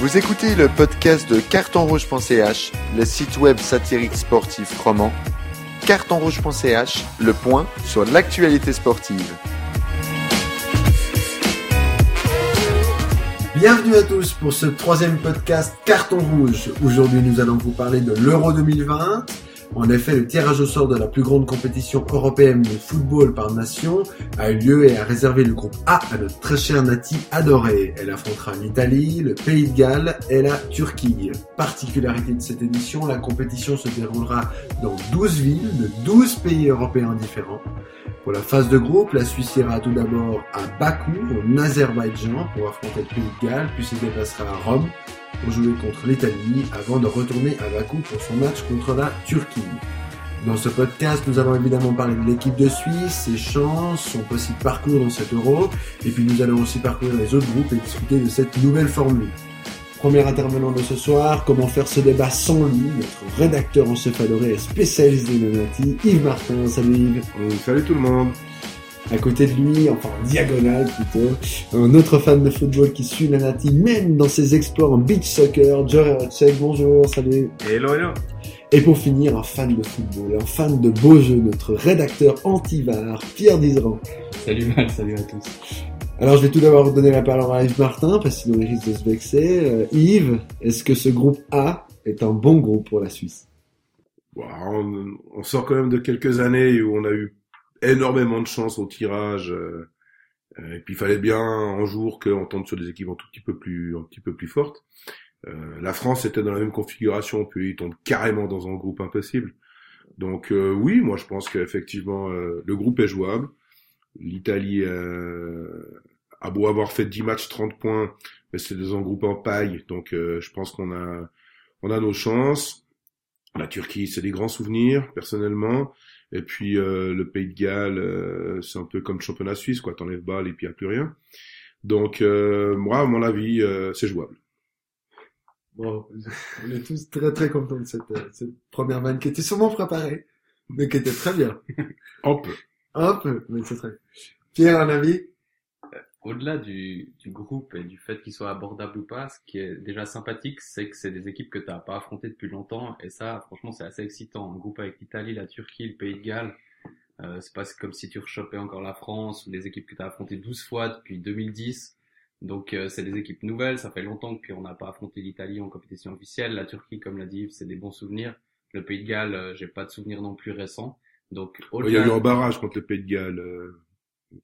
Vous 0.00 0.16
écoutez 0.16 0.54
le 0.54 0.70
podcast 0.70 1.28
de 1.28 1.40
cartonrouge.ch, 1.40 2.72
le 2.96 3.04
site 3.04 3.36
web 3.36 3.58
satirique 3.58 4.14
sportif 4.14 4.80
roman. 4.80 5.12
Cartonrouge.ch, 5.84 7.04
le 7.18 7.34
point 7.34 7.66
sur 7.84 8.06
l'actualité 8.06 8.72
sportive. 8.72 9.30
Bienvenue 13.54 13.94
à 13.94 14.02
tous 14.02 14.32
pour 14.32 14.54
ce 14.54 14.64
troisième 14.64 15.18
podcast 15.18 15.74
Carton 15.84 16.20
Rouge. 16.20 16.70
Aujourd'hui, 16.82 17.20
nous 17.20 17.38
allons 17.38 17.58
vous 17.58 17.72
parler 17.72 18.00
de 18.00 18.14
l'Euro 18.14 18.54
2020. 18.54 19.26
En 19.76 19.88
effet, 19.88 20.16
le 20.16 20.26
tirage 20.26 20.60
au 20.60 20.66
sort 20.66 20.88
de 20.88 20.96
la 20.96 21.06
plus 21.06 21.22
grande 21.22 21.46
compétition 21.46 22.04
européenne 22.12 22.62
de 22.62 22.68
football 22.68 23.32
par 23.32 23.52
nation 23.52 24.02
a 24.36 24.50
eu 24.50 24.58
lieu 24.58 24.88
et 24.88 24.96
a 24.96 25.04
réservé 25.04 25.44
le 25.44 25.54
groupe 25.54 25.76
A 25.86 26.00
à 26.12 26.18
notre 26.18 26.40
très 26.40 26.56
chère 26.56 26.82
Nati 26.82 27.16
adorée. 27.30 27.94
Elle 27.96 28.10
affrontera 28.10 28.52
l'Italie, 28.60 29.20
le 29.20 29.34
Pays 29.34 29.68
de 29.68 29.76
Galles 29.76 30.18
et 30.28 30.42
la 30.42 30.56
Turquie. 30.56 31.30
Particularité 31.56 32.32
de 32.32 32.40
cette 32.40 32.62
édition, 32.62 33.06
la 33.06 33.18
compétition 33.18 33.76
se 33.76 33.88
déroulera 33.88 34.50
dans 34.82 34.96
12 35.12 35.40
villes 35.40 35.78
de 35.78 35.88
12 36.04 36.34
pays 36.36 36.68
européens 36.68 37.14
différents. 37.14 37.60
Pour 38.24 38.32
la 38.32 38.40
phase 38.40 38.68
de 38.68 38.78
groupe, 38.78 39.12
la 39.12 39.24
Suisse 39.24 39.54
ira 39.56 39.78
tout 39.78 39.92
d'abord 39.92 40.40
à 40.52 40.66
Bakou, 40.80 41.12
en 41.12 41.58
Azerbaïdjan, 41.58 42.48
pour 42.54 42.68
affronter 42.68 43.00
le 43.08 43.14
Pays 43.14 43.24
de 43.40 43.46
Galles, 43.46 43.68
puis 43.76 43.84
se 43.84 43.94
déplacera 43.94 44.44
à 44.44 44.56
Rome 44.56 44.88
pour 45.42 45.52
jouer 45.52 45.72
contre 45.80 46.06
l'Italie 46.06 46.66
avant 46.72 46.98
de 46.98 47.06
retourner 47.06 47.56
à 47.58 47.68
Bakou 47.68 47.98
pour 47.98 48.20
son 48.20 48.34
match 48.34 48.62
contre 48.68 48.94
la 48.94 49.12
Turquie. 49.26 49.62
Dans 50.46 50.56
ce 50.56 50.70
podcast, 50.70 51.22
nous 51.26 51.38
allons 51.38 51.54
évidemment 51.54 51.92
parler 51.92 52.14
de 52.14 52.30
l'équipe 52.30 52.56
de 52.56 52.68
Suisse, 52.68 53.26
ses 53.26 53.36
chances, 53.36 54.02
son 54.02 54.20
possible 54.20 54.58
parcours 54.62 54.98
dans 54.98 55.10
cet 55.10 55.34
euro, 55.34 55.68
et 56.04 56.10
puis 56.10 56.24
nous 56.24 56.40
allons 56.40 56.62
aussi 56.62 56.78
parcourir 56.78 57.14
les 57.14 57.34
autres 57.34 57.46
groupes 57.52 57.72
et 57.72 57.76
discuter 57.76 58.18
de 58.18 58.28
cette 58.28 58.56
nouvelle 58.62 58.88
formule. 58.88 59.28
Premier 59.98 60.26
intervenant 60.26 60.72
de 60.72 60.80
ce 60.80 60.96
soir, 60.96 61.44
comment 61.44 61.66
faire 61.66 61.86
ce 61.86 62.00
débat 62.00 62.30
sans 62.30 62.64
lui, 62.64 62.90
notre 62.96 63.36
rédacteur 63.38 63.86
encéphaloré 63.90 64.52
et 64.52 64.58
spécialisé 64.58 65.38
de 65.38 65.58
Nati, 65.58 65.98
Yves 66.04 66.24
Martin. 66.24 66.66
Salut 66.66 66.94
Yves. 66.94 67.22
salut 67.62 67.84
tout 67.84 67.94
le 67.94 68.00
monde. 68.00 68.28
À 69.12 69.18
côté 69.18 69.48
de 69.48 69.54
lui, 69.54 69.90
enfin 69.90 70.08
en 70.08 70.24
diagonale 70.24 70.86
plutôt, 70.86 71.30
un 71.72 71.92
autre 71.94 72.18
fan 72.18 72.44
de 72.44 72.50
football 72.50 72.92
qui 72.92 73.02
suit 73.02 73.26
la 73.26 73.38
Nati 73.38 73.72
même 73.72 74.16
dans 74.16 74.28
ses 74.28 74.54
exploits 74.54 74.88
en 74.88 74.98
beach 74.98 75.24
soccer, 75.24 75.88
Jerry 75.88 76.12
Rotchek. 76.12 76.54
Bonjour, 76.60 77.08
salut. 77.08 77.50
Hello, 77.68 77.92
hello. 77.92 78.10
Et 78.70 78.80
pour 78.80 78.96
finir, 78.96 79.36
un 79.36 79.42
fan 79.42 79.74
de 79.74 79.82
football, 79.82 80.38
un 80.40 80.46
fan 80.46 80.80
de 80.80 80.90
beaux 80.90 81.18
jeux, 81.18 81.40
notre 81.40 81.74
rédacteur 81.74 82.36
anti-var, 82.44 83.18
Pierre 83.34 83.58
Dizeran. 83.58 83.98
Salut 84.44 84.72
Mal, 84.76 84.88
salut 84.90 85.14
à 85.14 85.22
tous. 85.22 85.84
Alors 86.20 86.36
je 86.36 86.42
vais 86.42 86.50
tout 86.50 86.60
d'abord 86.60 86.92
donner 86.92 87.10
la 87.10 87.22
parole 87.22 87.56
à 87.56 87.64
Yves 87.64 87.80
Martin, 87.80 88.20
parce 88.22 88.44
qu'il 88.44 88.64
risque 88.64 88.86
de 88.86 88.94
se 88.94 89.04
vexer. 89.04 89.60
Euh, 89.64 89.86
Yves, 89.90 90.38
est-ce 90.60 90.84
que 90.84 90.94
ce 90.94 91.08
groupe 91.08 91.40
A 91.50 91.88
est 92.06 92.22
un 92.22 92.30
bon 92.30 92.58
groupe 92.58 92.88
pour 92.88 93.00
la 93.00 93.08
Suisse? 93.08 93.48
On, 94.36 95.16
on, 95.34 95.42
sort 95.42 95.66
quand 95.66 95.74
même 95.74 95.88
de 95.88 95.98
quelques 95.98 96.38
années 96.38 96.80
où 96.80 96.96
on 96.96 97.04
a 97.04 97.10
eu 97.10 97.34
énormément 97.82 98.40
de 98.40 98.46
chance 98.46 98.78
au 98.78 98.86
tirage. 98.86 99.52
Euh, 99.52 99.90
euh, 100.58 100.76
et 100.76 100.80
puis 100.80 100.94
il 100.94 100.96
fallait 100.96 101.18
bien 101.18 101.40
un 101.40 101.84
jour 101.84 102.18
qu'on 102.18 102.46
tombe 102.46 102.66
sur 102.66 102.76
des 102.76 102.88
équipes 102.88 103.08
un 103.08 103.14
tout 103.14 103.26
petit 103.30 103.40
peu 103.40 103.58
plus, 103.58 103.96
un 103.96 104.02
petit 104.02 104.20
peu 104.20 104.34
plus 104.34 104.48
fortes. 104.48 104.84
Euh, 105.46 105.80
la 105.80 105.92
France 105.92 106.24
était 106.24 106.42
dans 106.42 106.52
la 106.52 106.60
même 106.60 106.72
configuration, 106.72 107.44
puis 107.44 107.70
il 107.70 107.76
tombe 107.76 107.94
carrément 108.04 108.46
dans 108.46 108.68
un 108.68 108.74
groupe 108.74 109.00
impossible. 109.00 109.54
Donc 110.18 110.52
oui, 110.52 111.00
moi 111.00 111.16
je 111.16 111.24
pense 111.24 111.48
qu'effectivement 111.48 112.28
le 112.28 112.76
groupe 112.76 113.00
est 113.00 113.08
jouable. 113.08 113.48
L'Italie 114.18 114.84
a 114.84 116.50
beau 116.50 116.66
avoir 116.66 116.92
fait 116.92 117.06
10 117.06 117.22
matchs, 117.22 117.48
30 117.48 117.78
points, 117.78 118.14
mais 118.52 118.58
c'est 118.58 118.76
des 118.76 118.92
un 118.92 119.00
groupe 119.00 119.24
en 119.24 119.36
paille, 119.36 119.82
donc 119.88 120.08
je 120.10 120.50
pense 120.50 120.72
qu'on 120.72 120.92
a 120.92 121.30
on 121.82 121.90
a 121.90 122.00
nos 122.00 122.12
chances. 122.12 122.86
La 123.56 123.66
Turquie, 123.66 124.06
c'est 124.06 124.20
des 124.20 124.30
grands 124.30 124.48
souvenirs, 124.48 125.10
personnellement. 125.14 125.92
Et 126.32 126.42
puis 126.42 126.78
euh, 126.78 127.12
le 127.14 127.28
Pays 127.28 127.48
de 127.48 127.54
Galles, 127.54 127.98
euh, 127.98 128.62
c'est 128.62 128.78
un 128.78 128.84
peu 128.84 129.00
comme 129.00 129.16
le 129.16 129.22
championnat 129.22 129.54
suisse, 129.54 129.80
quoi. 129.80 129.94
T'enlèves 129.94 130.22
balle 130.22 130.48
et 130.48 130.52
puis 130.52 130.66
il 130.66 130.68
n'y 130.68 130.72
a 130.72 130.76
plus 130.76 130.86
rien. 130.86 131.14
Donc 131.82 132.22
euh, 132.22 132.76
moi, 132.76 133.00
à 133.00 133.04
mon 133.04 133.22
avis, 133.22 133.62
c'est 133.94 134.08
jouable. 134.08 134.36
Bon, 135.74 136.06
on 136.64 136.70
est 136.70 136.80
tous 136.80 137.10
très 137.10 137.32
très 137.32 137.50
contents 137.50 137.80
de 137.80 137.84
cette, 137.84 138.02
cette 138.32 138.54
première 138.70 139.00
vanne 139.00 139.18
qui 139.18 139.28
était 139.28 139.42
sûrement 139.42 139.70
préparée, 139.70 140.26
mais 140.68 140.88
qui 140.88 140.98
était 140.98 141.12
très 141.12 141.32
bien. 141.32 141.60
un 142.24 142.34
peu. 142.36 142.54
Un 142.94 143.14
peu, 143.14 143.44
mais 143.48 143.62
c'est 143.64 143.76
très. 143.76 143.90
Pierre, 144.52 144.80
un 144.80 144.88
avis? 144.88 145.29
Au-delà 146.22 146.58
du, 146.58 147.12
du, 147.18 147.30
groupe 147.30 147.74
et 147.74 147.84
du 147.84 147.96
fait 147.96 148.20
qu'il 148.20 148.32
soit 148.32 148.50
abordable 148.50 148.98
ou 148.98 149.02
pas, 149.02 149.28
ce 149.28 149.38
qui 149.46 149.58
est 149.58 149.74
déjà 149.74 150.04
sympathique, 150.04 150.60
c'est 150.60 150.90
que 150.90 150.96
c'est 150.96 151.10
des 151.10 151.28
équipes 151.28 151.50
que 151.50 151.58
tu 151.58 151.66
n'as 151.66 151.78
pas 151.78 151.96
affrontées 151.96 152.28
depuis 152.28 152.48
longtemps. 152.48 152.96
Et 153.00 153.08
ça, 153.08 153.40
franchement, 153.46 153.72
c'est 153.72 153.84
assez 153.84 154.02
excitant. 154.02 154.52
Un 154.52 154.56
groupe 154.56 154.78
avec 154.78 155.00
l'Italie, 155.00 155.34
la 155.34 155.46
Turquie, 155.46 155.88
le 155.88 155.94
Pays 155.94 156.14
de 156.14 156.20
Galles, 156.20 156.54
euh, 157.22 157.40
c'est 157.40 157.54
pas 157.54 157.64
comme 157.78 157.92
si 157.92 158.08
tu 158.08 158.18
rechopais 158.18 158.58
encore 158.58 158.82
la 158.82 158.94
France 158.94 159.46
ou 159.46 159.50
des 159.50 159.66
équipes 159.66 159.86
que 159.86 159.94
tu 159.94 160.02
as 160.02 160.06
affrontées 160.06 160.36
12 160.36 160.62
fois 160.62 160.88
depuis 160.90 161.18
2010. 161.18 161.96
Donc 162.42 162.72
euh, 162.72 162.88
c'est 162.88 163.02
des 163.02 163.16
équipes 163.18 163.42
nouvelles, 163.42 163.78
ça 163.78 163.90
fait 163.90 164.02
longtemps 164.02 164.38
qu'on 164.38 164.62
n'a 164.62 164.74
pas 164.74 164.88
affronté 164.88 165.20
l'Italie 165.20 165.60
en 165.60 165.68
compétition 165.68 166.12
officielle. 166.12 166.54
La 166.54 166.64
Turquie, 166.64 166.98
comme 166.98 167.18
l'a 167.18 167.26
dit 167.26 167.40
Yves, 167.40 167.50
c'est 167.50 167.66
des 167.66 167.76
bons 167.76 167.92
souvenirs. 167.92 168.34
Le 168.72 168.84
Pays 168.84 169.02
de 169.02 169.08
Galles, 169.08 169.34
euh, 169.34 169.54
j'ai 169.54 169.66
pas 169.66 169.84
de 169.84 169.90
souvenirs 169.90 170.22
non 170.22 170.34
plus 170.34 170.52
récents. 170.52 170.98
Donc, 171.30 171.62
il 171.84 171.92
y 171.92 171.96
a 171.96 172.06
eu 172.06 172.10
un 172.10 172.18
barrage 172.18 172.58
contre 172.58 172.78
le 172.78 172.84
Pays 172.84 173.02
de 173.02 173.06
Galles. 173.06 173.40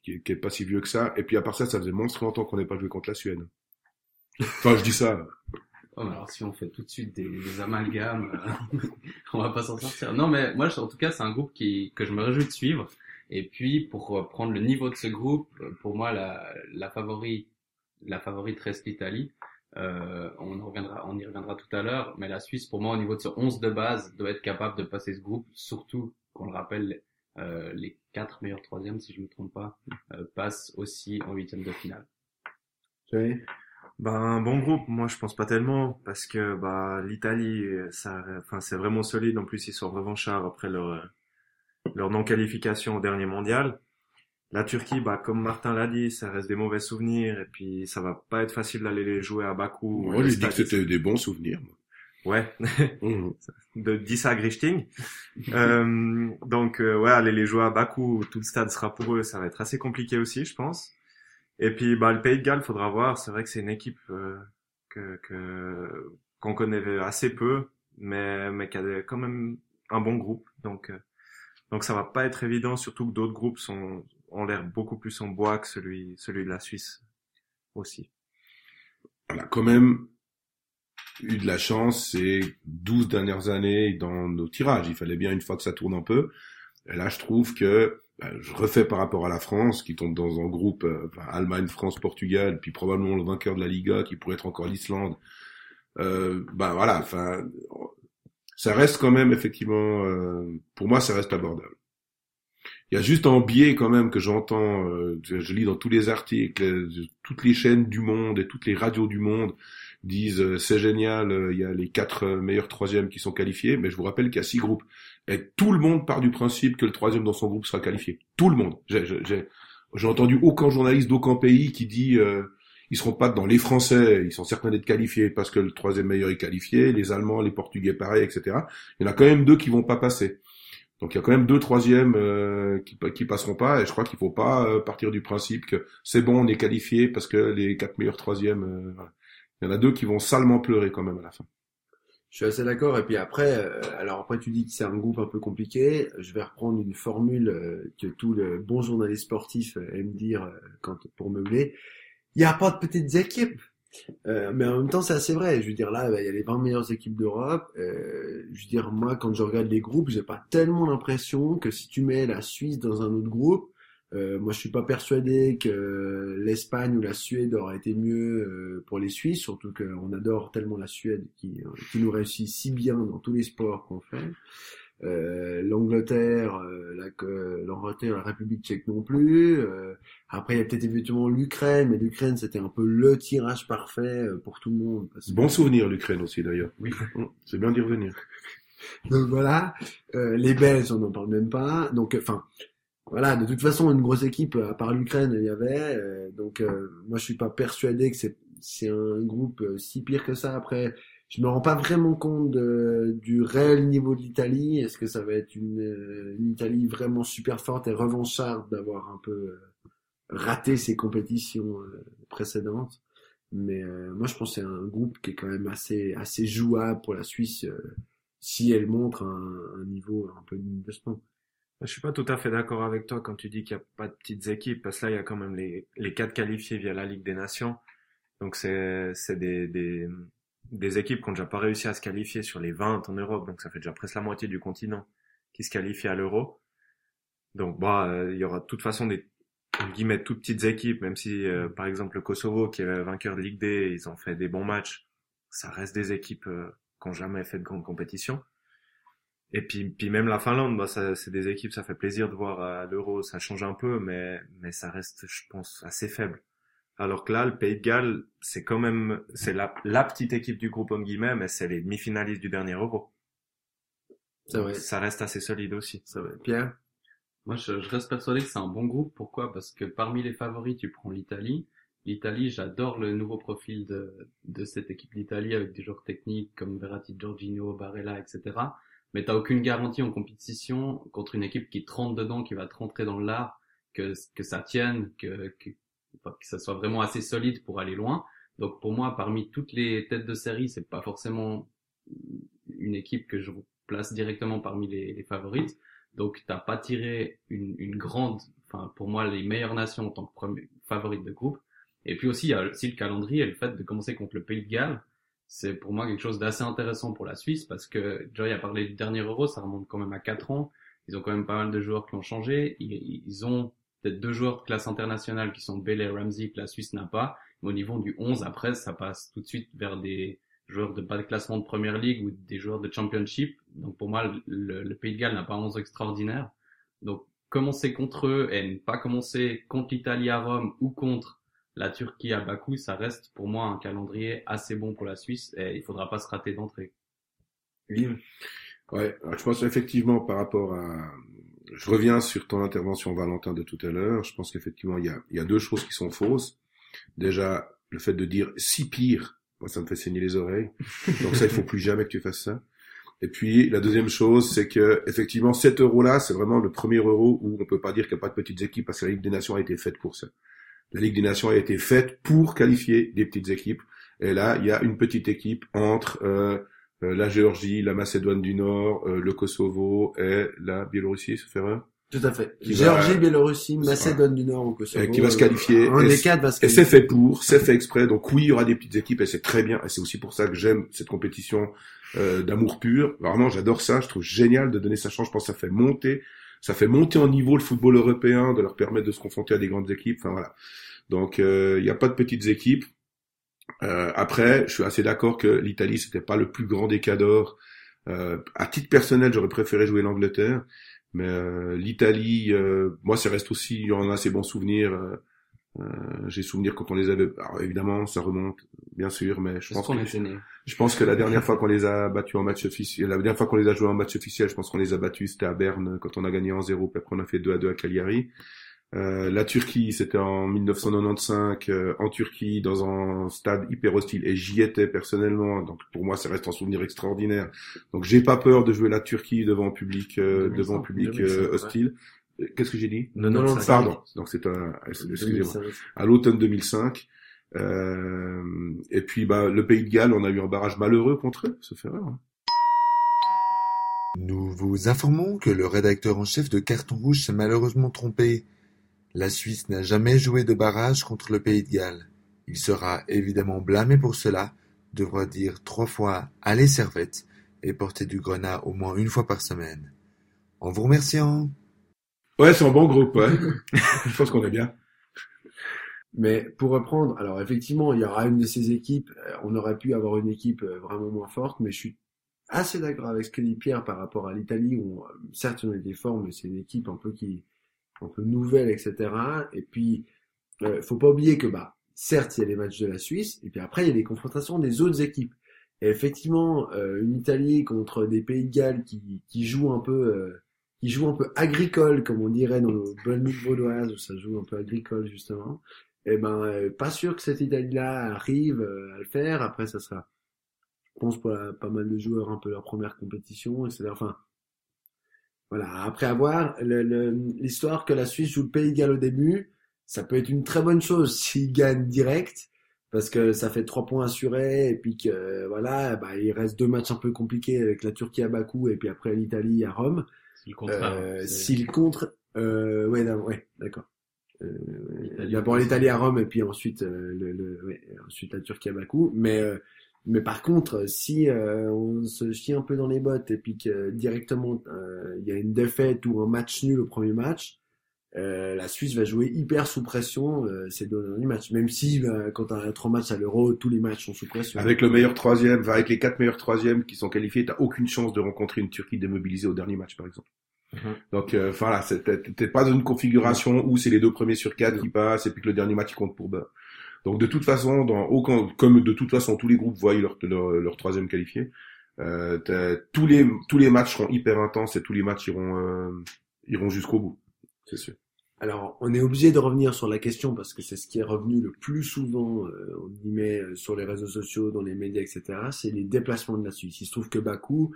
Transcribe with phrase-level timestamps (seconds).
[0.03, 1.15] Qui, qui est pas si vieux que ça.
[1.17, 3.15] Et puis à part ça, ça faisait monstre longtemps qu'on n'ait pas joué contre la
[3.15, 3.47] Suède.
[4.41, 5.27] Enfin, je dis ça.
[5.99, 8.31] Oh, alors si on fait tout de suite des, des amalgames,
[8.75, 8.79] euh,
[9.33, 10.13] on va pas s'en sortir.
[10.13, 12.51] Non, mais moi, en tout cas, c'est un groupe qui que je me réjouis de
[12.51, 12.87] suivre.
[13.31, 15.49] Et puis, pour prendre le niveau de ce groupe,
[15.81, 17.49] pour moi, la, la favorite,
[18.05, 19.33] la favorite reste l'Italie.
[19.77, 22.97] Euh, on, reviendra, on y reviendra tout à l'heure, mais la Suisse, pour moi, au
[22.97, 26.47] niveau de ce 11 de base, doit être capable de passer ce groupe, surtout qu'on
[26.47, 27.03] le rappelle,
[27.39, 29.79] euh, les quatre meilleurs troisièmes, si je me trompe pas,
[30.13, 32.07] euh, passent aussi en huitième de finale.
[33.13, 33.41] Oui.
[33.99, 38.77] Ben bon groupe, moi je pense pas tellement parce que bah l'Italie, ça, enfin c'est
[38.77, 39.39] vraiment solide.
[39.39, 41.09] En plus ils sont revanchards après leur
[41.95, 43.81] leur non qualification au dernier mondial.
[44.53, 48.01] La Turquie, bah comme Martin l'a dit, ça reste des mauvais souvenirs et puis ça
[48.01, 50.03] va pas être facile d'aller les jouer à Bakou.
[50.13, 51.61] Moi j'ai dit que c'était des bons souvenirs.
[52.27, 52.53] Ouais,
[53.03, 53.31] mmh.
[53.77, 54.87] de 10 à Grichting.
[55.53, 59.23] euh, donc euh, ouais, aller les jouer à Bakou, tout le stade sera pour eux,
[59.23, 60.93] ça va être assez compliqué aussi, je pense.
[61.61, 63.17] Et puis bah le Pays de Galles, faudra voir.
[63.17, 64.37] C'est vrai que c'est une équipe euh,
[64.89, 66.11] que
[66.41, 69.59] qu'on connaît assez peu, mais mais qui a quand même
[69.91, 70.51] un bon groupe.
[70.65, 70.99] Donc euh,
[71.71, 75.21] donc ça va pas être évident, surtout que d'autres groupes sont ont l'air beaucoup plus
[75.21, 77.05] en bois que celui celui de la Suisse
[77.77, 78.11] aussi.
[79.29, 80.09] A quand même
[81.23, 84.87] eu de la chance ces 12 dernières années dans nos tirages.
[84.89, 86.31] Il fallait bien une fois que ça tourne un peu.
[86.89, 90.15] Et là, je trouve que ben, je refais par rapport à la France, qui tombe
[90.15, 94.17] dans un groupe euh, Allemagne, France, Portugal, puis probablement le vainqueur de la Liga, qui
[94.17, 95.17] pourrait être encore l'Islande.
[95.99, 97.47] Euh, ben voilà, enfin,
[98.57, 101.77] ça reste quand même effectivement, euh, pour moi, ça reste abordable.
[102.91, 105.89] Il y a juste un biais quand même que j'entends, euh, je lis dans tous
[105.89, 106.89] les articles,
[107.23, 109.55] toutes les chaînes du monde et toutes les radios du monde
[110.07, 113.33] disent euh, c'est génial, euh, il y a les quatre euh, meilleurs troisièmes qui sont
[113.33, 114.83] qualifiés, mais je vous rappelle qu'il y a six groupes.
[115.29, 118.19] Et tout le monde part du principe que le troisième dans son groupe sera qualifié.
[118.37, 118.75] Tout le monde.
[118.89, 122.19] J'ai entendu aucun journaliste d'aucun pays qui dit
[122.91, 126.07] ils seront pas dans les Français, ils sont certains d'être qualifiés parce que le troisième
[126.07, 128.59] meilleur est qualifié, les Allemands, les Portugais, pareil, etc.
[129.01, 130.41] Il y en a quand même deux qui vont pas passer.
[131.01, 133.93] Donc il y a quand même deux troisièmes euh, qui, qui passeront pas, et je
[133.93, 137.27] crois qu'il faut pas euh, partir du principe que c'est bon, on est qualifié parce
[137.27, 139.13] que les quatre meilleurs troisièmes, euh, voilà.
[139.61, 141.47] Il y en a deux qui vont salement pleurer quand même à la fin.
[142.31, 142.99] Je suis assez d'accord.
[142.99, 146.09] Et puis après, euh, alors après tu dis que c'est un groupe un peu compliqué.
[146.19, 150.43] Je vais reprendre une formule euh, que tout le bon journaliste sportif euh, aime dire
[150.43, 150.51] euh,
[150.83, 151.75] quand pour meubler.
[152.35, 153.61] Il n'y a pas de petites équipes.
[154.27, 155.63] Euh, mais en même temps, c'est assez vrai.
[155.63, 157.73] Je veux dire, là, bah, il y a les 20 meilleures équipes d'Europe.
[157.77, 161.89] Je veux dire, moi, quand je regarde les groupes, j'ai pas tellement l'impression que si
[161.89, 163.73] tu mets la Suisse dans un autre groupe,
[164.15, 168.85] euh, moi, je suis pas persuadé que l'Espagne ou la Suède aurait été mieux euh,
[168.87, 172.71] pour les Suisses, surtout qu'on adore tellement la Suède qui, euh, qui nous réussit si
[172.71, 174.31] bien dans tous les sports qu'on fait.
[175.05, 177.11] Euh, L'Angleterre, euh, la,
[177.67, 179.59] l'Angleterre, la République tchèque non plus.
[179.59, 179.93] Euh,
[180.31, 184.01] après, il y a peut-être éventuellement l'Ukraine, mais l'Ukraine, c'était un peu le tirage parfait
[184.29, 185.09] euh, pour tout le monde.
[185.11, 186.71] que- Bon souvenir l'Ukraine aussi d'ailleurs.
[186.79, 186.91] Oui.
[187.45, 188.15] C'est bien d'y revenir.
[189.11, 189.75] Donc voilà,
[190.15, 191.91] Euh, les Belges, on n'en parle même pas.
[191.93, 192.45] Donc, enfin,
[193.11, 195.97] voilà, de toute façon, une grosse équipe, à part l'Ukraine, il y avait.
[195.97, 200.03] euh, donc, euh, moi, je suis pas persuadé que c'est c'est un groupe euh, si
[200.03, 200.57] pire que ça.
[200.57, 200.95] Après,
[201.29, 204.81] je me rends pas vraiment compte du réel niveau de l'Italie.
[204.81, 209.09] Est-ce que ça va être une, euh, une Italie vraiment super forte et revancharde d'avoir
[209.11, 209.61] un peu euh,
[210.31, 213.01] raté ses compétitions euh, précédentes?
[213.53, 216.47] Mais euh, moi, je pense que c'est un groupe qui est quand même assez assez
[216.47, 217.65] jouable pour la Suisse.
[217.65, 217.97] euh,
[218.41, 221.01] si elle montre un, un niveau un peu de ce.
[221.83, 223.87] Je suis pas tout à fait d'accord avec toi quand tu dis qu'il n'y a
[223.97, 226.33] pas de petites équipes, parce que là, il y a quand même les, les quatre
[226.33, 227.77] qualifiés via la Ligue des Nations.
[228.41, 230.09] Donc c'est, c'est des, des,
[230.73, 233.47] des équipes qui ont déjà pas réussi à se qualifier sur les 20 en Europe,
[233.47, 235.07] donc ça fait déjà presque la moitié du continent
[235.53, 236.61] qui se qualifie à l'Euro.
[237.55, 239.29] Donc bah, euh, il y aura de toute façon des
[239.95, 243.43] guillemets toutes petites équipes, même si euh, par exemple le Kosovo qui est vainqueur de
[243.43, 245.07] Ligue D, ils ont fait des bons matchs,
[245.51, 246.71] ça reste des équipes euh,
[247.01, 248.43] qui n'ont jamais fait de grande compétition.
[249.53, 252.35] Et puis, puis même la Finlande, bah, ça, c'est des équipes, ça fait plaisir de
[252.35, 256.43] voir à l'Euro, ça change un peu, mais, mais ça reste, je pense, assez faible.
[256.99, 260.59] Alors que là, le Pays de Galles, c'est quand même, c'est la, la petite équipe
[260.59, 263.13] du groupe, en guillemets, mais c'est les demi-finalistes du dernier Euro.
[264.47, 264.75] C'est vrai.
[264.75, 266.03] Ça reste assez solide aussi.
[266.05, 266.31] Ça va.
[266.43, 266.77] Pierre?
[267.45, 269.15] Moi, je, je reste persuadé que c'est un bon groupe.
[269.15, 269.53] Pourquoi?
[269.53, 271.67] Parce que parmi les favoris, tu prends l'Italie.
[272.05, 276.79] L'Italie, j'adore le nouveau profil de, de cette équipe d'Italie avec des joueurs techniques comme
[276.79, 278.43] Verratti, Giorgino, Barella, etc.
[279.15, 282.67] Mais t'as aucune garantie en compétition contre une équipe qui te rentre dedans, qui va
[282.67, 283.61] te rentrer dans l'art,
[283.95, 288.25] que, que ça tienne, que, que, que ça soit vraiment assez solide pour aller loin.
[288.59, 291.69] Donc pour moi, parmi toutes les têtes de série, c'est pas forcément
[292.69, 293.51] une équipe que je
[293.87, 295.79] place directement parmi les, les favorites.
[296.15, 300.27] Donc t'as pas tiré une, une grande, enfin pour moi les meilleures nations en tant
[300.27, 300.47] que
[300.85, 301.59] favorite de groupe.
[302.05, 304.37] Et puis aussi il y a aussi le calendrier et le fait de commencer contre
[304.37, 305.03] le Pays de Galles,
[305.49, 308.87] c'est pour moi quelque chose d'assez intéressant pour la Suisse parce que Joy a parlé
[308.87, 310.73] du dernier Euro, ça remonte quand même à 4 ans.
[311.09, 312.77] Ils ont quand même pas mal de joueurs qui ont changé.
[312.81, 316.61] Ils, ils ont peut-être deux joueurs de classe internationale qui sont Bell et Ramsey que
[316.61, 317.39] la Suisse n'a pas.
[317.63, 321.01] Mais au niveau du 11 après, ça passe tout de suite vers des joueurs de
[321.01, 323.57] bas de classement de première ligue ou des joueurs de championship.
[323.75, 326.51] Donc pour moi, le, le Pays de Galles n'a pas un 11 extraordinaire.
[327.03, 331.41] Donc commencer contre eux et ne pas commencer contre l'Italie à Rome ou contre
[331.77, 335.55] la Turquie à Bakou, ça reste pour moi un calendrier assez bon pour la Suisse
[335.59, 336.93] et il faudra pas se rater d'entrée.
[337.91, 338.09] Oui.
[338.93, 341.13] Ouais, je pense effectivement par rapport à,
[341.73, 344.25] je reviens sur ton intervention Valentin de tout à l'heure.
[344.25, 346.59] Je pense qu'effectivement il y a, il y a deux choses qui sont fausses.
[347.19, 350.71] Déjà le fait de dire si pire, moi ça me fait saigner les oreilles.
[351.23, 352.63] Donc ça il faut plus jamais que tu fasses ça.
[353.21, 357.39] Et puis la deuxième chose, c'est que effectivement cet euro-là, c'est vraiment le premier euro
[357.43, 359.13] où on peut pas dire qu'il n'y a pas de petites équipes parce que la
[359.13, 360.29] Ligue des Nations a été faite pour ça.
[360.93, 363.83] La Ligue des Nations a été faite pour qualifier des petites équipes.
[364.21, 366.59] Et là, il y a une petite équipe entre euh,
[367.03, 371.59] euh, la Géorgie, la Macédoine du Nord, euh, le Kosovo et la Biélorussie, ça fait
[371.59, 372.57] erreur Tout à fait.
[372.63, 375.05] Qui Géorgie, va- Biélorussie, Macédoine du Nord ou Kosovo.
[375.05, 375.89] Et qui va se qualifier.
[375.89, 377.01] Un Et des quatre va se Et c'est qualifier.
[377.01, 378.07] fait pour, c'est fait exprès.
[378.07, 379.81] Donc oui, il y aura des petites équipes et c'est très bien.
[379.85, 381.69] Et c'est aussi pour ça que j'aime cette compétition
[382.17, 383.17] euh, d'amour pur.
[383.21, 384.01] Vraiment, j'adore ça.
[384.01, 385.27] Je trouve génial de donner sa chance.
[385.27, 386.23] Je pense que ça fait monter,
[386.67, 389.59] ça fait monter en niveau le football européen, de leur permettre de se confronter à
[389.59, 390.19] des grandes équipes.
[390.21, 390.53] Enfin voilà.
[391.09, 392.85] Donc euh, il n'y a pas de petites équipes.
[393.85, 397.57] Euh, après, je suis assez d'accord que l'Italie c'était pas le plus grand des cadors.
[398.09, 400.65] Euh, à titre personnel, j'aurais préféré jouer l'Angleterre,
[401.15, 404.93] mais euh, l'Italie, euh, moi, ça reste aussi, en a assez bons souvenirs.
[405.81, 405.85] Euh,
[406.29, 407.29] J'ai souvenir quand on les avait.
[407.39, 408.59] Alors évidemment, ça remonte,
[408.97, 410.37] bien sûr, mais je pense qu'on que était nés.
[410.67, 413.37] je pense que la dernière fois qu'on les a battus en match officiel, la dernière
[413.37, 415.47] fois qu'on les a joués en match officiel, je pense qu'on les a battus, c'était
[415.47, 417.59] à Berne quand on a gagné en 0 puis après on a fait 2 à
[417.59, 418.29] 2 à Cagliari.
[418.95, 424.37] Euh, la Turquie, c'était en 1995 euh, en Turquie dans un stade hyper hostile et
[424.37, 425.63] j'y étais personnellement.
[425.63, 427.51] Donc pour moi, ça reste un souvenir extraordinaire.
[427.93, 431.19] Donc j'ai pas peur de jouer la Turquie devant un public euh, devant un public
[431.21, 431.95] euh, hostile.
[432.57, 433.09] Qu'est-ce que j'ai dit?
[433.17, 433.67] 95.
[433.67, 433.99] Pardon.
[434.15, 435.53] Donc c'est un excusez-moi
[435.95, 437.09] à l'automne 2005.
[437.55, 438.43] Euh,
[438.91, 441.59] et puis bah le Pays de Galles, on a eu un barrage malheureux contre eux,
[441.61, 442.03] ce fait rare.
[442.07, 442.19] hein.
[444.19, 448.45] Nous vous informons que le rédacteur en chef de Carton Rouge s'est malheureusement trompé.
[449.15, 452.09] La Suisse n'a jamais joué de barrage contre le Pays de Galles.
[452.49, 454.53] Il sera évidemment blâmé pour cela,
[454.95, 457.27] devra dire trois fois Allez servette
[457.63, 459.93] et porter du grenat au moins une fois par semaine.
[460.61, 461.51] En vous remerciant.
[462.39, 463.29] Ouais, c'est un bon groupe, ouais.
[464.07, 464.75] Je pense qu'on est bien.
[466.15, 469.77] Mais pour reprendre, alors effectivement, il y aura une de ces équipes, euh, on aurait
[469.79, 471.97] pu avoir une équipe euh, vraiment moins forte, mais je suis
[472.49, 475.73] assez d'accord avec ce que dit Pierre par rapport à l'Italie, où euh, certes on
[475.75, 477.45] était fort, mais c'est une équipe un peu qui
[478.03, 479.49] un peu nouvelle, etc.
[479.55, 480.07] Et puis,
[480.63, 483.41] euh, faut pas oublier que bah, certes il y a les matchs de la Suisse,
[483.45, 485.35] et puis après il y a les confrontations des autres équipes.
[485.83, 489.93] Et effectivement, euh, une Italie contre des Pays de Galles qui, qui jouent un peu
[489.93, 490.43] euh,
[490.87, 494.17] qui jouent un peu agricole, comme on dirait dans nos bonnes ligues vaudoises, où ça
[494.17, 495.61] joue un peu agricole justement.
[496.05, 499.43] Et ben, euh, pas sûr que cette Italie-là arrive euh, à le faire.
[499.43, 500.09] Après, ça sera,
[500.85, 503.89] je pense, pour pas mal de joueurs un peu leur première compétition, etc.
[503.91, 504.17] Enfin,
[505.51, 505.83] voilà.
[505.83, 509.53] Après avoir l'histoire que la Suisse joue le Pays de Galles au début,
[509.87, 512.49] ça peut être une très bonne chose s'ils gagnent direct,
[512.93, 516.69] parce que ça fait trois points assurés, et puis que voilà, bah, il reste deux
[516.69, 520.07] matchs un peu compliqués avec la Turquie à Bakou, et puis après l'Italie à Rome.
[520.47, 520.93] C'est le contraire.
[520.95, 523.85] Euh, S'il contre, euh, ouais, d'accord, ouais, d'accord.
[524.43, 525.29] Euh.
[525.31, 528.73] D'abord l'Italie à Rome et puis ensuite euh, le, le ouais, ensuite la Turquie à
[528.73, 529.11] Bakou.
[529.15, 529.59] Mais euh,
[530.05, 533.59] mais par contre, si euh, on se chie un peu dans les bottes et puis
[533.59, 537.59] que directement euh, il y a une défaite ou un match nul au premier match,
[538.17, 541.51] euh, la Suisse va jouer hyper sous pression euh, ces deux derniers matchs.
[541.51, 544.59] Même si bah, quand t'as trois matchs à l'Euro, tous les matchs sont sous pression.
[544.61, 547.89] Avec le meilleur troisième, enfin, avec les quatre meilleurs troisièmes qui sont qualifiés, t'as aucune
[547.89, 550.29] chance de rencontrer une Turquie démobilisée au dernier match, par exemple.
[550.73, 550.95] Mhm.
[551.13, 554.13] Donc, euh, enfin, là, c'est- t'es t'es pas dans une configuration où c'est les deux
[554.13, 556.53] premiers sur quatre qui passent et puis que le dernier match il compte pour beurre.
[557.05, 560.17] Donc, de toute façon, dans aucun, comme de toute façon tous les groupes voient leur,
[560.23, 561.51] leur, leur troisième qualifié,
[562.01, 565.57] euh, t'as- tous les tous les matchs seront hyper intenses et tous les matchs iront
[565.57, 565.91] euh,
[566.49, 567.19] iront jusqu'au bout,
[568.39, 571.03] Alors, on est obligé de revenir sur la question parce que c'est ce qui est
[571.05, 575.01] revenu le plus souvent, euh, on y met sur les réseaux sociaux, dans les médias,
[575.01, 575.23] etc.
[575.53, 576.81] C'est les déplacements de la Suisse.
[576.81, 577.75] Il se trouve que Bakou,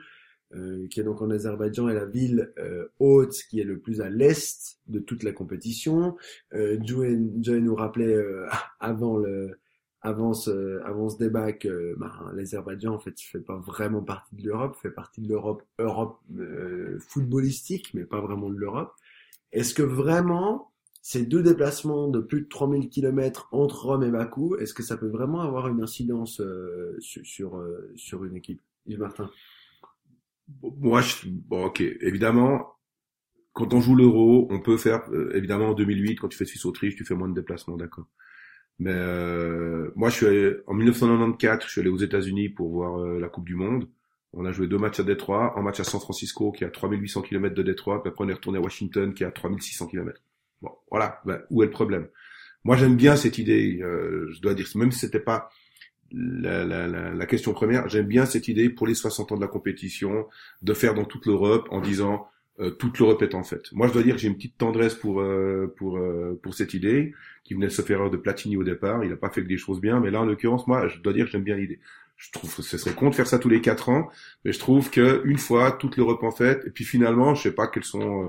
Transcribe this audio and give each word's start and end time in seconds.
euh, 0.54 0.88
qui 0.88 1.00
est 1.00 1.04
donc 1.04 1.22
en 1.22 1.30
Azerbaïdjan, 1.30 1.88
est 1.88 1.94
la 1.94 2.06
ville 2.06 2.52
euh, 2.58 2.88
haute 2.98 3.36
qui 3.48 3.60
est 3.60 3.64
le 3.64 3.78
plus 3.78 4.00
à 4.00 4.10
l'est 4.10 4.78
de 4.88 4.98
toute 4.98 5.22
la 5.22 5.32
compétition. 5.32 6.16
Euh, 6.54 6.78
Joey, 6.82 7.18
Joey 7.40 7.60
nous 7.60 7.74
rappelait 7.74 8.12
euh, 8.12 8.46
avant 8.80 9.16
le 9.16 9.58
avant 10.02 10.32
ce, 10.32 10.80
avant 10.82 11.10
ce 11.10 11.18
débat 11.18 11.52
que 11.52 11.94
bah, 11.98 12.10
l'Azerbaïdjan 12.32 12.94
en 12.94 12.98
fait 12.98 13.20
fait 13.20 13.40
pas 13.40 13.58
vraiment 13.58 14.02
partie 14.02 14.34
de 14.34 14.46
l'Europe, 14.46 14.74
fait 14.80 14.90
partie 14.90 15.20
de 15.20 15.28
l'Europe 15.28 15.62
Europe 15.78 16.18
euh, 16.38 16.98
footballistique, 17.00 17.92
mais 17.92 18.04
pas 18.04 18.20
vraiment 18.20 18.48
de 18.48 18.56
l'Europe. 18.56 18.92
Est-ce 19.52 19.74
que 19.74 19.82
vraiment 19.82 20.72
ces 21.02 21.24
deux 21.24 21.42
déplacements 21.42 22.08
de 22.08 22.20
plus 22.20 22.42
de 22.42 22.48
3000 22.48 22.90
km 22.90 23.48
entre 23.52 23.86
Rome 23.86 24.02
et 24.02 24.10
Bakou, 24.10 24.56
est-ce 24.56 24.74
que 24.74 24.82
ça 24.82 24.96
peut 24.96 25.08
vraiment 25.08 25.40
avoir 25.40 25.68
une 25.68 25.82
incidence 25.82 26.40
euh, 26.40 26.96
sur 27.00 27.56
euh, 27.56 27.90
sur 27.96 28.24
une 28.24 28.36
équipe? 28.36 28.60
Yves 28.86 28.98
Martin 28.98 29.30
Moi, 30.62 31.00
je, 31.00 31.28
bon, 31.28 31.66
ok, 31.66 31.80
évidemment, 31.80 32.66
quand 33.52 33.74
on 33.74 33.80
joue 33.80 33.94
l'euro, 33.96 34.46
on 34.50 34.60
peut 34.60 34.76
faire, 34.76 35.02
euh, 35.12 35.34
évidemment, 35.34 35.70
en 35.70 35.74
2008, 35.74 36.16
quand 36.16 36.28
tu 36.28 36.38
fais 36.38 36.44
Suisse-Autriche, 36.44 36.96
tu 36.96 37.04
fais 37.04 37.14
moins 37.14 37.28
de 37.28 37.34
déplacements, 37.34 37.76
d'accord. 37.76 38.06
Mais 38.78 38.92
euh, 38.94 39.90
moi, 39.96 40.08
je 40.08 40.16
suis 40.16 40.26
allé, 40.26 40.56
en 40.66 40.74
1994, 40.74 41.66
je 41.66 41.70
suis 41.70 41.80
allé 41.80 41.90
aux 41.90 41.98
États-Unis 41.98 42.48
pour 42.48 42.70
voir 42.70 42.98
euh, 43.00 43.20
la 43.20 43.28
Coupe 43.28 43.44
du 43.44 43.54
Monde. 43.54 43.88
On 44.32 44.44
a 44.44 44.52
joué 44.52 44.66
deux 44.68 44.78
matchs 44.78 45.00
à 45.00 45.02
Détroit, 45.02 45.54
un 45.56 45.62
match 45.62 45.80
à 45.80 45.84
San 45.84 46.00
Francisco 46.00 46.52
qui 46.52 46.64
est 46.64 46.66
à 46.66 46.70
3800 46.70 47.22
km 47.22 47.54
de 47.54 47.62
Détroit, 47.62 48.02
puis 48.02 48.10
après 48.10 48.24
on 48.24 48.28
est 48.28 48.34
retourné 48.34 48.58
à 48.58 48.62
Washington 48.62 49.12
qui 49.12 49.24
est 49.24 49.26
à 49.26 49.32
3600 49.32 49.88
km. 49.88 50.20
Bon, 50.62 50.70
voilà, 50.90 51.20
ben, 51.24 51.42
où 51.50 51.62
est 51.62 51.66
le 51.66 51.72
problème? 51.72 52.08
Moi, 52.64 52.76
j'aime 52.76 52.96
bien 52.96 53.16
cette 53.16 53.38
idée. 53.38 53.80
euh, 53.82 54.28
je 54.30 54.40
dois 54.40 54.54
dire, 54.54 54.66
même 54.74 54.92
si 54.92 55.00
c'était 55.00 55.20
pas 55.20 55.50
la, 56.12 56.64
la, 56.64 56.86
la, 56.86 57.14
la 57.14 57.26
question 57.26 57.52
première, 57.52 57.88
j'aime 57.88 58.06
bien 58.06 58.26
cette 58.26 58.48
idée 58.48 58.68
pour 58.68 58.86
les 58.86 58.94
60 58.94 59.32
ans 59.32 59.36
de 59.36 59.40
la 59.40 59.48
compétition 59.48 60.26
de 60.62 60.74
faire 60.74 60.94
dans 60.94 61.04
toute 61.04 61.26
l'Europe 61.26 61.68
en 61.70 61.80
disant 61.80 62.28
euh, 62.60 62.70
toute 62.70 62.98
l'Europe 62.98 63.22
est 63.22 63.34
en 63.34 63.42
fait. 63.42 63.72
Moi, 63.72 63.88
je 63.88 63.92
dois 63.92 64.02
dire 64.02 64.16
que 64.16 64.20
j'ai 64.20 64.28
une 64.28 64.36
petite 64.36 64.58
tendresse 64.58 64.94
pour 64.94 65.20
euh, 65.20 65.72
pour 65.78 65.96
euh, 65.98 66.38
pour 66.42 66.54
cette 66.54 66.74
idée 66.74 67.14
qui 67.44 67.54
venait 67.54 67.66
de 67.68 67.72
se 67.72 67.82
faire 67.82 68.10
de 68.10 68.16
Platini 68.16 68.56
au 68.56 68.64
départ. 68.64 69.04
Il 69.04 69.12
a 69.12 69.16
pas 69.16 69.30
fait 69.30 69.42
que 69.42 69.48
des 69.48 69.56
choses 69.56 69.80
bien, 69.80 70.00
mais 70.00 70.10
là, 70.10 70.20
en 70.20 70.26
l'occurrence, 70.26 70.66
moi, 70.66 70.88
je 70.88 70.98
dois 70.98 71.12
dire 71.12 71.24
que 71.26 71.30
j'aime 71.30 71.44
bien 71.44 71.56
l'idée. 71.56 71.80
Je 72.20 72.30
trouve 72.32 72.54
que 72.54 72.62
ce 72.62 72.76
serait 72.78 72.94
con 72.94 73.08
de 73.10 73.14
faire 73.14 73.26
ça 73.26 73.38
tous 73.38 73.48
les 73.48 73.60
quatre 73.62 73.88
ans, 73.88 74.10
mais 74.44 74.52
je 74.52 74.58
trouve 74.58 74.90
que 74.90 75.22
une 75.24 75.38
fois 75.38 75.72
toute 75.72 75.96
l'Europe 75.96 76.22
en 76.22 76.30
fait, 76.30 76.64
et 76.66 76.70
puis 76.70 76.84
finalement, 76.84 77.34
je 77.34 77.42
sais 77.44 77.52
pas 77.52 77.66
quels 77.66 77.84
sont. 77.84 78.24
euh, 78.24 78.28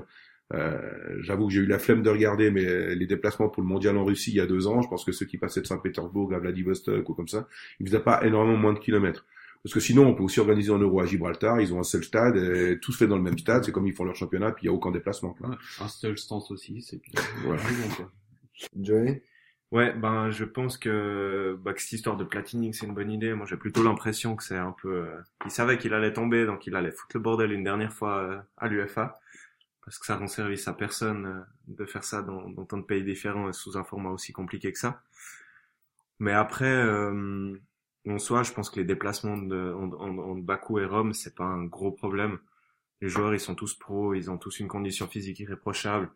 euh, 0.54 1.16
J'avoue 1.20 1.46
que 1.48 1.52
j'ai 1.52 1.60
eu 1.60 1.66
la 1.66 1.78
flemme 1.78 2.02
de 2.02 2.10
regarder, 2.10 2.50
mais 2.50 2.94
les 2.94 3.06
déplacements 3.06 3.48
pour 3.50 3.62
le 3.62 3.68
mondial 3.68 3.96
en 3.98 4.04
Russie 4.04 4.30
il 4.32 4.36
y 4.36 4.40
a 4.40 4.46
deux 4.46 4.66
ans, 4.66 4.80
je 4.82 4.88
pense 4.88 5.04
que 5.04 5.12
ceux 5.12 5.26
qui 5.26 5.36
passaient 5.38 5.60
de 5.60 5.66
Saint-Pétersbourg 5.66 6.32
à 6.34 6.38
Vladivostok 6.38 7.08
ou 7.08 7.14
comme 7.14 7.28
ça, 7.28 7.46
ils 7.80 7.86
faisaient 7.86 8.00
pas 8.02 8.24
énormément 8.24 8.56
moins 8.58 8.72
de 8.72 8.78
kilomètres. 8.78 9.26
Parce 9.62 9.74
que 9.74 9.80
sinon, 9.80 10.06
on 10.08 10.14
peut 10.14 10.24
aussi 10.24 10.40
organiser 10.40 10.72
un 10.72 10.78
euro 10.78 11.00
à 11.00 11.06
Gibraltar, 11.06 11.60
ils 11.60 11.72
ont 11.72 11.78
un 11.78 11.84
seul 11.84 12.02
stade, 12.02 12.36
et 12.36 12.78
tout 12.80 12.90
se 12.92 12.96
fait 12.98 13.06
dans 13.06 13.16
le 13.16 13.22
même 13.22 13.38
stade, 13.38 13.64
c'est 13.64 13.70
comme 13.72 13.86
ils 13.86 13.92
font 13.94 14.04
leur 14.04 14.16
championnat, 14.16 14.50
puis 14.52 14.64
il 14.64 14.66
y 14.66 14.70
a 14.70 14.72
aucun 14.72 14.90
déplacement. 14.90 15.34
quoi. 15.34 15.50
Ouais, 15.50 15.56
un 15.80 15.88
seul 15.88 16.18
stance 16.18 16.50
aussi, 16.50 16.82
c'est 16.82 17.00
Voilà. 17.44 17.62
Joey? 18.80 19.22
Ouais, 19.72 19.92
ben 19.94 20.30
je 20.30 20.44
pense 20.44 20.78
que, 20.78 21.56
bah, 21.62 21.72
que 21.72 21.80
cette 21.82 21.92
histoire 21.92 22.16
de 22.18 22.24
Platini, 22.24 22.74
c'est 22.74 22.86
une 22.86 22.94
bonne 22.94 23.10
idée. 23.10 23.32
Moi, 23.34 23.46
j'ai 23.46 23.56
plutôt 23.56 23.82
l'impression 23.82 24.36
que 24.36 24.44
c'est 24.44 24.56
un 24.58 24.72
peu. 24.72 24.88
euh, 25.08 25.20
il 25.46 25.50
savait 25.50 25.78
qu'il 25.78 25.94
allait 25.94 26.12
tomber, 26.12 26.46
donc 26.46 26.66
il 26.66 26.76
allait 26.76 26.92
foutre 26.92 27.16
le 27.16 27.20
bordel 27.22 27.52
une 27.52 27.64
dernière 27.64 27.92
fois 27.92 28.18
euh, 28.18 28.38
à 28.58 28.68
l'UFA, 28.68 29.18
parce 29.84 29.98
que 29.98 30.06
ça 30.06 30.16
rend 30.16 30.28
service 30.28 30.68
à 30.68 30.74
personne 30.74 31.26
euh, 31.26 31.40
de 31.68 31.86
faire 31.86 32.04
ça 32.04 32.22
dans, 32.22 32.50
dans 32.50 32.66
tant 32.66 32.78
de 32.78 32.84
pays 32.84 33.04
différents 33.04 33.48
et 33.50 33.54
sous 33.54 33.78
un 33.78 33.84
format 33.84 34.10
aussi 34.10 34.32
compliqué 34.34 34.72
que 34.72 34.78
ça. 34.78 35.02
Mais 36.18 36.32
après, 36.32 36.64
euh, 36.72 37.56
en 38.08 38.18
soi, 38.18 38.42
je 38.42 38.52
pense 38.52 38.70
que 38.70 38.80
les 38.80 38.86
déplacements 38.86 39.36
de, 39.36 39.72
en, 39.74 39.90
en, 39.92 40.18
entre 40.18 40.42
Bakou 40.42 40.78
et 40.78 40.86
Rome, 40.86 41.12
c'est 41.12 41.34
pas 41.34 41.44
un 41.44 41.64
gros 41.64 41.92
problème. 41.92 42.38
Les 43.02 43.08
joueurs, 43.10 43.34
ils 43.34 43.40
sont 43.40 43.54
tous 43.56 43.74
pros, 43.74 44.14
ils 44.14 44.30
ont 44.30 44.38
tous 44.38 44.60
une 44.60 44.68
condition 44.68 45.08
physique 45.08 45.40
irréprochable. 45.40 46.10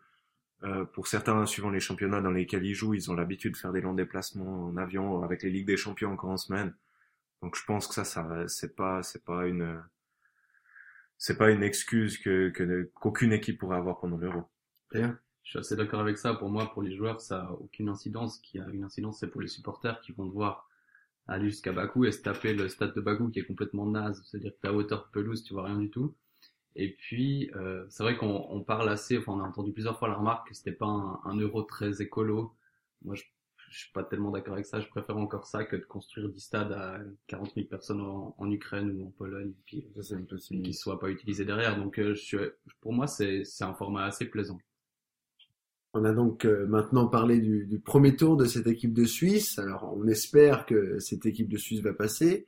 Euh, 0.64 0.84
pour 0.84 1.06
certains, 1.06 1.44
suivant 1.46 1.70
les 1.70 1.80
championnats 1.80 2.20
dans 2.20 2.30
lesquels 2.30 2.64
ils 2.64 2.74
jouent, 2.74 2.94
ils 2.94 3.10
ont 3.10 3.14
l'habitude 3.14 3.52
de 3.52 3.56
faire 3.58 3.72
des 3.72 3.80
longs 3.80 3.94
déplacements 3.94 4.66
en 4.66 4.76
avion 4.76 5.22
avec 5.22 5.42
les 5.42 5.50
ligues 5.50 5.66
des 5.66 5.76
champions 5.76 6.12
encore 6.12 6.30
en 6.30 6.36
semaine. 6.36 6.74
Donc 7.42 7.56
je 7.56 7.64
pense 7.64 7.86
que 7.86 7.94
ça, 7.94 8.04
ça, 8.04 8.48
c'est 8.48 8.74
pas, 8.74 9.02
c'est 9.02 9.24
pas 9.24 9.46
une, 9.46 9.82
c'est 11.18 11.36
pas 11.36 11.50
une 11.50 11.62
excuse 11.62 12.18
que, 12.18 12.48
qu'aucune 12.94 13.32
équipe 13.32 13.58
pourrait 13.58 13.76
avoir 13.76 14.00
pendant 14.00 14.16
l'Euro. 14.16 14.44
Pierre 14.90 15.18
Je 15.42 15.50
suis 15.50 15.58
assez 15.58 15.76
d'accord 15.76 16.00
avec 16.00 16.18
ça. 16.18 16.34
Pour 16.34 16.48
moi, 16.48 16.72
pour 16.72 16.82
les 16.82 16.94
joueurs, 16.96 17.20
ça 17.20 17.44
a 17.44 17.50
aucune 17.52 17.88
incidence. 17.88 18.36
Ce 18.36 18.42
qui 18.42 18.58
a 18.58 18.66
une 18.68 18.84
incidence, 18.84 19.20
c'est 19.20 19.28
pour 19.28 19.40
les 19.40 19.48
supporters 19.48 20.00
qui 20.00 20.12
vont 20.12 20.26
devoir 20.26 20.68
aller 21.28 21.48
jusqu'à 21.48 21.72
Bakou 21.72 22.04
et 22.04 22.12
se 22.12 22.22
taper 22.22 22.54
le 22.54 22.68
stade 22.68 22.94
de 22.94 23.00
Bakou 23.00 23.28
qui 23.30 23.40
est 23.40 23.46
complètement 23.46 23.86
naze. 23.86 24.22
C'est-à-dire 24.24 24.52
que 24.52 24.60
ta 24.60 24.72
hauteur 24.72 25.10
pelouse, 25.10 25.42
tu 25.42 25.54
vois 25.54 25.64
rien 25.64 25.78
du 25.78 25.90
tout. 25.90 26.14
Et 26.76 26.92
puis, 26.94 27.50
euh, 27.56 27.86
c'est 27.88 28.02
vrai 28.02 28.16
qu'on 28.16 28.46
on 28.50 28.62
parle 28.62 28.88
assez, 28.90 29.18
enfin, 29.18 29.32
on 29.32 29.40
a 29.40 29.48
entendu 29.48 29.72
plusieurs 29.72 29.98
fois 29.98 30.08
la 30.08 30.14
remarque 30.14 30.48
que 30.48 30.54
c'était 30.54 30.72
pas 30.72 30.86
un, 30.86 31.20
un 31.24 31.36
euro 31.36 31.62
très 31.62 32.02
écolo. 32.02 32.54
Moi, 33.02 33.14
je, 33.14 33.24
je 33.70 33.78
suis 33.78 33.92
pas 33.92 34.04
tellement 34.04 34.30
d'accord 34.30 34.54
avec 34.54 34.66
ça. 34.66 34.80
Je 34.80 34.88
préfère 34.88 35.16
encore 35.16 35.46
ça 35.46 35.64
que 35.64 35.76
de 35.76 35.84
construire 35.84 36.28
des 36.28 36.38
stades 36.38 36.72
à 36.72 36.98
40 37.28 37.54
000 37.54 37.66
personnes 37.66 38.02
en, 38.02 38.34
en 38.36 38.50
Ukraine 38.50 38.90
ou 38.90 39.06
en 39.06 39.10
Pologne, 39.10 39.50
et 39.50 39.62
puis 39.64 39.86
Ça, 39.96 40.02
c'est 40.02 40.14
impossible. 40.14 40.62
qui 40.62 40.74
soient 40.74 41.00
pas 41.00 41.08
utilisés 41.08 41.44
derrière. 41.46 41.76
Donc, 41.76 41.98
euh, 41.98 42.14
je 42.14 42.22
suis, 42.22 42.38
pour 42.80 42.92
moi, 42.92 43.06
c'est 43.06 43.44
c'est 43.44 43.64
un 43.64 43.74
format 43.74 44.04
assez 44.04 44.26
plaisant. 44.26 44.58
On 45.94 46.04
a 46.04 46.12
donc 46.12 46.44
euh, 46.44 46.66
maintenant 46.66 47.06
parlé 47.06 47.40
du, 47.40 47.64
du 47.64 47.78
premier 47.78 48.16
tour 48.16 48.36
de 48.36 48.44
cette 48.44 48.66
équipe 48.66 48.92
de 48.92 49.06
Suisse. 49.06 49.58
Alors, 49.58 49.94
on 49.96 50.06
espère 50.08 50.66
que 50.66 50.98
cette 50.98 51.24
équipe 51.24 51.48
de 51.48 51.56
Suisse 51.56 51.80
va 51.80 51.94
passer. 51.94 52.46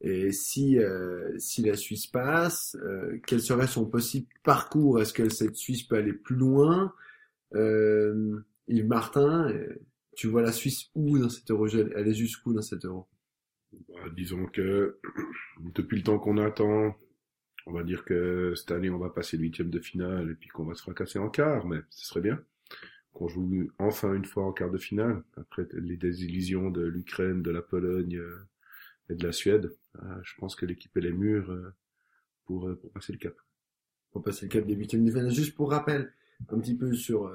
Et 0.00 0.32
si 0.32 0.78
euh, 0.78 1.38
si 1.38 1.62
la 1.62 1.76
Suisse 1.76 2.06
passe, 2.06 2.76
euh, 2.82 3.18
quel 3.26 3.40
serait 3.40 3.66
son 3.66 3.86
possible 3.86 4.26
parcours? 4.42 5.00
Est-ce 5.00 5.12
que 5.12 5.28
cette 5.28 5.56
Suisse 5.56 5.82
peut 5.82 5.96
aller 5.96 6.14
plus 6.14 6.36
loin? 6.36 6.94
Euh, 7.54 8.40
Yves 8.68 8.86
Martin, 8.86 9.50
euh, 9.50 9.74
tu 10.16 10.28
vois 10.28 10.42
la 10.42 10.52
Suisse 10.52 10.90
où 10.94 11.18
dans 11.18 11.28
cet 11.28 11.50
euro? 11.50 11.66
Elle 11.68 12.08
est 12.08 12.14
jusqu'où 12.14 12.54
dans 12.54 12.62
cet 12.62 12.84
euro? 12.84 13.06
Bah, 13.88 14.08
disons 14.16 14.46
que 14.46 14.98
depuis 15.74 15.98
le 15.98 16.02
temps 16.02 16.18
qu'on 16.18 16.38
attend, 16.38 16.96
on 17.66 17.72
va 17.72 17.82
dire 17.82 18.04
que 18.04 18.54
cette 18.56 18.70
année 18.72 18.90
on 18.90 18.98
va 18.98 19.10
passer 19.10 19.36
le 19.36 19.42
huitième 19.42 19.70
de 19.70 19.80
finale 19.80 20.30
et 20.30 20.34
puis 20.34 20.48
qu'on 20.48 20.64
va 20.64 20.74
se 20.74 20.82
fracasser 20.82 21.18
en 21.18 21.28
quart, 21.28 21.66
mais 21.66 21.78
ce 21.90 22.06
serait 22.06 22.22
bien 22.22 22.42
qu'on 23.12 23.28
joue 23.28 23.70
enfin 23.78 24.14
une 24.14 24.24
fois 24.24 24.44
en 24.44 24.52
quart 24.52 24.70
de 24.70 24.78
finale 24.78 25.22
après 25.36 25.66
les 25.72 25.96
désillusions 25.96 26.70
de 26.70 26.82
l'Ukraine, 26.82 27.42
de 27.42 27.50
la 27.50 27.62
Pologne 27.62 28.16
euh, 28.16 28.38
et 29.10 29.14
de 29.14 29.26
la 29.26 29.32
Suède. 29.32 29.72
Euh, 30.02 30.14
je 30.22 30.34
pense 30.38 30.56
que 30.56 30.66
l'équipe 30.66 30.96
est 30.96 31.10
mûre 31.10 31.50
euh, 31.50 31.74
pour, 32.44 32.68
euh, 32.68 32.76
pour 32.76 32.90
passer 32.90 33.12
le 33.12 33.18
cap. 33.18 33.34
pour 34.12 34.22
passer 34.22 34.46
le 34.46 34.50
cap 34.50 34.66
des 34.66 34.74
huitièmes 34.74 35.04
de 35.04 35.10
finale. 35.10 35.30
Juste 35.30 35.54
pour 35.54 35.70
rappel, 35.70 36.12
un 36.48 36.58
petit 36.58 36.76
peu 36.76 36.94
sur 36.94 37.30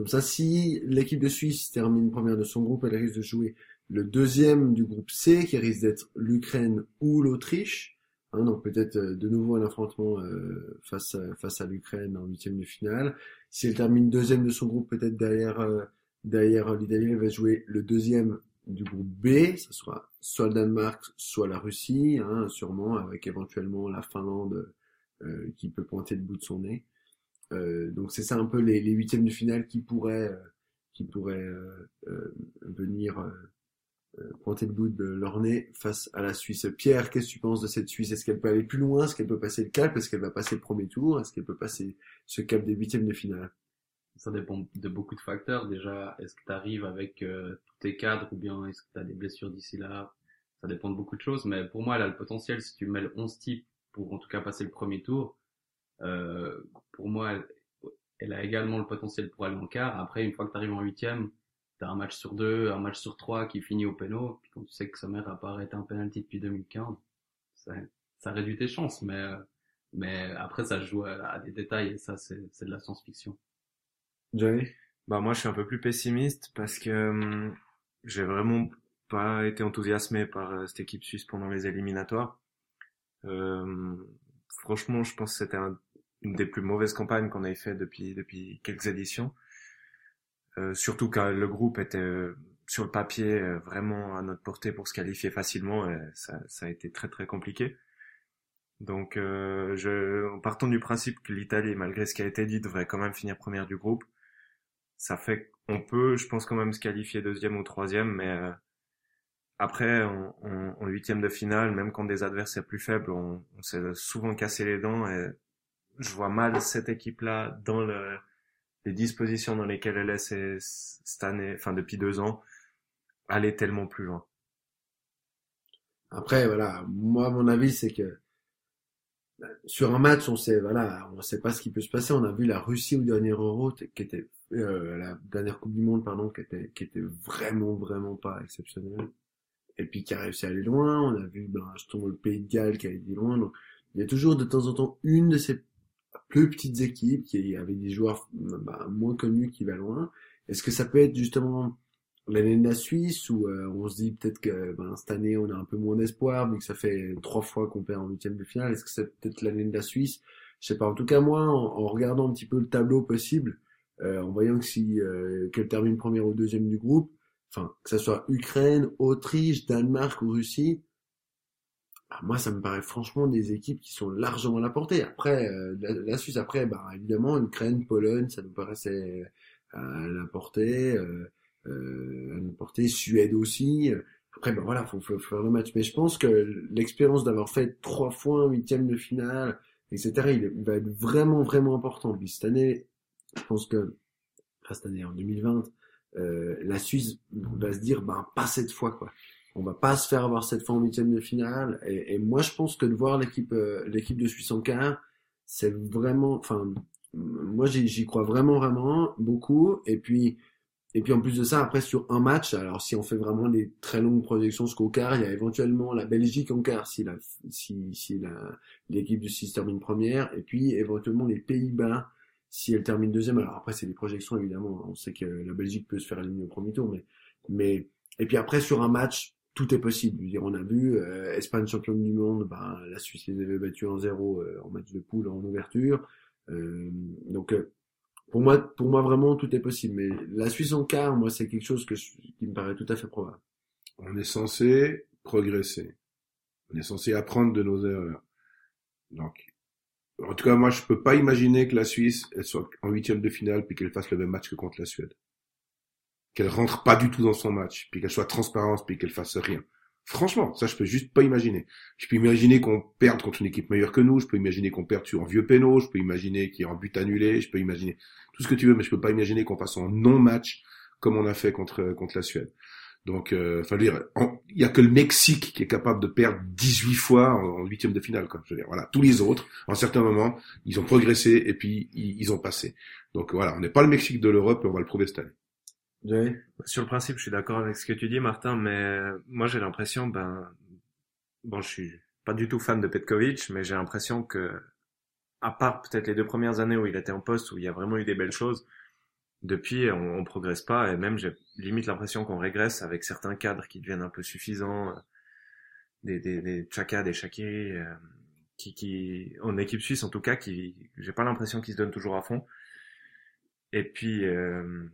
comme 0.00 0.08
ça, 0.08 0.22
si 0.22 0.80
l'équipe 0.86 1.20
de 1.20 1.28
Suisse 1.28 1.70
termine 1.72 2.10
première 2.10 2.38
de 2.38 2.42
son 2.42 2.62
groupe, 2.62 2.84
elle 2.84 2.96
risque 2.96 3.16
de 3.16 3.20
jouer 3.22 3.54
le 3.90 4.02
deuxième 4.02 4.72
du 4.72 4.84
groupe 4.84 5.10
C, 5.10 5.44
qui 5.44 5.58
risque 5.58 5.82
d'être 5.82 6.08
l'Ukraine 6.16 6.84
ou 7.00 7.20
l'Autriche. 7.20 8.00
Hein, 8.32 8.44
donc 8.44 8.64
peut-être 8.64 8.96
de 8.96 9.28
nouveau 9.28 9.56
un 9.56 9.66
affrontement 9.66 10.18
euh, 10.20 10.80
face 10.84 11.16
à, 11.16 11.34
face 11.34 11.60
à 11.60 11.66
l'Ukraine 11.66 12.16
en 12.16 12.24
huitième 12.24 12.58
de 12.58 12.64
finale. 12.64 13.14
Si 13.50 13.66
elle 13.66 13.74
termine 13.74 14.08
deuxième 14.08 14.42
de 14.42 14.50
son 14.50 14.68
groupe, 14.68 14.88
peut-être 14.88 15.18
derrière 15.18 15.60
euh, 15.60 15.84
derrière 16.24 16.74
l'Italie, 16.74 17.10
elle 17.10 17.18
va 17.18 17.28
jouer 17.28 17.64
le 17.66 17.82
deuxième 17.82 18.38
du 18.66 18.84
groupe 18.84 19.08
B. 19.08 19.56
Ce 19.56 19.72
sera 19.72 20.08
soit 20.20 20.48
le 20.48 20.54
Danemark, 20.54 21.02
soit 21.16 21.48
la 21.48 21.58
Russie, 21.58 22.18
hein, 22.22 22.48
sûrement 22.48 22.96
avec 22.96 23.26
éventuellement 23.26 23.88
la 23.88 24.02
Finlande 24.02 24.72
euh, 25.22 25.52
qui 25.56 25.68
peut 25.70 25.84
pointer 25.84 26.14
le 26.14 26.22
bout 26.22 26.36
de 26.36 26.42
son 26.42 26.60
nez. 26.60 26.84
Euh, 27.52 27.90
donc 27.90 28.12
c'est 28.12 28.22
ça 28.22 28.36
un 28.36 28.46
peu 28.46 28.60
les, 28.60 28.80
les 28.80 28.92
huitièmes 28.92 29.24
de 29.24 29.30
finale 29.30 29.66
qui 29.66 29.80
pourraient 29.80 30.28
euh, 30.28 30.36
qui 30.92 31.04
pourraient 31.04 31.42
euh, 31.42 31.88
euh, 32.08 32.34
venir 32.62 33.18
euh, 33.18 34.30
pointer 34.42 34.66
le 34.66 34.72
bout 34.72 34.88
de 34.88 35.04
leur 35.04 35.40
nez 35.40 35.70
face 35.74 36.10
à 36.12 36.20
la 36.20 36.34
Suisse. 36.34 36.66
Pierre, 36.76 37.10
qu'est-ce 37.10 37.28
que 37.28 37.32
tu 37.32 37.38
penses 37.38 37.60
de 37.60 37.66
cette 37.66 37.88
Suisse? 37.88 38.12
Est-ce 38.12 38.24
qu'elle 38.24 38.40
peut 38.40 38.48
aller 38.48 38.64
plus 38.64 38.78
loin? 38.78 39.04
Est-ce 39.04 39.14
qu'elle 39.16 39.28
peut 39.28 39.38
passer 39.38 39.64
le 39.64 39.70
cap? 39.70 39.96
Est-ce 39.96 40.10
qu'elle 40.10 40.20
va 40.20 40.30
passer 40.30 40.56
le 40.56 40.60
premier 40.60 40.88
tour? 40.88 41.20
Est-ce 41.20 41.32
qu'elle 41.32 41.44
peut 41.44 41.56
passer 41.56 41.96
ce 42.26 42.42
cap 42.42 42.64
des 42.64 42.74
huitièmes 42.74 43.06
de 43.06 43.14
finale? 43.14 43.50
Ça 44.20 44.30
dépend 44.30 44.66
de 44.74 44.88
beaucoup 44.90 45.14
de 45.14 45.20
facteurs. 45.20 45.66
Déjà, 45.66 46.14
est-ce 46.18 46.34
que 46.34 46.42
tu 46.44 46.52
arrives 46.52 46.84
avec 46.84 47.22
euh, 47.22 47.58
tous 47.64 47.74
tes 47.78 47.96
cadres 47.96 48.28
ou 48.32 48.36
bien 48.36 48.66
est-ce 48.66 48.82
que 48.82 48.88
tu 48.92 48.98
as 48.98 49.04
des 49.04 49.14
blessures 49.14 49.50
d'ici 49.50 49.78
là? 49.78 50.12
Ça 50.60 50.68
dépend 50.68 50.90
de 50.90 50.94
beaucoup 50.94 51.16
de 51.16 51.22
choses. 51.22 51.46
Mais 51.46 51.66
pour 51.66 51.82
moi, 51.82 51.96
elle 51.96 52.02
a 52.02 52.08
le 52.08 52.16
potentiel, 52.16 52.60
si 52.60 52.76
tu 52.76 52.84
le 52.84 53.14
11 53.16 53.38
type 53.38 53.66
pour 53.92 54.12
en 54.12 54.18
tout 54.18 54.28
cas 54.28 54.42
passer 54.42 54.62
le 54.62 54.68
premier 54.68 55.00
tour, 55.02 55.38
euh, 56.02 56.62
pour 56.92 57.08
moi, 57.08 57.42
elle, 58.18 58.34
a 58.34 58.44
également 58.44 58.76
le 58.76 58.86
potentiel 58.86 59.30
pour 59.30 59.46
aller 59.46 59.56
en 59.56 59.66
quart. 59.66 59.98
Après, 59.98 60.22
une 60.22 60.34
fois 60.34 60.44
que 60.46 60.52
tu 60.52 60.58
arrives 60.58 60.74
en 60.74 60.82
huitième, 60.82 61.30
tu 61.78 61.86
as 61.86 61.88
un 61.88 61.96
match 61.96 62.14
sur 62.14 62.34
deux, 62.34 62.70
un 62.72 62.78
match 62.78 62.98
sur 62.98 63.16
trois 63.16 63.46
qui 63.46 63.62
finit 63.62 63.86
au 63.86 63.94
péno. 63.94 64.38
Puis 64.42 64.50
quand 64.52 64.64
tu 64.64 64.72
sais 64.74 64.90
que 64.90 64.98
Sommer 64.98 65.22
a 65.24 65.34
pas 65.34 65.52
arrêté 65.52 65.76
un 65.76 65.82
penalty 65.82 66.20
depuis 66.20 66.40
2015, 66.40 66.94
ça, 67.54 67.72
ça 68.18 68.32
réduit 68.32 68.58
tes 68.58 68.68
chances. 68.68 69.00
Mais, 69.00 69.14
euh, 69.14 69.38
mais 69.94 70.30
après, 70.32 70.66
ça 70.66 70.78
joue 70.78 71.06
à, 71.06 71.12
à 71.26 71.38
des 71.38 71.52
détails 71.52 71.88
et 71.88 71.96
ça, 71.96 72.18
c'est 72.18 72.36
de 72.36 72.70
la 72.70 72.80
science-fiction. 72.80 73.34
Johnny 74.34 74.66
Bah 75.08 75.20
moi 75.20 75.34
je 75.34 75.40
suis 75.40 75.48
un 75.48 75.52
peu 75.52 75.66
plus 75.66 75.80
pessimiste 75.80 76.50
parce 76.54 76.78
que 76.78 76.90
hum, 77.10 77.54
j'ai 78.04 78.24
vraiment 78.24 78.68
pas 79.08 79.46
été 79.46 79.62
enthousiasmé 79.62 80.26
par 80.26 80.52
euh, 80.52 80.66
cette 80.66 80.80
équipe 80.80 81.04
suisse 81.04 81.24
pendant 81.24 81.48
les 81.48 81.66
éliminatoires. 81.66 82.40
Euh, 83.26 83.96
franchement, 84.60 85.04
je 85.04 85.14
pense 85.16 85.32
que 85.32 85.44
c'était 85.44 85.58
un- 85.58 85.78
une 86.22 86.34
des 86.36 86.46
plus 86.46 86.62
mauvaises 86.62 86.94
campagnes 86.94 87.30
qu'on 87.30 87.44
ait 87.44 87.54
fait 87.56 87.74
depuis 87.76 88.14
depuis 88.14 88.60
quelques 88.64 88.86
éditions. 88.86 89.34
Euh, 90.58 90.74
surtout 90.74 91.08
quand 91.10 91.30
le 91.30 91.48
groupe 91.48 91.78
était 91.78 91.98
euh, 91.98 92.36
sur 92.66 92.84
le 92.84 92.90
papier 92.90 93.40
vraiment 93.64 94.16
à 94.16 94.22
notre 94.22 94.42
portée 94.42 94.72
pour 94.72 94.86
se 94.88 94.94
qualifier 94.94 95.30
facilement, 95.30 95.88
et 95.90 95.98
ça, 96.14 96.40
ça 96.48 96.66
a 96.66 96.68
été 96.68 96.90
très 96.92 97.08
très 97.08 97.26
compliqué. 97.26 97.76
Donc, 98.80 99.16
euh, 99.16 99.76
je, 99.76 100.28
en 100.30 100.40
partant 100.40 100.66
du 100.66 100.80
principe 100.80 101.20
que 101.22 101.32
l'Italie, 101.32 101.74
malgré 101.74 102.06
ce 102.06 102.14
qui 102.14 102.22
a 102.22 102.26
été 102.26 102.46
dit, 102.46 102.60
devrait 102.60 102.86
quand 102.86 102.98
même 102.98 103.14
finir 103.14 103.36
première 103.36 103.66
du 103.66 103.76
groupe, 103.76 104.04
ça 105.00 105.16
fait 105.16 105.50
qu'on 105.66 105.80
peut, 105.80 106.18
je 106.18 106.28
pense 106.28 106.44
quand 106.44 106.56
même 106.56 106.74
se 106.74 106.78
qualifier 106.78 107.22
deuxième 107.22 107.56
ou 107.56 107.62
troisième, 107.62 108.12
mais 108.16 108.28
euh, 108.28 108.52
après, 109.58 110.02
en, 110.02 110.36
en, 110.42 110.76
en 110.78 110.86
huitième 110.88 111.22
de 111.22 111.30
finale, 111.30 111.74
même 111.74 111.90
quand 111.90 112.04
des 112.04 112.22
adversaires 112.22 112.66
plus 112.66 112.78
faibles, 112.78 113.10
on, 113.10 113.42
on 113.56 113.62
s'est 113.62 113.80
souvent 113.94 114.34
cassé 114.34 114.66
les 114.66 114.78
dents 114.78 115.08
et 115.08 115.30
je 115.98 116.10
vois 116.10 116.28
mal 116.28 116.60
cette 116.60 116.90
équipe-là 116.90 117.58
dans 117.64 117.80
le, 117.80 118.18
les 118.84 118.92
dispositions 118.92 119.56
dans 119.56 119.64
lesquelles 119.64 119.96
elle 119.96 120.10
est 120.10 120.58
cette 120.58 121.24
année, 121.24 121.54
enfin 121.54 121.72
depuis 121.72 121.96
deux 121.96 122.20
ans, 122.20 122.42
aller 123.26 123.56
tellement 123.56 123.86
plus 123.86 124.04
loin. 124.04 124.22
Après, 126.10 126.46
voilà, 126.46 126.84
moi, 126.88 127.30
mon 127.30 127.48
avis, 127.48 127.72
c'est 127.72 127.94
que 127.94 128.18
sur 129.64 129.94
un 129.94 129.98
match, 129.98 130.28
on 130.28 130.36
sait, 130.36 130.60
voilà, 130.60 131.10
on 131.14 131.22
sait 131.22 131.40
pas 131.40 131.52
ce 131.54 131.62
qui 131.62 131.70
peut 131.72 131.80
se 131.80 131.88
passer. 131.88 132.12
On 132.12 132.24
a 132.24 132.32
vu 132.32 132.44
la 132.44 132.60
Russie 132.60 132.96
au 132.96 133.02
dernier 133.02 133.30
Euro, 133.30 133.72
qui 133.72 134.02
était 134.02 134.28
euh, 134.52 134.98
la 134.98 135.18
dernière 135.30 135.60
Coupe 135.60 135.74
du 135.74 135.82
Monde, 135.82 136.04
pardon, 136.04 136.28
qui 136.28 136.40
était, 136.40 136.70
qui 136.74 136.84
était 136.84 137.00
vraiment, 137.00 137.74
vraiment 137.74 138.16
pas 138.16 138.40
exceptionnelle, 138.42 139.08
et 139.78 139.84
puis 139.84 140.04
qui 140.04 140.14
a 140.14 140.20
réussi 140.20 140.46
à 140.46 140.48
aller 140.48 140.62
loin. 140.62 141.00
On 141.02 141.16
a 141.16 141.26
vu, 141.26 141.46
ben, 141.48 141.66
justement, 141.74 142.06
le 142.06 142.16
Pays 142.16 142.40
de 142.40 142.48
Galles 142.48 142.78
qui 142.78 142.86
a 142.86 142.90
été 142.90 143.14
loin. 143.14 143.38
Donc, 143.38 143.52
il 143.94 144.00
y 144.00 144.04
a 144.04 144.06
toujours 144.06 144.36
de 144.36 144.44
temps 144.44 144.66
en 144.66 144.74
temps 144.74 144.98
une 145.02 145.28
de 145.28 145.38
ces 145.38 145.64
plus 146.28 146.50
petites 146.50 146.80
équipes 146.80 147.24
qui 147.24 147.56
avec 147.56 147.80
des 147.80 147.90
joueurs 147.90 148.28
bah, 148.32 148.86
moins 148.90 149.16
connus 149.16 149.50
qui 149.50 149.64
va 149.64 149.76
loin. 149.76 150.10
Est-ce 150.48 150.62
que 150.62 150.70
ça 150.70 150.84
peut 150.84 150.98
être 150.98 151.14
justement 151.14 151.76
l'année 152.28 152.56
de 152.56 152.66
la 152.66 152.74
Suisse 152.74 153.28
où 153.30 153.48
euh, 153.48 153.68
on 153.68 153.88
se 153.88 153.96
dit 153.96 154.12
peut-être 154.12 154.38
que 154.38 154.72
ben, 154.74 154.94
cette 154.96 155.10
année 155.10 155.36
on 155.36 155.50
a 155.50 155.54
un 155.54 155.64
peu 155.64 155.76
moins 155.76 155.96
d'espoir 155.96 156.50
vu 156.50 156.58
que 156.58 156.64
ça 156.64 156.74
fait 156.74 157.14
trois 157.22 157.42
fois 157.42 157.68
qu'on 157.68 157.82
perd 157.82 158.02
en 158.02 158.08
huitième 158.08 158.36
de 158.36 158.44
finale. 158.44 158.72
Est-ce 158.72 158.84
que 158.84 158.90
c'est 158.90 159.18
peut-être 159.20 159.42
l'année 159.42 159.64
de 159.64 159.72
la 159.72 159.82
Suisse? 159.82 160.20
Je 160.60 160.68
sais 160.68 160.78
pas. 160.78 160.88
En 160.88 160.94
tout 160.94 161.06
cas 161.06 161.20
moi, 161.20 161.42
en, 161.42 161.78
en 161.78 161.86
regardant 161.86 162.28
un 162.28 162.32
petit 162.32 162.46
peu 162.46 162.60
le 162.60 162.68
tableau 162.68 163.02
possible, 163.02 163.58
euh, 164.02 164.22
en 164.22 164.30
voyant 164.30 164.58
que 164.58 164.64
si 164.64 165.00
euh, 165.00 165.48
qu'elle 165.50 165.68
termine 165.68 165.96
première 165.96 166.26
ou 166.26 166.34
deuxième 166.34 166.68
du 166.68 166.78
groupe, 166.78 167.12
enfin 167.50 167.72
que 167.84 167.90
ça 167.90 167.98
soit 167.98 168.24
Ukraine, 168.28 168.90
Autriche, 168.98 169.66
Danemark 169.66 170.22
ou 170.22 170.30
Russie, 170.30 170.82
bah, 172.08 172.18
moi 172.22 172.38
ça 172.38 172.50
me 172.50 172.60
paraît 172.60 172.82
franchement 172.82 173.26
des 173.26 173.52
équipes 173.52 173.80
qui 173.80 173.92
sont 173.92 174.10
largement 174.10 174.58
à 174.58 174.60
la 174.60 174.70
portée. 174.70 175.02
Après 175.02 175.48
euh, 175.48 175.76
la, 175.80 175.92
la 175.94 176.18
Suisse, 176.18 176.36
après 176.36 176.66
bah 176.66 176.88
évidemment 176.94 177.38
Ukraine, 177.38 177.86
Pologne, 177.86 178.28
ça 178.28 178.42
nous 178.42 178.50
paraissait 178.50 179.24
à 179.72 180.06
la 180.08 180.26
portée. 180.26 180.96
Euh, 180.96 181.30
euh, 181.66 182.36
à 182.36 182.40
nous 182.40 182.52
porter, 182.52 182.88
Suède 182.88 183.34
aussi. 183.34 183.92
Après, 184.36 184.52
ben 184.52 184.62
voilà, 184.62 184.86
faut, 184.86 185.00
faut 185.00 185.18
faire 185.18 185.42
le 185.42 185.50
match. 185.50 185.72
Mais 185.74 185.82
je 185.82 185.92
pense 185.92 186.18
que 186.18 186.66
l'expérience 186.70 187.24
d'avoir 187.24 187.50
fait 187.50 187.80
trois 187.80 188.10
fois 188.10 188.44
un 188.44 188.50
huitième 188.50 188.86
de 188.86 188.96
finale, 188.96 189.58
etc., 189.92 190.12
il 190.56 190.64
va 190.64 190.76
être 190.76 190.88
vraiment, 190.88 191.42
vraiment 191.42 191.74
important. 191.74 192.16
Puis 192.16 192.28
cette 192.28 192.44
année, 192.44 192.86
je 193.36 193.42
pense 193.44 193.66
que, 193.66 193.96
enfin, 194.64 194.74
cette 194.74 194.86
année, 194.86 195.04
en 195.04 195.12
2020, 195.12 195.64
euh, 196.16 196.56
la 196.62 196.78
Suisse 196.78 197.18
va 197.32 197.72
se 197.72 197.78
dire, 197.78 198.02
ben, 198.02 198.26
pas 198.34 198.46
cette 198.46 198.72
fois, 198.72 198.92
quoi. 198.92 199.10
On 199.56 199.62
va 199.62 199.74
pas 199.74 199.96
se 199.96 200.08
faire 200.08 200.24
avoir 200.24 200.44
cette 200.44 200.64
fois 200.64 200.76
en 200.76 200.80
huitième 200.80 201.12
de 201.12 201.20
finale. 201.20 201.80
Et, 201.86 202.18
moi, 202.18 202.42
je 202.42 202.54
pense 202.54 202.76
que 202.76 202.86
de 202.86 202.94
voir 202.94 203.18
l'équipe, 203.18 203.52
euh, 203.52 203.84
l'équipe 203.88 204.16
de 204.16 204.28
Suisse 204.28 204.50
en 204.52 204.60
quart, 204.60 205.00
c'est 205.44 205.74
vraiment, 205.74 206.34
enfin, 206.34 206.72
moi, 207.14 207.66
j'y 207.66 208.06
crois 208.06 208.22
vraiment, 208.22 208.58
vraiment 208.58 209.14
beaucoup. 209.18 209.80
Et 209.86 209.96
puis, 209.96 210.38
et 210.94 211.02
puis 211.02 211.12
en 211.12 211.20
plus 211.20 211.38
de 211.38 211.44
ça, 211.44 211.62
après 211.62 211.80
sur 211.80 212.04
un 212.08 212.18
match, 212.18 212.52
alors 212.54 212.82
si 212.82 212.96
on 212.96 213.02
fait 213.02 213.16
vraiment 213.16 213.48
des 213.48 213.72
très 213.80 214.00
longues 214.00 214.24
projections 214.24 214.66
jusqu'au 214.66 214.88
quart, 214.88 215.14
il 215.14 215.22
y 215.22 215.24
a 215.24 215.32
éventuellement 215.32 215.92
la 215.92 216.04
Belgique 216.04 216.50
en 216.50 216.62
quart 216.62 216.88
si 216.88 217.04
la 217.04 217.14
si 217.48 217.94
si 217.94 218.20
l'équipe 218.88 219.20
du 219.20 219.28
6 219.28 219.52
termine 219.52 219.78
première, 219.78 220.36
et 220.36 220.42
puis 220.42 220.74
éventuellement 220.74 221.26
les 221.26 221.38
Pays-Bas 221.38 222.08
si 222.50 222.74
elle 222.74 222.82
termine 222.82 223.12
deuxième, 223.12 223.38
alors 223.38 223.56
après 223.56 223.72
c'est 223.72 223.86
des 223.86 223.94
projections 223.94 224.36
évidemment, 224.36 224.84
on 224.88 224.94
sait 224.94 225.12
que 225.12 225.24
la 225.24 225.54
Belgique 225.54 225.88
peut 225.88 225.98
se 225.98 226.06
faire 226.06 226.18
éliminer 226.18 226.44
au 226.44 226.48
premier 226.48 226.72
tour, 226.72 226.90
mais 226.90 227.04
mais 227.48 227.88
et 228.18 228.26
puis 228.26 228.36
après 228.36 228.60
sur 228.60 228.82
un 228.82 228.88
match 228.88 229.34
tout 229.54 229.74
est 229.74 229.78
possible. 229.78 230.24
Dire, 230.26 230.42
on 230.42 230.54
a 230.54 230.62
vu 230.62 230.96
euh, 230.96 231.34
Espagne 231.36 231.66
championne 231.66 232.02
du 232.02 232.12
monde, 232.12 232.44
ben, 232.48 232.80
la 232.88 232.98
Suisse 232.98 233.26
les 233.26 233.40
avait 233.40 233.58
battus 233.58 233.88
en 233.88 233.98
zéro 233.98 234.42
euh, 234.42 234.60
en 234.64 234.70
match 234.70 234.92
de 234.92 235.00
poule 235.00 235.28
en 235.28 235.36
ouverture. 235.36 236.06
Euh, 236.50 236.90
donc 237.28 237.54
pour 238.30 238.40
moi, 238.40 238.58
pour 238.58 238.88
moi 238.88 239.02
vraiment 239.02 239.36
tout 239.36 239.54
est 239.54 239.60
possible. 239.60 239.94
Mais 239.96 240.08
la 240.32 240.50
Suisse 240.50 240.72
en 240.72 240.84
quart, 240.84 241.16
moi 241.16 241.30
c'est 241.30 241.48
quelque 241.48 241.64
chose 241.64 241.84
que 241.84 241.94
qui 241.94 242.46
me 242.46 242.52
paraît 242.52 242.74
tout 242.74 242.86
à 242.88 242.96
fait 242.96 243.08
probable. 243.08 243.38
On 243.98 244.16
est 244.16 244.24
censé 244.24 245.06
progresser. 245.22 245.94
On 246.72 246.78
est 246.78 246.82
censé 246.82 247.12
apprendre 247.12 247.52
de 247.52 247.62
nos 247.62 247.84
erreurs. 247.84 248.22
Donc, 249.10 249.49
en 250.26 250.34
tout 250.34 250.44
cas, 250.44 250.54
moi, 250.54 250.70
je 250.70 250.82
peux 250.82 251.02
pas 251.02 251.14
imaginer 251.14 251.68
que 251.68 251.74
la 251.74 251.84
Suisse 251.84 252.24
elle 252.36 252.44
soit 252.44 252.68
en 252.82 252.90
huitième 252.90 253.20
de 253.20 253.28
finale 253.28 253.66
puis 253.66 253.74
qu'elle 253.74 253.92
fasse 253.92 254.10
le 254.10 254.18
même 254.18 254.30
match 254.30 254.50
que 254.50 254.54
contre 254.54 254.80
la 254.80 254.86
Suède 254.86 255.14
qu'elle 256.34 256.48
rentre 256.48 256.82
pas 256.82 256.96
du 256.96 257.10
tout 257.10 257.22
dans 257.22 257.32
son 257.32 257.52
match, 257.52 257.88
puis 257.90 258.00
qu'elle 258.00 258.10
soit 258.10 258.26
transparente, 258.26 258.86
puis 258.86 258.98
qu'elle 258.98 259.10
fasse 259.10 259.36
rien. 259.36 259.62
Franchement, 260.04 260.54
ça 260.54 260.66
je 260.66 260.76
peux 260.76 260.84
juste 260.84 261.12
pas 261.12 261.22
imaginer. 261.22 261.66
Je 261.98 262.06
peux 262.08 262.16
imaginer 262.16 262.60
qu'on 262.60 262.82
perde 262.98 263.22
contre 263.22 263.42
une 263.42 263.48
équipe 263.48 263.70
meilleure 263.70 263.92
que 263.92 264.00
nous, 264.00 264.18
je 264.20 264.26
peux 264.26 264.36
imaginer 264.36 264.70
qu'on 264.70 264.84
perde 264.84 265.06
sur 265.06 265.22
un 265.22 265.26
vieux 265.26 265.46
péno, 265.46 265.78
je 265.80 265.88
peux 265.88 265.98
imaginer 265.98 266.50
qu'il 266.50 266.64
y 266.64 266.68
ait 266.68 266.72
un 266.72 266.76
but 266.76 266.96
annulé, 266.96 267.40
je 267.40 267.50
peux 267.50 267.58
imaginer 267.58 267.96
tout 268.32 268.42
ce 268.42 268.48
que 268.48 268.54
tu 268.54 268.66
veux, 268.66 268.74
mais 268.74 268.82
je 268.82 268.90
peux 268.90 269.00
pas 269.00 269.10
imaginer 269.10 269.44
qu'on 269.44 269.56
fasse 269.56 269.76
un 269.76 269.88
non-match 269.88 270.62
comme 270.98 271.16
on 271.16 271.26
a 271.26 271.34
fait 271.34 271.52
contre 271.52 271.92
contre 271.92 272.16
la 272.16 272.22
Suède. 272.22 272.52
Donc, 273.06 273.32
euh, 273.32 273.62
enfin, 273.62 273.76
dire, 273.76 274.02
il 274.50 274.60
y 274.60 274.64
a 274.64 274.68
que 274.68 274.80
le 274.80 274.90
Mexique 274.90 275.52
qui 275.54 275.62
est 275.62 275.66
capable 275.66 276.00
de 276.00 276.06
perdre 276.06 276.40
18 276.44 276.94
fois 276.94 277.30
en 277.30 277.64
huitième 277.64 277.92
de 277.92 278.00
finale. 278.00 278.28
Quoi. 278.28 278.42
Je 278.44 278.54
veux 278.54 278.58
dire, 278.58 278.66
voilà, 278.68 278.88
tous 278.92 279.00
les 279.00 279.20
autres, 279.20 279.46
en 279.66 279.74
certains 279.74 280.02
moments, 280.02 280.38
ils 280.66 280.78
ont 280.78 280.84
progressé 280.84 281.42
et 281.46 281.54
puis 281.54 281.88
ils, 281.92 282.20
ils 282.20 282.32
ont 282.32 282.38
passé. 282.38 282.74
Donc 283.14 283.32
voilà, 283.32 283.56
on 283.56 283.60
n'est 283.60 283.70
pas 283.70 283.82
le 283.82 283.88
Mexique 283.88 284.20
de 284.20 284.28
l'Europe 284.28 284.64
et 284.64 284.68
on 284.68 284.72
va 284.72 284.80
le 284.80 284.86
prouver 284.86 285.06
cette 285.06 285.20
année. 285.20 285.30
Sur 286.64 286.82
le 286.82 286.88
principe, 286.88 287.16
je 287.16 287.22
suis 287.22 287.30
d'accord 287.30 287.58
avec 287.58 287.76
ce 287.76 287.84
que 287.84 287.92
tu 287.92 288.08
dis, 288.08 288.20
Martin, 288.20 288.56
mais 288.56 289.00
moi 289.28 289.46
j'ai 289.46 289.60
l'impression, 289.60 290.06
ben, 290.06 290.48
bon, 291.44 291.60
je 291.60 291.68
suis 291.68 291.92
pas 292.24 292.32
du 292.32 292.48
tout 292.48 292.58
fan 292.58 292.80
de 292.80 292.86
Petkovic, 292.86 293.50
mais 293.50 293.64
j'ai 293.64 293.74
l'impression 293.74 294.22
que, 294.22 294.50
à 295.42 295.50
part 295.50 295.82
peut-être 295.82 296.06
les 296.06 296.14
deux 296.14 296.26
premières 296.26 296.60
années 296.60 296.76
où 296.76 296.86
il 296.86 296.96
était 296.96 297.12
en 297.12 297.20
poste, 297.20 297.52
où 297.52 297.58
il 297.58 297.64
y 297.64 297.68
a 297.68 297.72
vraiment 297.72 297.98
eu 297.98 298.04
des 298.04 298.14
belles 298.14 298.32
choses, 298.32 298.66
depuis 299.42 299.90
on, 299.90 300.18
on 300.18 300.24
progresse 300.24 300.62
pas, 300.62 300.92
et 300.92 300.96
même 300.96 301.18
j'ai 301.18 301.34
limite 301.56 301.86
l'impression 301.86 302.24
qu'on 302.24 302.38
régresse 302.38 302.82
avec 302.82 303.04
certains 303.04 303.34
cadres 303.34 303.66
qui 303.68 303.80
deviennent 303.80 304.02
un 304.02 304.10
peu 304.10 304.22
suffisants, 304.22 304.94
des 306.04 306.20
des 306.20 306.42
des 306.42 306.68
Chaka, 306.70 307.02
des 307.02 307.12
Shakiri, 307.12 307.72
euh, 307.72 307.94
qui 308.56 308.74
qui 308.74 309.36
en 309.42 309.56
équipe 309.56 309.80
suisse 309.80 310.02
en 310.04 310.10
tout 310.10 310.20
cas, 310.20 310.36
qui 310.36 310.76
j'ai 310.98 311.12
pas 311.12 311.24
l'impression 311.24 311.60
qu'ils 311.60 311.74
se 311.74 311.78
donnent 311.78 311.90
toujours 311.90 312.16
à 312.16 312.22
fond. 312.22 312.44
Et 313.72 313.84
puis 313.84 314.24
euh, 314.26 314.88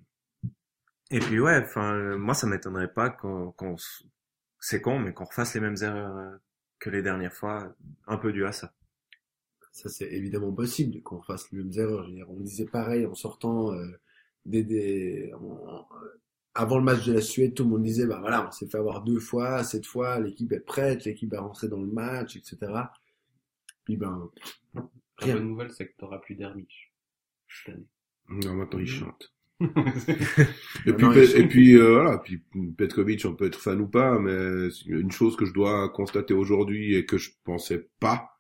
et 1.11 1.21
puis 1.21 1.39
ouais, 1.41 1.59
enfin 1.63 1.95
euh, 1.95 2.19
moi 2.19 2.35
ça 2.35 2.47
m'étonnerait 2.47 2.93
pas 2.93 3.11
qu'on, 3.11 3.53
qu'on 3.53 3.77
c'est 4.61 4.81
con, 4.81 4.99
mais 4.99 5.13
qu'on 5.13 5.25
refasse 5.25 5.55
les 5.55 5.61
mêmes 5.61 5.77
erreurs 5.81 6.17
euh, 6.17 6.37
que 6.79 6.91
les 6.91 7.03
dernières 7.03 7.33
fois, 7.33 7.75
un 8.07 8.17
peu 8.19 8.33
dû 8.33 8.45
à 8.45 8.53
ça. 8.53 8.75
Ça 9.73 9.89
c'est 9.89 10.11
évidemment 10.13 10.53
possible 10.53 11.03
qu'on 11.03 11.23
fasse 11.23 11.51
les 11.53 11.59
mêmes 11.59 11.73
erreurs. 11.77 12.09
on 12.29 12.41
disait 12.41 12.67
pareil 12.67 13.07
en 13.07 13.15
sortant 13.15 13.73
euh, 13.73 14.01
des, 14.47 14.65
des 14.65 15.33
avant 16.55 16.79
le 16.79 16.85
match 16.85 17.05
de 17.05 17.13
la 17.13 17.21
Suède, 17.21 17.55
tout 17.55 17.65
le 17.65 17.71
monde 17.71 17.83
disait 17.83 18.07
bah 18.07 18.19
voilà, 18.21 18.49
on 18.49 18.51
s'est 18.51 18.67
fait 18.67 18.79
avoir 18.79 19.03
deux 19.03 19.21
fois, 19.21 19.63
cette 19.63 19.87
fois 19.87 20.19
l'équipe 20.19 20.51
est 20.53 20.61
prête, 20.61 21.05
l'équipe 21.05 21.33
est 21.33 21.39
rentrée 21.39 21.69
dans 21.69 21.81
le 21.81 21.87
match, 21.87 22.37
etc. 22.37 22.57
Puis 23.85 23.97
ben 23.97 24.31
rien. 25.19 25.35
La 25.35 25.41
bonne 25.41 25.51
nouvelle 25.51 25.71
c'est 25.71 25.89
que 25.89 25.97
t'auras 25.99 26.19
plus 26.19 26.35
d'Hermich 26.35 26.93
cette 27.49 27.75
année. 27.75 27.87
Non, 28.29 28.55
maintenant 28.55 28.79
il 28.79 28.87
chante 28.87 29.33
et, 29.61 30.93
puis, 30.93 31.07
et 31.35 31.49
puis 31.49 31.77
euh, 31.77 31.95
voilà, 31.95 32.19
puis 32.19 32.43
Petkovic, 32.77 33.25
on 33.25 33.35
peut 33.35 33.47
être 33.47 33.59
fan 33.59 33.81
ou 33.81 33.89
pas, 33.89 34.19
mais 34.19 34.69
une 34.85 35.11
chose 35.11 35.35
que 35.35 35.47
je 35.47 35.55
dois 35.55 35.89
constater 35.89 36.35
aujourd'hui 36.35 36.95
et 36.95 37.07
que 37.07 37.17
je 37.17 37.31
pensais 37.43 37.89
pas 37.99 38.39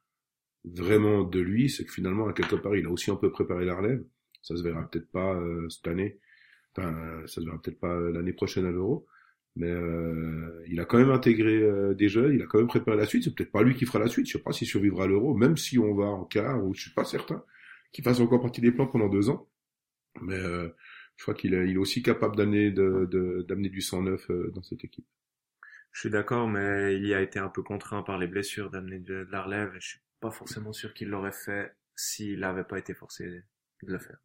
vraiment 0.64 1.22
de 1.24 1.40
lui, 1.40 1.70
c'est 1.70 1.86
que 1.86 1.92
finalement 1.92 2.28
à 2.28 2.34
quelque 2.34 2.56
part 2.56 2.76
il 2.76 2.84
a 2.84 2.90
aussi 2.90 3.10
un 3.10 3.16
peu 3.16 3.30
préparé 3.30 3.64
la 3.64 3.76
relève. 3.76 4.04
Ça 4.42 4.56
se 4.56 4.62
verra 4.62 4.88
peut-être 4.88 5.10
pas 5.10 5.34
euh, 5.34 5.68
cette 5.68 5.86
année, 5.88 6.18
enfin 6.72 7.22
ça 7.26 7.40
se 7.40 7.46
verra 7.46 7.60
peut-être 7.60 7.80
pas 7.80 7.98
l'année 7.98 8.32
prochaine 8.32 8.66
à 8.66 8.70
l'Euro, 8.70 9.06
mais 9.56 9.70
euh, 9.70 10.62
il 10.68 10.78
a 10.80 10.84
quand 10.84 10.98
même 10.98 11.10
intégré 11.10 11.62
des 11.94 12.08
jeunes, 12.08 12.34
il 12.34 12.42
a 12.42 12.46
quand 12.46 12.58
même 12.58 12.66
préparé 12.68 12.96
la 12.96 13.06
suite. 13.06 13.24
C'est 13.24 13.34
peut-être 13.34 13.52
pas 13.52 13.62
lui 13.62 13.74
qui 13.74 13.86
fera 13.86 13.98
la 13.98 14.08
suite, 14.08 14.26
je 14.26 14.32
sais 14.32 14.42
pas 14.42 14.52
s'il 14.52 14.68
survivra 14.68 15.04
à 15.04 15.06
l'Euro, 15.06 15.34
même 15.34 15.56
si 15.56 15.78
on 15.78 15.94
va 15.94 16.06
en 16.06 16.24
quart 16.24 16.64
ou 16.64 16.74
je 16.74 16.82
suis 16.82 16.92
pas 16.92 17.04
certain 17.04 17.42
qu'il 17.92 18.04
fasse 18.04 18.20
encore 18.20 18.42
partie 18.42 18.60
des 18.60 18.72
plans 18.72 18.86
pendant 18.86 19.08
deux 19.08 19.30
ans, 19.30 19.48
mais 20.20 20.38
je 21.16 21.22
crois 21.22 21.34
qu'il 21.34 21.54
est, 21.54 21.68
il 21.68 21.74
est 21.74 21.78
aussi 21.78 22.02
capable 22.02 22.36
d'amener 22.36 22.70
de, 22.70 23.44
d'amener 23.48 23.68
du 23.68 23.80
sang 23.80 24.02
neuf 24.02 24.30
euh, 24.30 24.52
dans 24.54 24.62
cette 24.62 24.84
équipe. 24.84 25.06
Je 25.92 26.00
suis 26.00 26.10
d'accord, 26.10 26.46
mais 26.46 26.94
il 26.96 27.06
y 27.06 27.14
a 27.14 27.22
été 27.22 27.38
un 27.38 27.48
peu 27.48 27.62
contraint 27.62 28.02
par 28.02 28.18
les 28.18 28.26
blessures 28.26 28.70
d'amener 28.70 28.98
de, 28.98 29.26
la 29.30 29.42
relève. 29.42 29.74
Et 29.74 29.80
je 29.80 29.88
suis 29.88 30.00
pas 30.20 30.30
forcément 30.30 30.74
sûr 30.74 30.92
qu'il 30.92 31.08
l'aurait 31.08 31.32
fait 31.32 31.74
s'il 31.94 32.40
n'avait 32.40 32.64
pas 32.64 32.78
été 32.78 32.92
forcé 32.92 33.42
de 33.82 33.92
le 33.92 33.98
faire. 33.98 34.18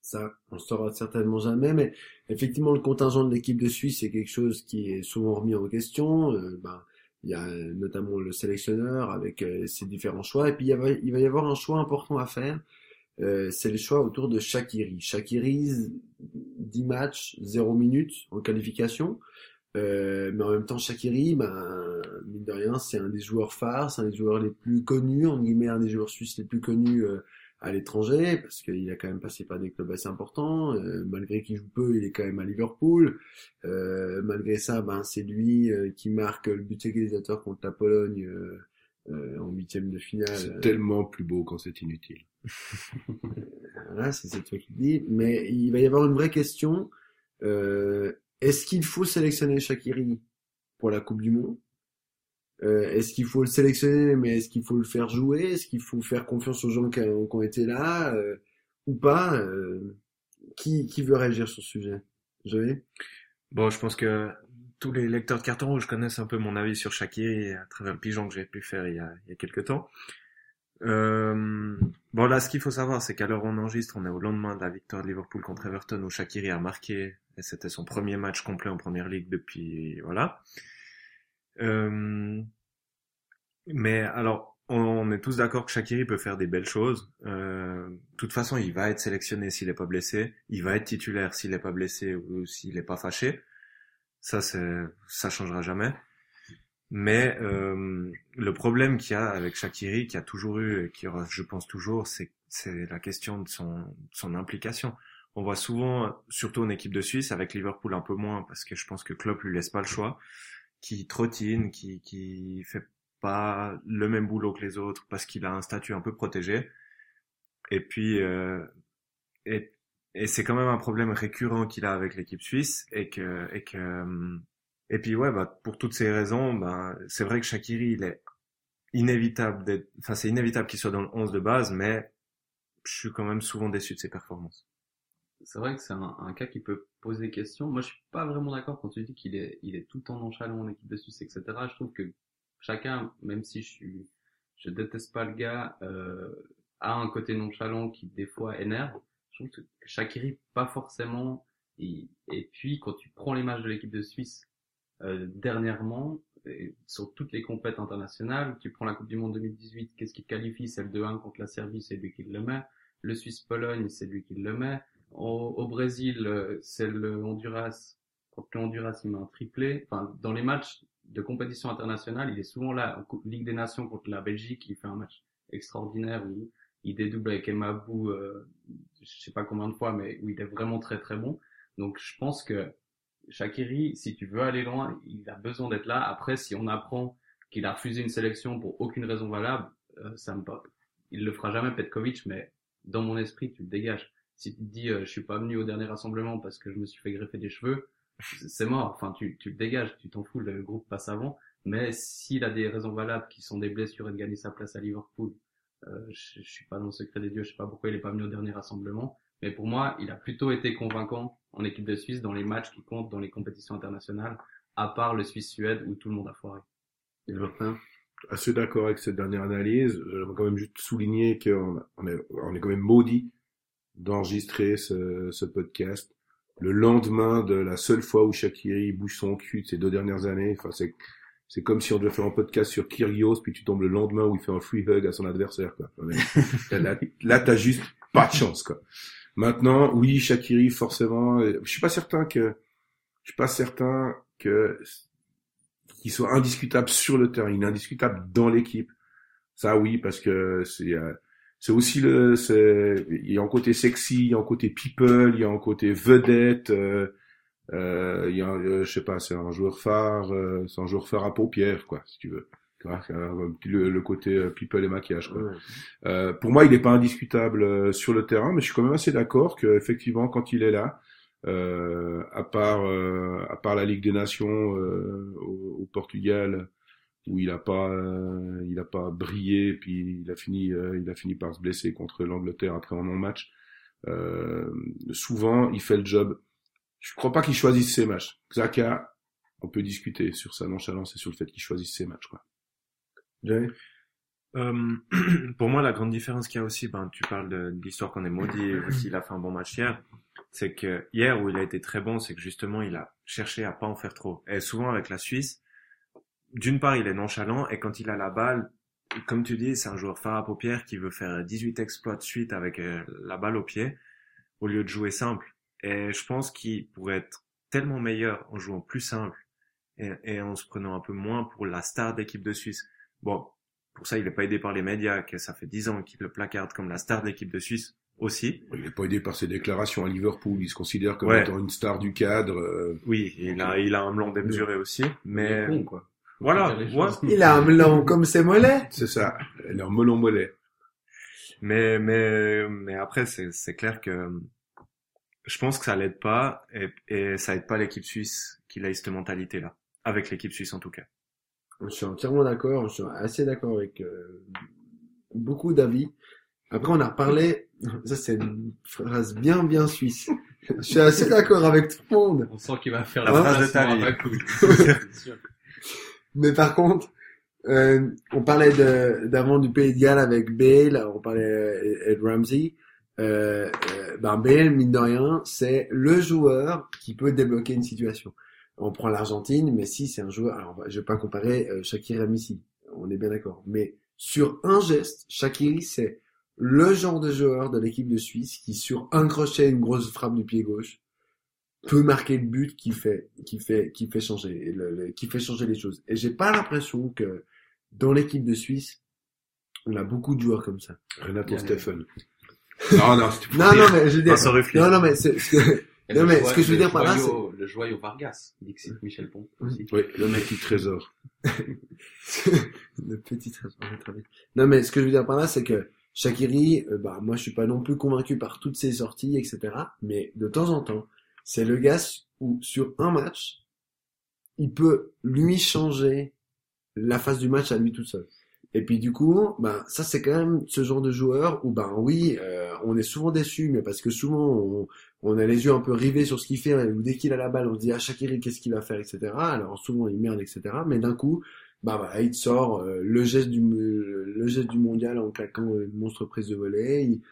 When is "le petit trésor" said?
411.44-413.78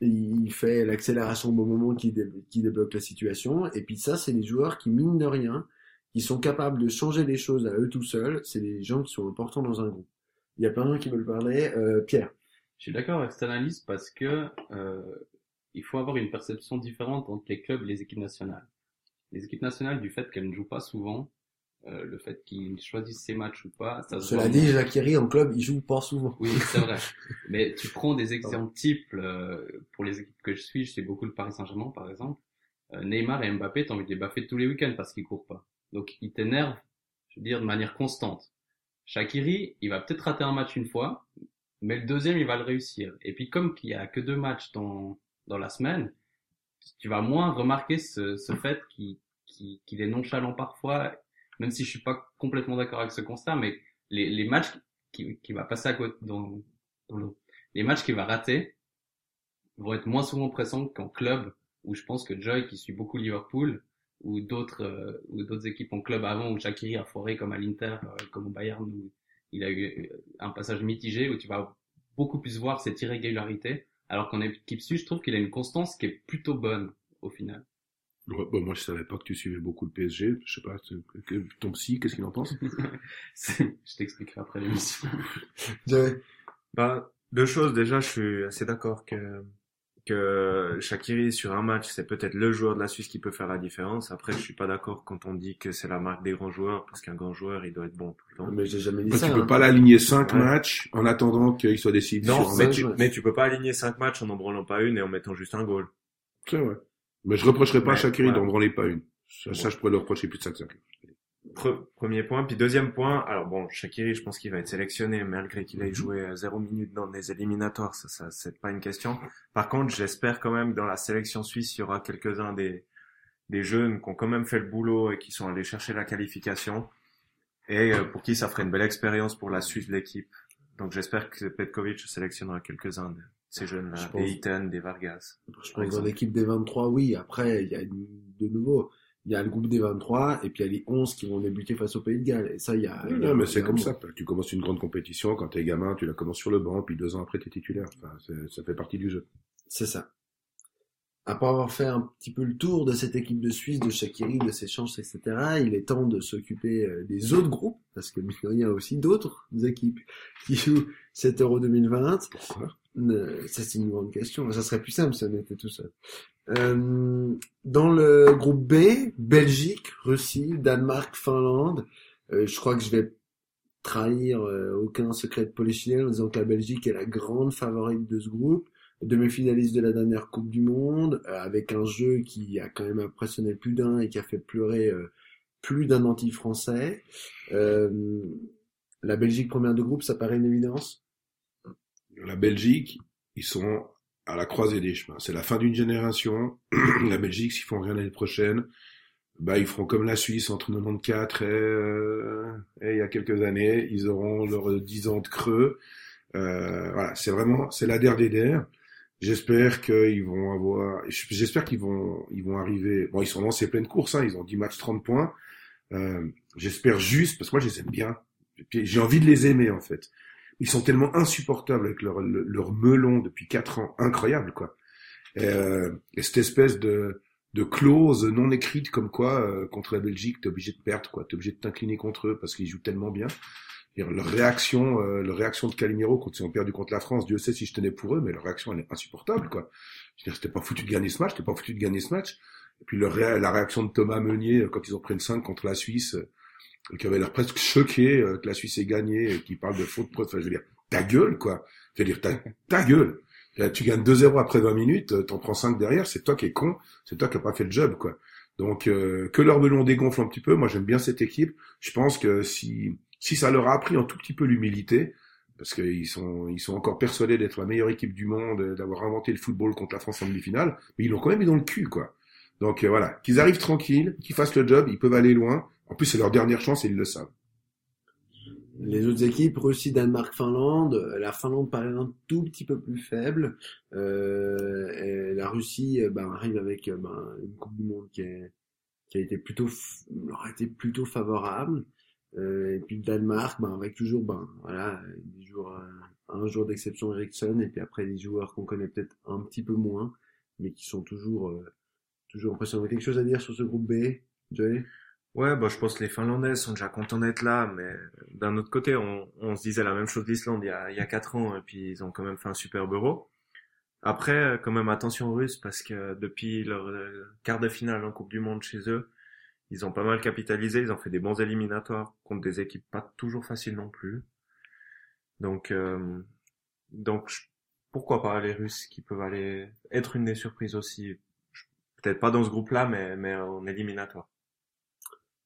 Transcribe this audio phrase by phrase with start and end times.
[0.00, 3.70] il fait l'accélération au bon moment qui, débloque la situation.
[3.72, 5.66] Et puis ça, c'est des joueurs qui mine de rien,
[6.12, 8.40] qui sont capables de changer les choses à eux tout seuls.
[8.44, 10.08] C'est des gens qui sont importants dans un groupe.
[10.56, 11.72] Il y a plein de gens qui veulent parler.
[11.76, 12.30] Euh, Pierre.
[12.78, 15.02] Je suis d'accord avec cette analyse parce que euh,
[15.74, 18.66] il faut avoir une perception différente entre les clubs et les équipes nationales.
[19.32, 21.28] Les équipes nationales, du fait qu'elles ne jouent pas souvent,
[21.86, 25.28] euh, le fait qu'ils choisissent ses matchs ou pas, ça se Cela dit, Jacquerie en
[25.28, 26.36] club, il joue pas souvent.
[26.40, 26.96] Oui, c'est vrai.
[27.48, 31.02] Mais tu prends des exemples types euh, pour les équipes que je suis, je suis
[31.02, 32.40] beaucoup le Paris Saint-Germain par exemple.
[32.94, 35.46] Euh, Neymar et Mbappé, t'as envie de les baffer tous les week-ends parce qu'ils courent
[35.46, 35.64] pas.
[35.92, 36.76] Donc ils t'énervent,
[37.28, 38.52] je veux dire, de manière constante.
[39.06, 41.26] Shakiri, il va peut-être rater un match une fois,
[41.80, 43.14] mais le deuxième, il va le réussir.
[43.22, 46.12] Et puis comme il y a que deux matchs dans, dans la semaine,
[46.98, 49.18] tu vas moins remarquer ce, ce fait qu'il
[49.86, 51.16] qu'il est nonchalant parfois,
[51.58, 53.78] même si je suis pas complètement d'accord avec ce constat, mais
[54.10, 54.72] les, les matchs
[55.12, 56.62] qui, qui va passer à côté, dans,
[57.08, 57.34] dans
[57.74, 58.74] les matchs qu'il va rater
[59.76, 63.18] vont être moins souvent pressants qu'en club, où je pense que Joy, qui suit beaucoup
[63.18, 63.82] Liverpool,
[64.22, 67.58] ou d'autres euh, ou d'autres équipes en club avant où Shakiri a foré comme à
[67.58, 69.12] l'Inter, euh, comme au Bayern où
[69.52, 71.76] il a eu euh, un passage mitigé où tu vas
[72.16, 75.96] beaucoup plus voir cette irrégularité, alors qu'en équipe suisse, je trouve qu'il a une constance
[75.96, 76.92] qui est plutôt bonne
[77.22, 77.64] au final.
[78.28, 80.36] Bon, moi, je savais pas que tu suivais beaucoup le PSG.
[80.44, 80.76] Je sais pas,
[81.60, 82.54] ton psy, qu'est-ce qu'il en pense?
[83.34, 85.08] Je t'expliquerai après l'émission.
[86.74, 87.72] bah, deux choses.
[87.72, 89.42] Déjà, je suis assez d'accord que
[90.04, 93.46] que Shakiri sur un match, c'est peut-être le joueur de la Suisse qui peut faire
[93.46, 94.10] la différence.
[94.10, 96.86] Après, je suis pas d'accord quand on dit que c'est la marque des grands joueurs,
[96.86, 98.50] parce qu'un grand joueur, il doit être bon tout le temps.
[98.50, 99.26] Mais j'ai jamais dit ça.
[99.26, 99.46] Tu peux hein.
[99.46, 102.26] pas l'aligner cinq matchs en attendant qu'il soit décidé.
[102.26, 104.96] Non, mais, tu, mais tu peux pas aligner cinq matchs en en branlant pas une
[104.96, 105.86] et en mettant juste un goal.
[106.48, 106.76] C'est vrai.
[107.24, 109.02] Mais je reprocherai pas à Shakiri d'en branler pas une.
[109.28, 110.68] Ça, je pourrais le reprocher plus de 5 5
[111.96, 112.44] Premier point.
[112.44, 115.88] Puis deuxième point, alors bon, Shakiri, je pense qu'il va être sélectionné, malgré qu'il ait
[115.88, 115.94] mhm.
[115.94, 119.18] joué zéro minute dans les éliminatoires, ça, ça c'est pas une question.
[119.54, 122.84] Par contre, j'espère quand même que dans la sélection suisse, il y aura quelques-uns des,
[123.48, 126.04] des jeunes qui ont quand même fait le boulot et qui sont allés chercher la
[126.04, 126.88] qualification,
[127.68, 130.28] et euh, pour qui ça ferait une belle expérience pour la suite de l'équipe.
[130.78, 133.14] Donc j'espère que Petkovic sélectionnera quelques-uns
[133.50, 135.38] ces jeunes-là, des Eaton, des Vargas.
[135.64, 137.14] Je pense dans l'équipe des 23, oui.
[137.14, 138.90] Après, il y a de nouveau
[139.28, 141.26] il y a le groupe des 23 et puis il y a les 11 qui
[141.26, 142.52] vont débuter face au Pays de Galles.
[142.54, 143.06] Et ça, il y a.
[143.10, 143.98] non, mais c'est comme ça.
[144.16, 146.96] Tu commences une grande compétition quand t'es gamin, tu la commences sur le banc, puis
[146.96, 147.90] deux ans après t'es titulaire.
[147.98, 148.16] Enfin,
[148.48, 149.26] ça fait partie du jeu.
[149.66, 150.12] C'est ça.
[151.26, 154.38] Après avoir fait un petit peu le tour de cette équipe de Suisse, de Shakiri,
[154.38, 155.20] de ses chances, etc.,
[155.60, 158.96] il est temps de s'occuper euh, des autres groupes, parce que il y a aussi
[158.96, 160.00] d'autres équipes
[160.46, 162.30] qui jouent cet Euro 2020.
[162.30, 162.78] Pourquoi
[163.46, 164.50] ça c'est une grande question.
[164.52, 165.90] Ça serait plus simple si on était tout seul.
[166.50, 167.34] Euh,
[167.64, 171.86] dans le groupe B, Belgique, Russie, Danemark, Finlande.
[172.32, 173.12] Euh, je crois que je vais
[173.82, 178.06] trahir euh, aucun secret de polichinelle en disant que la Belgique est la grande favorite
[178.06, 178.68] de ce groupe.
[179.02, 183.54] Demi-finaliste de la dernière Coupe du Monde, avec un jeu qui a quand même impressionné
[183.54, 184.92] plus d'un et qui a fait pleurer
[185.62, 187.04] plus d'un anti-français.
[187.52, 191.04] la Belgique première de groupe, ça paraît une évidence?
[192.24, 192.98] La Belgique,
[193.36, 193.86] ils sont
[194.26, 195.18] à la croisée des chemins.
[195.18, 196.58] C'est la fin d'une génération.
[197.08, 198.64] la Belgique, s'ils font rien l'année prochaine,
[199.38, 202.52] bah ils feront comme la Suisse entre 94 et, euh,
[202.82, 205.78] et il y a quelques années, ils auront leurs 10 ans de creux.
[206.36, 208.66] Euh, voilà, c'est vraiment c'est la der des der.
[209.20, 213.08] J'espère qu'ils vont avoir, j'espère qu'ils vont, ils vont arriver.
[213.08, 215.32] Bon, ils sont lancés pleine course, hein, ils ont 10 matchs, 30 points.
[215.92, 218.16] Euh, j'espère juste, parce que moi je les aime bien.
[218.72, 220.10] J'ai envie de les aimer en fait
[220.60, 224.76] ils sont tellement insupportables avec leur, leur melon depuis quatre ans, incroyable quoi.
[225.36, 227.22] Et, euh, et cette espèce de,
[227.54, 231.24] de clause non écrite comme quoi euh, contre la Belgique t'es obligé de perdre quoi,
[231.24, 233.26] t'es obligé de t'incliner contre eux parce qu'ils jouent tellement bien.
[233.96, 237.38] leur réaction, euh, leur réaction de Calimero quand ils ont perdu contre la France, Dieu
[237.38, 239.70] sait si je tenais pour eux, mais leur réaction elle est insupportable quoi.
[240.16, 242.38] Je c'était pas foutu de gagner ce match, c'était pas foutu de gagner ce match.
[242.80, 245.42] Et puis leur la réaction de Thomas Meunier euh, quand ils ont pris une 5
[245.42, 246.16] contre la Suisse,
[246.96, 249.84] qui avait l'air presque choqué euh, que la Suisse ait gagné et qui parle de
[249.84, 250.26] faute preuve.
[250.26, 251.64] Enfin, je veux dire, ta gueule, quoi.
[251.94, 252.30] Je veux dire, ta,
[252.68, 253.20] ta gueule.
[253.74, 256.52] Tu gagnes 2-0 après 20 minutes, euh, t'en prends 5 derrière, c'est toi qui es
[256.52, 258.16] con, c'est toi qui n'as pas fait le job, quoi.
[258.56, 260.54] Donc, euh, que leur melon dégonfle un petit peu.
[260.54, 261.56] Moi, j'aime bien cette équipe.
[261.80, 265.14] Je pense que si, si ça leur a appris un tout petit peu l'humilité,
[265.56, 269.32] parce qu'ils sont, ils sont encore persuadés d'être la meilleure équipe du monde, d'avoir inventé
[269.32, 271.62] le football contre la France en demi-finale, mais ils l'ont quand même mis dans le
[271.62, 272.14] cul, quoi.
[272.60, 275.68] Donc voilà, qu'ils arrivent tranquilles, qu'ils fassent le job, ils peuvent aller loin.
[275.88, 277.30] En plus, c'est leur dernière chance et ils le savent.
[278.80, 280.94] Les autres équipes, Russie, Danemark, Finlande.
[281.18, 283.56] La Finlande paraît un tout petit peu plus faible.
[283.92, 288.22] Euh, et la Russie euh, ben, arrive avec euh, ben, une Coupe du Monde qui,
[288.22, 288.52] est,
[289.08, 289.68] qui a été plutôt,
[290.26, 291.84] leur a été plutôt favorable.
[292.36, 295.02] Euh, et puis le Danemark, ben, avec toujours ben, voilà,
[295.40, 295.82] joueurs,
[296.28, 299.74] un jour d'exception Ericsson, et puis après des joueurs qu'on connaît peut-être un petit peu
[299.74, 300.12] moins,
[300.60, 301.52] mais qui sont toujours,
[302.28, 302.86] toujours impressionnants.
[302.86, 304.20] Quelque chose à dire sur ce groupe B,
[304.52, 304.84] Joey?
[305.38, 307.94] Ouais, bah, je pense que les Finlandais sont déjà contents d'être là, mais
[308.32, 311.56] d'un autre côté, on, se disait la même chose d'Islande il y a, il ans,
[311.56, 313.30] et puis ils ont quand même fait un superbe euro.
[314.02, 318.12] Après, quand même attention aux Russes, parce que depuis leur euh, quart de finale en
[318.12, 319.10] Coupe du Monde chez eux,
[319.70, 323.12] ils ont pas mal capitalisé, ils ont fait des bons éliminatoires contre des équipes pas
[323.16, 324.24] toujours faciles non plus.
[325.40, 326.20] Donc, euh,
[326.90, 327.32] donc
[327.92, 331.16] pourquoi pas les Russes qui peuvent aller être une des surprises aussi.
[332.02, 334.28] Peut-être pas dans ce groupe-là, mais, mais en éliminatoire.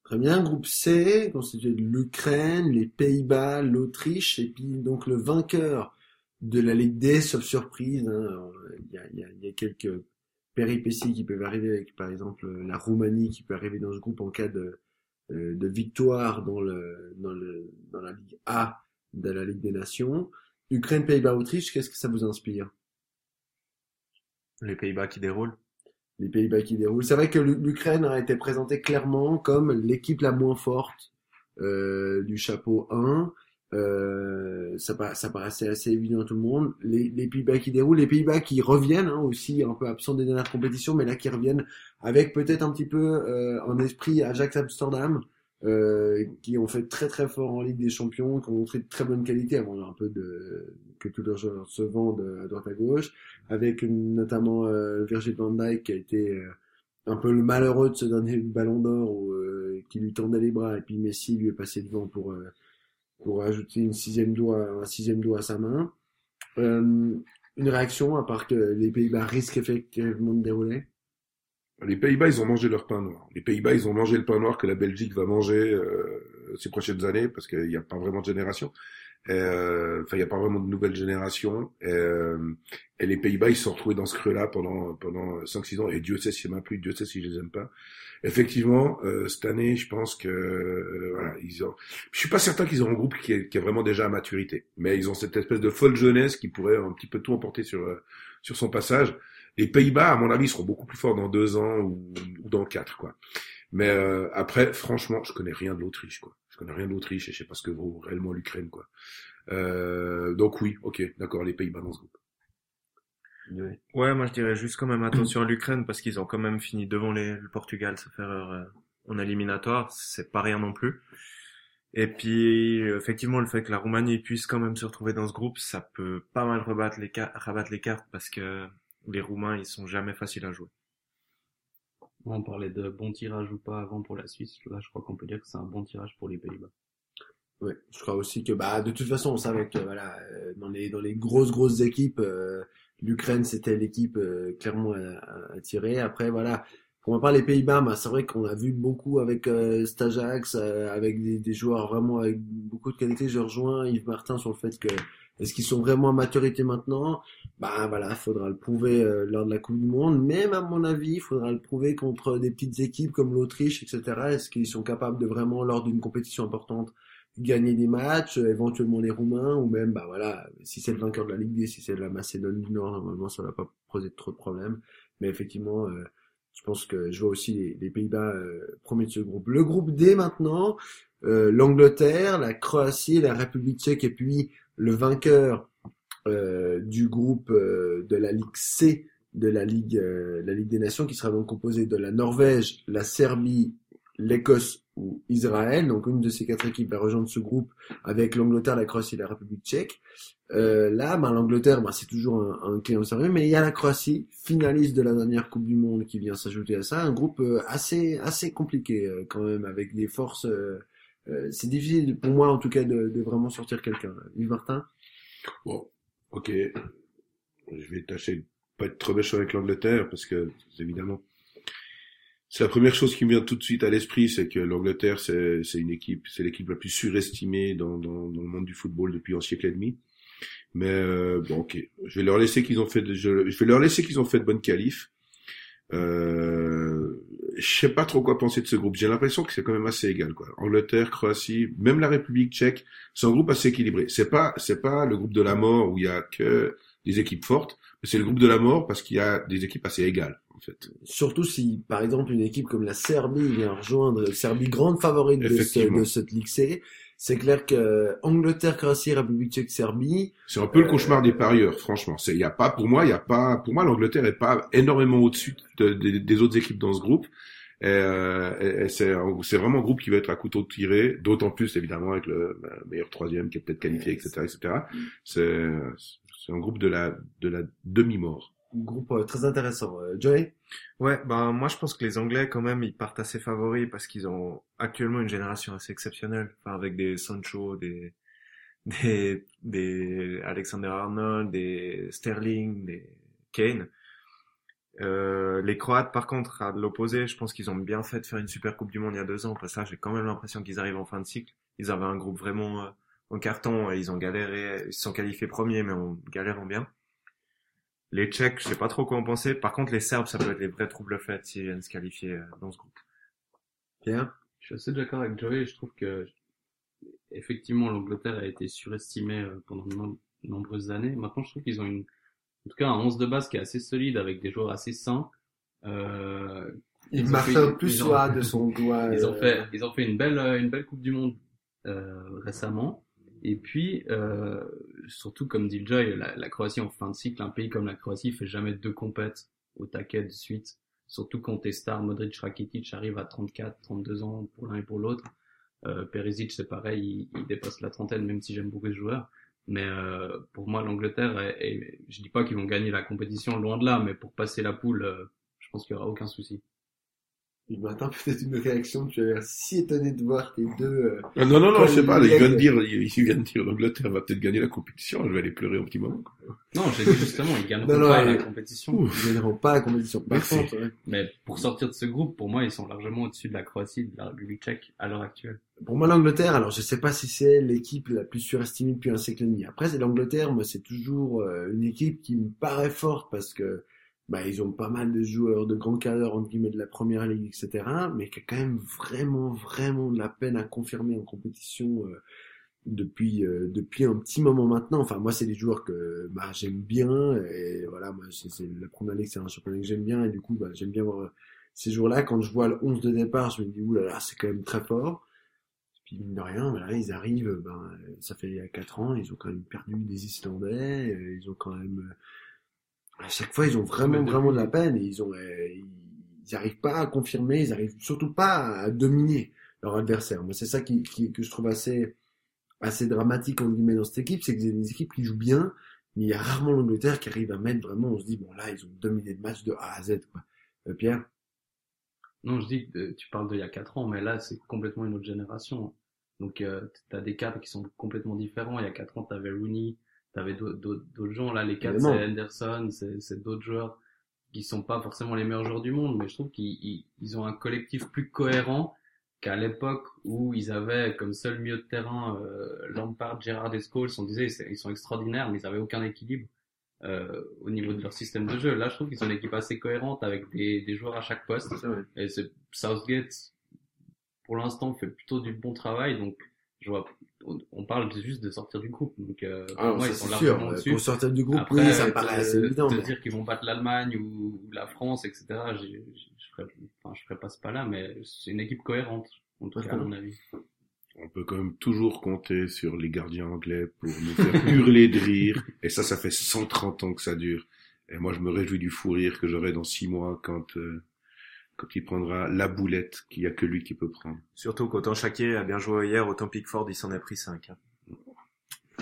[0.03, 5.97] Très bien, groupe C, constitué de l'Ukraine, les Pays-Bas, l'Autriche, et puis donc le vainqueur
[6.41, 8.07] de la Ligue D, sauf surprise.
[8.07, 10.03] Hein, il, y a, y, a, y, a, quelques
[10.55, 14.19] péripéties qui peuvent arriver avec, par exemple, la Roumanie qui peut arriver dans ce groupe
[14.19, 14.79] en cas de,
[15.31, 18.83] euh, de victoire dans, le, dans, le, dans la Ligue A
[19.13, 20.29] de la Ligue des Nations.
[20.69, 22.69] Ukraine, Pays-Bas, Autriche, qu'est-ce que ça vous inspire?
[24.61, 25.55] Les Pays-Bas qui déroulent
[26.19, 27.03] les Pays-Bas qui déroulent.
[27.03, 31.11] C'est vrai que l'Ukraine a été présentée clairement comme l'équipe la moins forte
[31.61, 33.31] euh, du chapeau 1.
[33.73, 36.73] Euh, ça, paraissait assez évident à tout le monde.
[36.81, 40.51] Les, Pays-Bas qui déroulent, les Pays-Bas qui reviennent hein, aussi un peu absents des dernières
[40.51, 41.65] compétitions, mais là qui reviennent
[42.01, 45.21] avec peut-être un petit peu euh, un esprit Ajax Amsterdam,
[45.63, 48.87] euh, qui ont fait très très fort en Ligue des Champions, qui ont montré de
[48.89, 52.67] très bonne qualité avant un peu de que tous leurs joueurs se vendent à droite
[52.67, 53.13] à gauche,
[53.49, 56.49] avec notamment euh, Virgil van Dijk qui a été euh,
[57.05, 60.77] un peu le malheureux de ce dernier Ballon d'Or euh, qui lui tendait les bras
[60.77, 62.49] et puis Messi lui est passé devant pour euh,
[63.23, 65.91] pour ajouter une sixième doigt un sixième doigt à sa main.
[66.57, 67.23] une
[67.57, 70.83] réaction à part que les Pays-Bas risquent effectivement de dérouler?
[71.81, 73.27] Les Pays-Bas, ils ont mangé leur pain noir.
[73.33, 76.69] Les Pays-Bas, ils ont mangé le pain noir que la Belgique va manger euh, ces
[76.69, 78.71] prochaines années parce qu'il n'y a pas vraiment de génération.
[79.29, 81.71] Euh, enfin, il n'y a pas vraiment de nouvelle génération.
[81.83, 82.53] Euh,
[82.99, 85.89] et les Pays-Bas, ils se sont retrouvés dans ce creux-là pendant pendant 5-6 ans.
[85.89, 87.71] Et Dieu sait si m'a plu, Dieu sait si je les aime pas.
[88.25, 91.75] Effectivement, euh, cette année, je pense que euh, voilà, ils ont.
[92.11, 94.09] Je suis pas certain qu'ils ont un groupe qui est, qui est vraiment déjà à
[94.09, 97.33] maturité, mais ils ont cette espèce de folle jeunesse qui pourrait un petit peu tout
[97.33, 97.85] emporter sur
[98.41, 99.15] sur son passage.
[99.57, 102.65] Les Pays-Bas, à mon avis, seront beaucoup plus forts dans deux ans ou, ou dans
[102.65, 103.15] quatre, quoi.
[103.73, 106.37] Mais euh, après, franchement, je connais rien de l'Autriche, quoi.
[106.51, 108.87] Je connais rien de l'Autriche et je sais pas ce que vaut réellement l'Ukraine, quoi.
[109.51, 112.17] Euh, donc oui, ok, d'accord, les Pays-Bas dans ce groupe.
[113.93, 114.13] Ouais.
[114.13, 116.87] moi je dirais juste quand même attention à l'Ukraine parce qu'ils ont quand même fini
[116.87, 118.63] devant les, le Portugal, ça fait euh,
[119.09, 121.01] en éliminatoire, c'est pas rien non plus.
[121.93, 125.33] Et puis effectivement le fait que la Roumanie puisse quand même se retrouver dans ce
[125.33, 128.65] groupe, ça peut pas mal rebattre les, rabattre les cartes parce que
[129.07, 130.69] les Roumains, ils sont jamais faciles à jouer.
[132.25, 134.57] On parlait de bon tirage ou pas avant pour la Suisse.
[134.67, 136.69] Là, je crois qu'on peut dire que c'est un bon tirage pour les Pays-Bas.
[137.63, 140.67] Oui, je crois aussi que bah de toute façon on savait que voilà euh, dans
[140.67, 142.61] les dans les grosses grosses équipes euh,
[143.01, 146.65] l'Ukraine c'était l'équipe euh, clairement à, à, tirer après voilà
[147.01, 149.47] pour ma part les Pays-Bas bah, c'est vrai qu'on a vu beaucoup avec
[149.85, 154.49] Stajax avec des, des, joueurs vraiment avec beaucoup de qualité je rejoins Yves Martin sur
[154.49, 154.93] le fait que
[155.39, 157.21] est-ce qu'ils sont vraiment à maturité maintenant?
[157.59, 160.23] Bah voilà, il faudra le prouver euh, lors de la Coupe du Monde.
[160.23, 164.03] Même à mon avis, faudra le prouver contre des petites équipes comme l'Autriche, etc.
[164.29, 166.93] Est-ce qu'ils sont capables de vraiment, lors d'une compétition importante,
[167.39, 171.25] gagner des matchs, euh, éventuellement les Roumains, ou même, bah voilà, si c'est le vainqueur
[171.25, 174.11] de la Ligue D, si c'est la Macédoine du Nord, normalement ça va pas poser
[174.11, 174.81] trop de problèmes.
[175.19, 176.03] Mais effectivement, euh,
[176.53, 179.47] je pense que je vois aussi les, les Pays-Bas euh, premiers de ce groupe.
[179.47, 180.77] Le groupe D maintenant,
[181.25, 185.69] l'Angleterre, la Croatie, la République tchèque et puis le vainqueur
[186.27, 190.79] euh, du groupe euh, de la Ligue C de la Ligue, euh, la Ligue des
[190.79, 193.75] Nations, qui sera donc composé de la Norvège, la Serbie,
[194.17, 195.87] l'Écosse ou Israël.
[195.87, 197.73] Donc une de ces quatre équipes va rejoindre ce groupe
[198.05, 200.01] avec l'Angleterre, la Croatie et la République tchèque.
[200.49, 203.71] Là, ben, l'Angleterre, ben, c'est toujours un, un client sérieux, mais il y a la
[203.71, 207.01] Croatie, finaliste de la dernière Coupe du Monde, qui vient s'ajouter à ça.
[207.01, 210.45] Un groupe assez assez compliqué quand même, avec des forces
[211.27, 214.13] euh, c'est difficile pour moi en tout cas de, de vraiment sortir quelqu'un.
[214.35, 214.85] Yves Martin
[215.65, 215.89] Bon,
[216.31, 216.51] ok.
[217.71, 218.43] Je vais tâcher de
[218.77, 221.21] pas être trop méchant avec l'Angleterre parce que évidemment
[222.53, 225.19] c'est la première chose qui me vient tout de suite à l'esprit, c'est que l'Angleterre
[225.19, 229.11] c'est une équipe, c'est l'équipe la plus surestimée dans, dans, dans, le monde du football
[229.11, 229.97] depuis un siècle et demi.
[230.75, 233.65] Mais euh, bon, ok, je vais leur laisser qu'ils ont fait, de, je, je, vais
[233.65, 235.09] leur laisser qu'ils ont fait de bonnes qualifs.
[235.91, 237.23] Euh,
[237.55, 238.95] je sais pas trop quoi penser de ce groupe.
[238.95, 240.47] J'ai l'impression que c'est quand même assez égal, quoi.
[240.57, 244.05] Angleterre, Croatie, même la République tchèque, c'est un groupe assez équilibré.
[244.07, 247.19] C'est pas, c'est pas le groupe de la mort où il y a que des
[247.19, 249.85] équipes fortes, mais c'est le groupe de la mort parce qu'il y a des équipes
[249.85, 250.89] assez égales, en fait.
[251.03, 255.61] Surtout si, par exemple, une équipe comme la Serbie vient rejoindre, Serbie grande favorite de,
[255.61, 256.81] ce, de cette Ligue C,
[257.25, 261.31] c'est clair que Angleterre, Croatie, République tchèque, Serbie, C'est un peu le Euh, cauchemar des
[261.31, 262.17] parieurs, franchement.
[262.17, 264.67] C'est, y a pas, pour moi, il y a pas, pour moi, l'Angleterre est pas
[264.73, 267.25] énormément au-dessus de- de- des autres équipes dans ce groupe.
[267.79, 271.15] Et, euh, et- et c'est, c'est vraiment un groupe qui va être à couteau tiré,
[271.21, 272.59] d'autant plus évidemment avec le
[272.89, 274.73] meilleur troisième qui est peut-être qualifié, etc., etc.
[275.23, 275.69] C'est,
[276.45, 278.53] c'est un groupe de la, de la demi-mort.
[278.75, 279.99] Groupe euh, très intéressant.
[280.01, 280.55] Euh, Joey
[280.99, 284.07] Ouais, ben moi je pense que les Anglais quand même ils partent assez favoris parce
[284.07, 288.13] qu'ils ont actuellement une génération assez exceptionnelle, avec des Sancho, des
[288.85, 293.09] des des Alexander Arnold, des Sterling, des
[293.51, 293.89] Kane.
[295.01, 298.39] Euh, les Croates par contre à l'opposé, je pense qu'ils ont bien fait de faire
[298.39, 299.55] une super Coupe du Monde il y a deux ans.
[299.59, 301.53] Parce là j'ai quand même l'impression qu'ils arrivent en fin de cycle.
[301.79, 302.89] Ils avaient un groupe vraiment euh,
[303.29, 306.87] en carton et ils ont galéré, ils se sont qualifiés premiers mais en galérant bien.
[308.13, 309.55] Les Tchèques, je sais pas trop quoi en penser.
[309.55, 312.33] Par contre, les Serbes, ça peut être les vrais troubles faits s'ils viennent se qualifier
[312.33, 312.97] euh, dans ce groupe.
[314.01, 314.31] Pierre?
[314.59, 315.65] Je suis assez d'accord avec Joey.
[315.65, 316.27] Je trouve que
[317.31, 321.15] effectivement l'Angleterre a été surestimée euh, pendant de nom- nombreuses années.
[321.15, 322.01] Maintenant, je trouve qu'ils ont une,
[322.65, 324.91] en tout cas, un 11 de base qui est assez solide avec des joueurs assez
[324.93, 325.29] sains.
[325.85, 326.69] Euh,
[327.11, 329.09] Ils ont Martin fait- plus ont- soit de son doigt.
[329.11, 331.35] ils ont fait, ils ont fait une belle, euh, une belle Coupe du Monde
[331.87, 333.03] euh, récemment.
[333.43, 334.63] Et puis, euh,
[335.07, 337.95] surtout comme dit Joy, la, la Croatie en fin de cycle, un pays comme la
[337.95, 340.77] Croatie fait jamais deux compètes au taquet de suite.
[341.07, 344.99] Surtout quand tes stars, Modric, Rakitic arrivent à 34, 32 ans pour l'un et pour
[344.99, 345.25] l'autre.
[345.85, 349.29] Euh, Perisic, c'est pareil, il, il dépasse la trentaine, même si j'aime beaucoup ce joueur.
[349.67, 353.77] Mais euh, pour moi, l'Angleterre, est- je dis pas qu'ils vont gagner la compétition, loin
[353.77, 355.25] de là, mais pour passer la poule, euh,
[355.59, 356.61] je pense qu'il y aura aucun souci.
[357.69, 359.07] Il m'attend peut-être une réaction.
[359.07, 360.85] Tu as l'air si étonné de voir tes deux.
[360.85, 362.19] euh, Ah, non, non, non, je sais pas.
[362.19, 365.25] il vient de dire, il, il vient de dire, l'Angleterre va peut-être gagner la compétition.
[365.25, 366.21] Je vais aller pleurer un petit moment.
[366.75, 368.93] Non, j'ai dit justement, ils gagneront Non, pas la compétition.
[368.99, 370.19] Ils ne gagneront pas la compétition.
[370.19, 370.57] Par Merci.
[370.57, 370.89] contre, ouais.
[371.07, 374.05] Mais pour sortir de ce groupe, pour moi, ils sont largement au-dessus de la Croatie
[374.05, 375.59] de la République tchèque à l'heure actuelle.
[375.85, 379.17] Pour moi, l'Angleterre, alors je sais pas si c'est l'équipe la plus surestimée depuis un
[379.17, 379.65] siècle et demi.
[379.65, 383.83] Après, c'est l'Angleterre, moi, c'est toujours euh, une équipe qui me paraît forte parce que
[384.29, 387.27] bah, ils ont pas mal de joueurs de grande carrière, entre guillemets, de la première
[387.27, 387.83] ligue, etc.
[388.15, 392.21] Mais qui a quand même vraiment, vraiment de la peine à confirmer en compétition euh,
[392.85, 395.01] depuis euh, depuis un petit moment maintenant.
[395.01, 397.35] Enfin, moi, c'est des joueurs que bah, j'aime bien.
[397.45, 400.23] Et voilà, moi, c'est la première ligue, c'est un championnat que j'aime bien.
[400.25, 401.31] Et du coup, bah, j'aime bien voir
[401.73, 402.23] ces jours-là.
[402.23, 404.81] Quand je vois le 11 de départ, je me dis, oulala, c'est quand même très
[404.81, 405.27] fort.
[406.05, 408.99] Puis mine de rien, ben là, ils arrivent, ben, ça fait il y a 4
[408.99, 412.13] ans, ils ont quand même perdu des Islandais, euh, ils ont quand même...
[413.23, 415.33] À chaque fois, ils ont vraiment, vraiment de la peine, et ils ont...
[415.33, 415.67] euh,
[416.47, 420.43] Ils arrivent pas à confirmer, ils arrivent surtout pas à dominer leur adversaire.
[420.43, 422.15] Moi, c'est ça qui, qui- que je trouve assez,
[422.81, 425.73] assez dramatique, en guillemets, dans cette équipe, c'est que c'est des équipes qui jouent bien,
[426.15, 428.53] mais il y a rarement l'Angleterre qui arrive à mettre vraiment, on se dit, bon
[428.53, 430.43] là, ils ont dominé le match de A à Z, quoi.
[430.89, 431.25] Euh, Pierre?
[432.43, 434.59] Non, je dis que euh, tu parles d'il y a 4 ans, mais là, c'est
[434.67, 435.93] complètement une autre génération.
[436.39, 438.79] Donc, euh, tu as des cadres qui sont complètement différents.
[438.79, 439.95] Il y a 4 ans, tu avais Rooney,
[440.33, 441.53] tu avais d'autres gens.
[441.53, 442.25] Là, les cadres, c'est.
[442.25, 443.99] Henderson, c'est d'autres joueurs
[444.51, 447.45] qui sont pas forcément les meilleurs joueurs du monde, mais je trouve qu'ils ils- ont
[447.45, 448.95] un collectif plus cohérent
[449.41, 454.09] qu'à l'époque où ils avaient comme seul milieu de terrain euh, Lampard, Gerrard et Scholes.
[454.19, 456.47] On disait ils sont extraordinaires, mais ils avaient aucun équilibre
[457.03, 458.75] euh, au niveau de leur système de jeu.
[458.75, 461.45] Là, je trouve qu'ils ont une équipe assez cohérente avec des, des joueurs à chaque
[461.47, 461.73] poste.
[462.15, 462.27] Et
[462.71, 463.53] Southgate,
[464.45, 466.17] pour l'instant, fait plutôt du bon travail.
[466.19, 466.37] Donc,
[466.79, 467.05] je vois,
[467.45, 469.13] on, on parle juste de sortir du groupe.
[469.17, 470.89] Donc, euh, pour Alors, moi, ils sont c'est sûr, largement au-dessus.
[470.91, 472.87] pour sortir du groupe, Après, oui, ça me paraît assez évident.
[472.87, 475.45] te mais- dire qu'ils vont battre l'Allemagne ou, ou la France, etc.
[475.49, 475.87] Je
[476.55, 476.67] ferais,
[477.03, 479.27] enfin, je ferais pas ce pas-là, mais c'est une équipe cohérente,
[479.59, 480.37] en tout cas, à mon avis.
[481.15, 485.19] On peut quand même toujours compter sur les gardiens anglais pour nous faire hurler de
[485.19, 485.63] rire.
[485.83, 487.67] Et ça, ça fait 130 ans que ça dure.
[488.09, 491.03] Et moi, je me réjouis du fou rire que j'aurai dans six mois quand, euh,
[491.75, 494.37] quand il prendra la boulette qu'il y a que lui qui peut prendre.
[494.55, 497.71] Surtout qu'autant Chaquier a bien joué hier, autant Pickford il s'en a pris 5.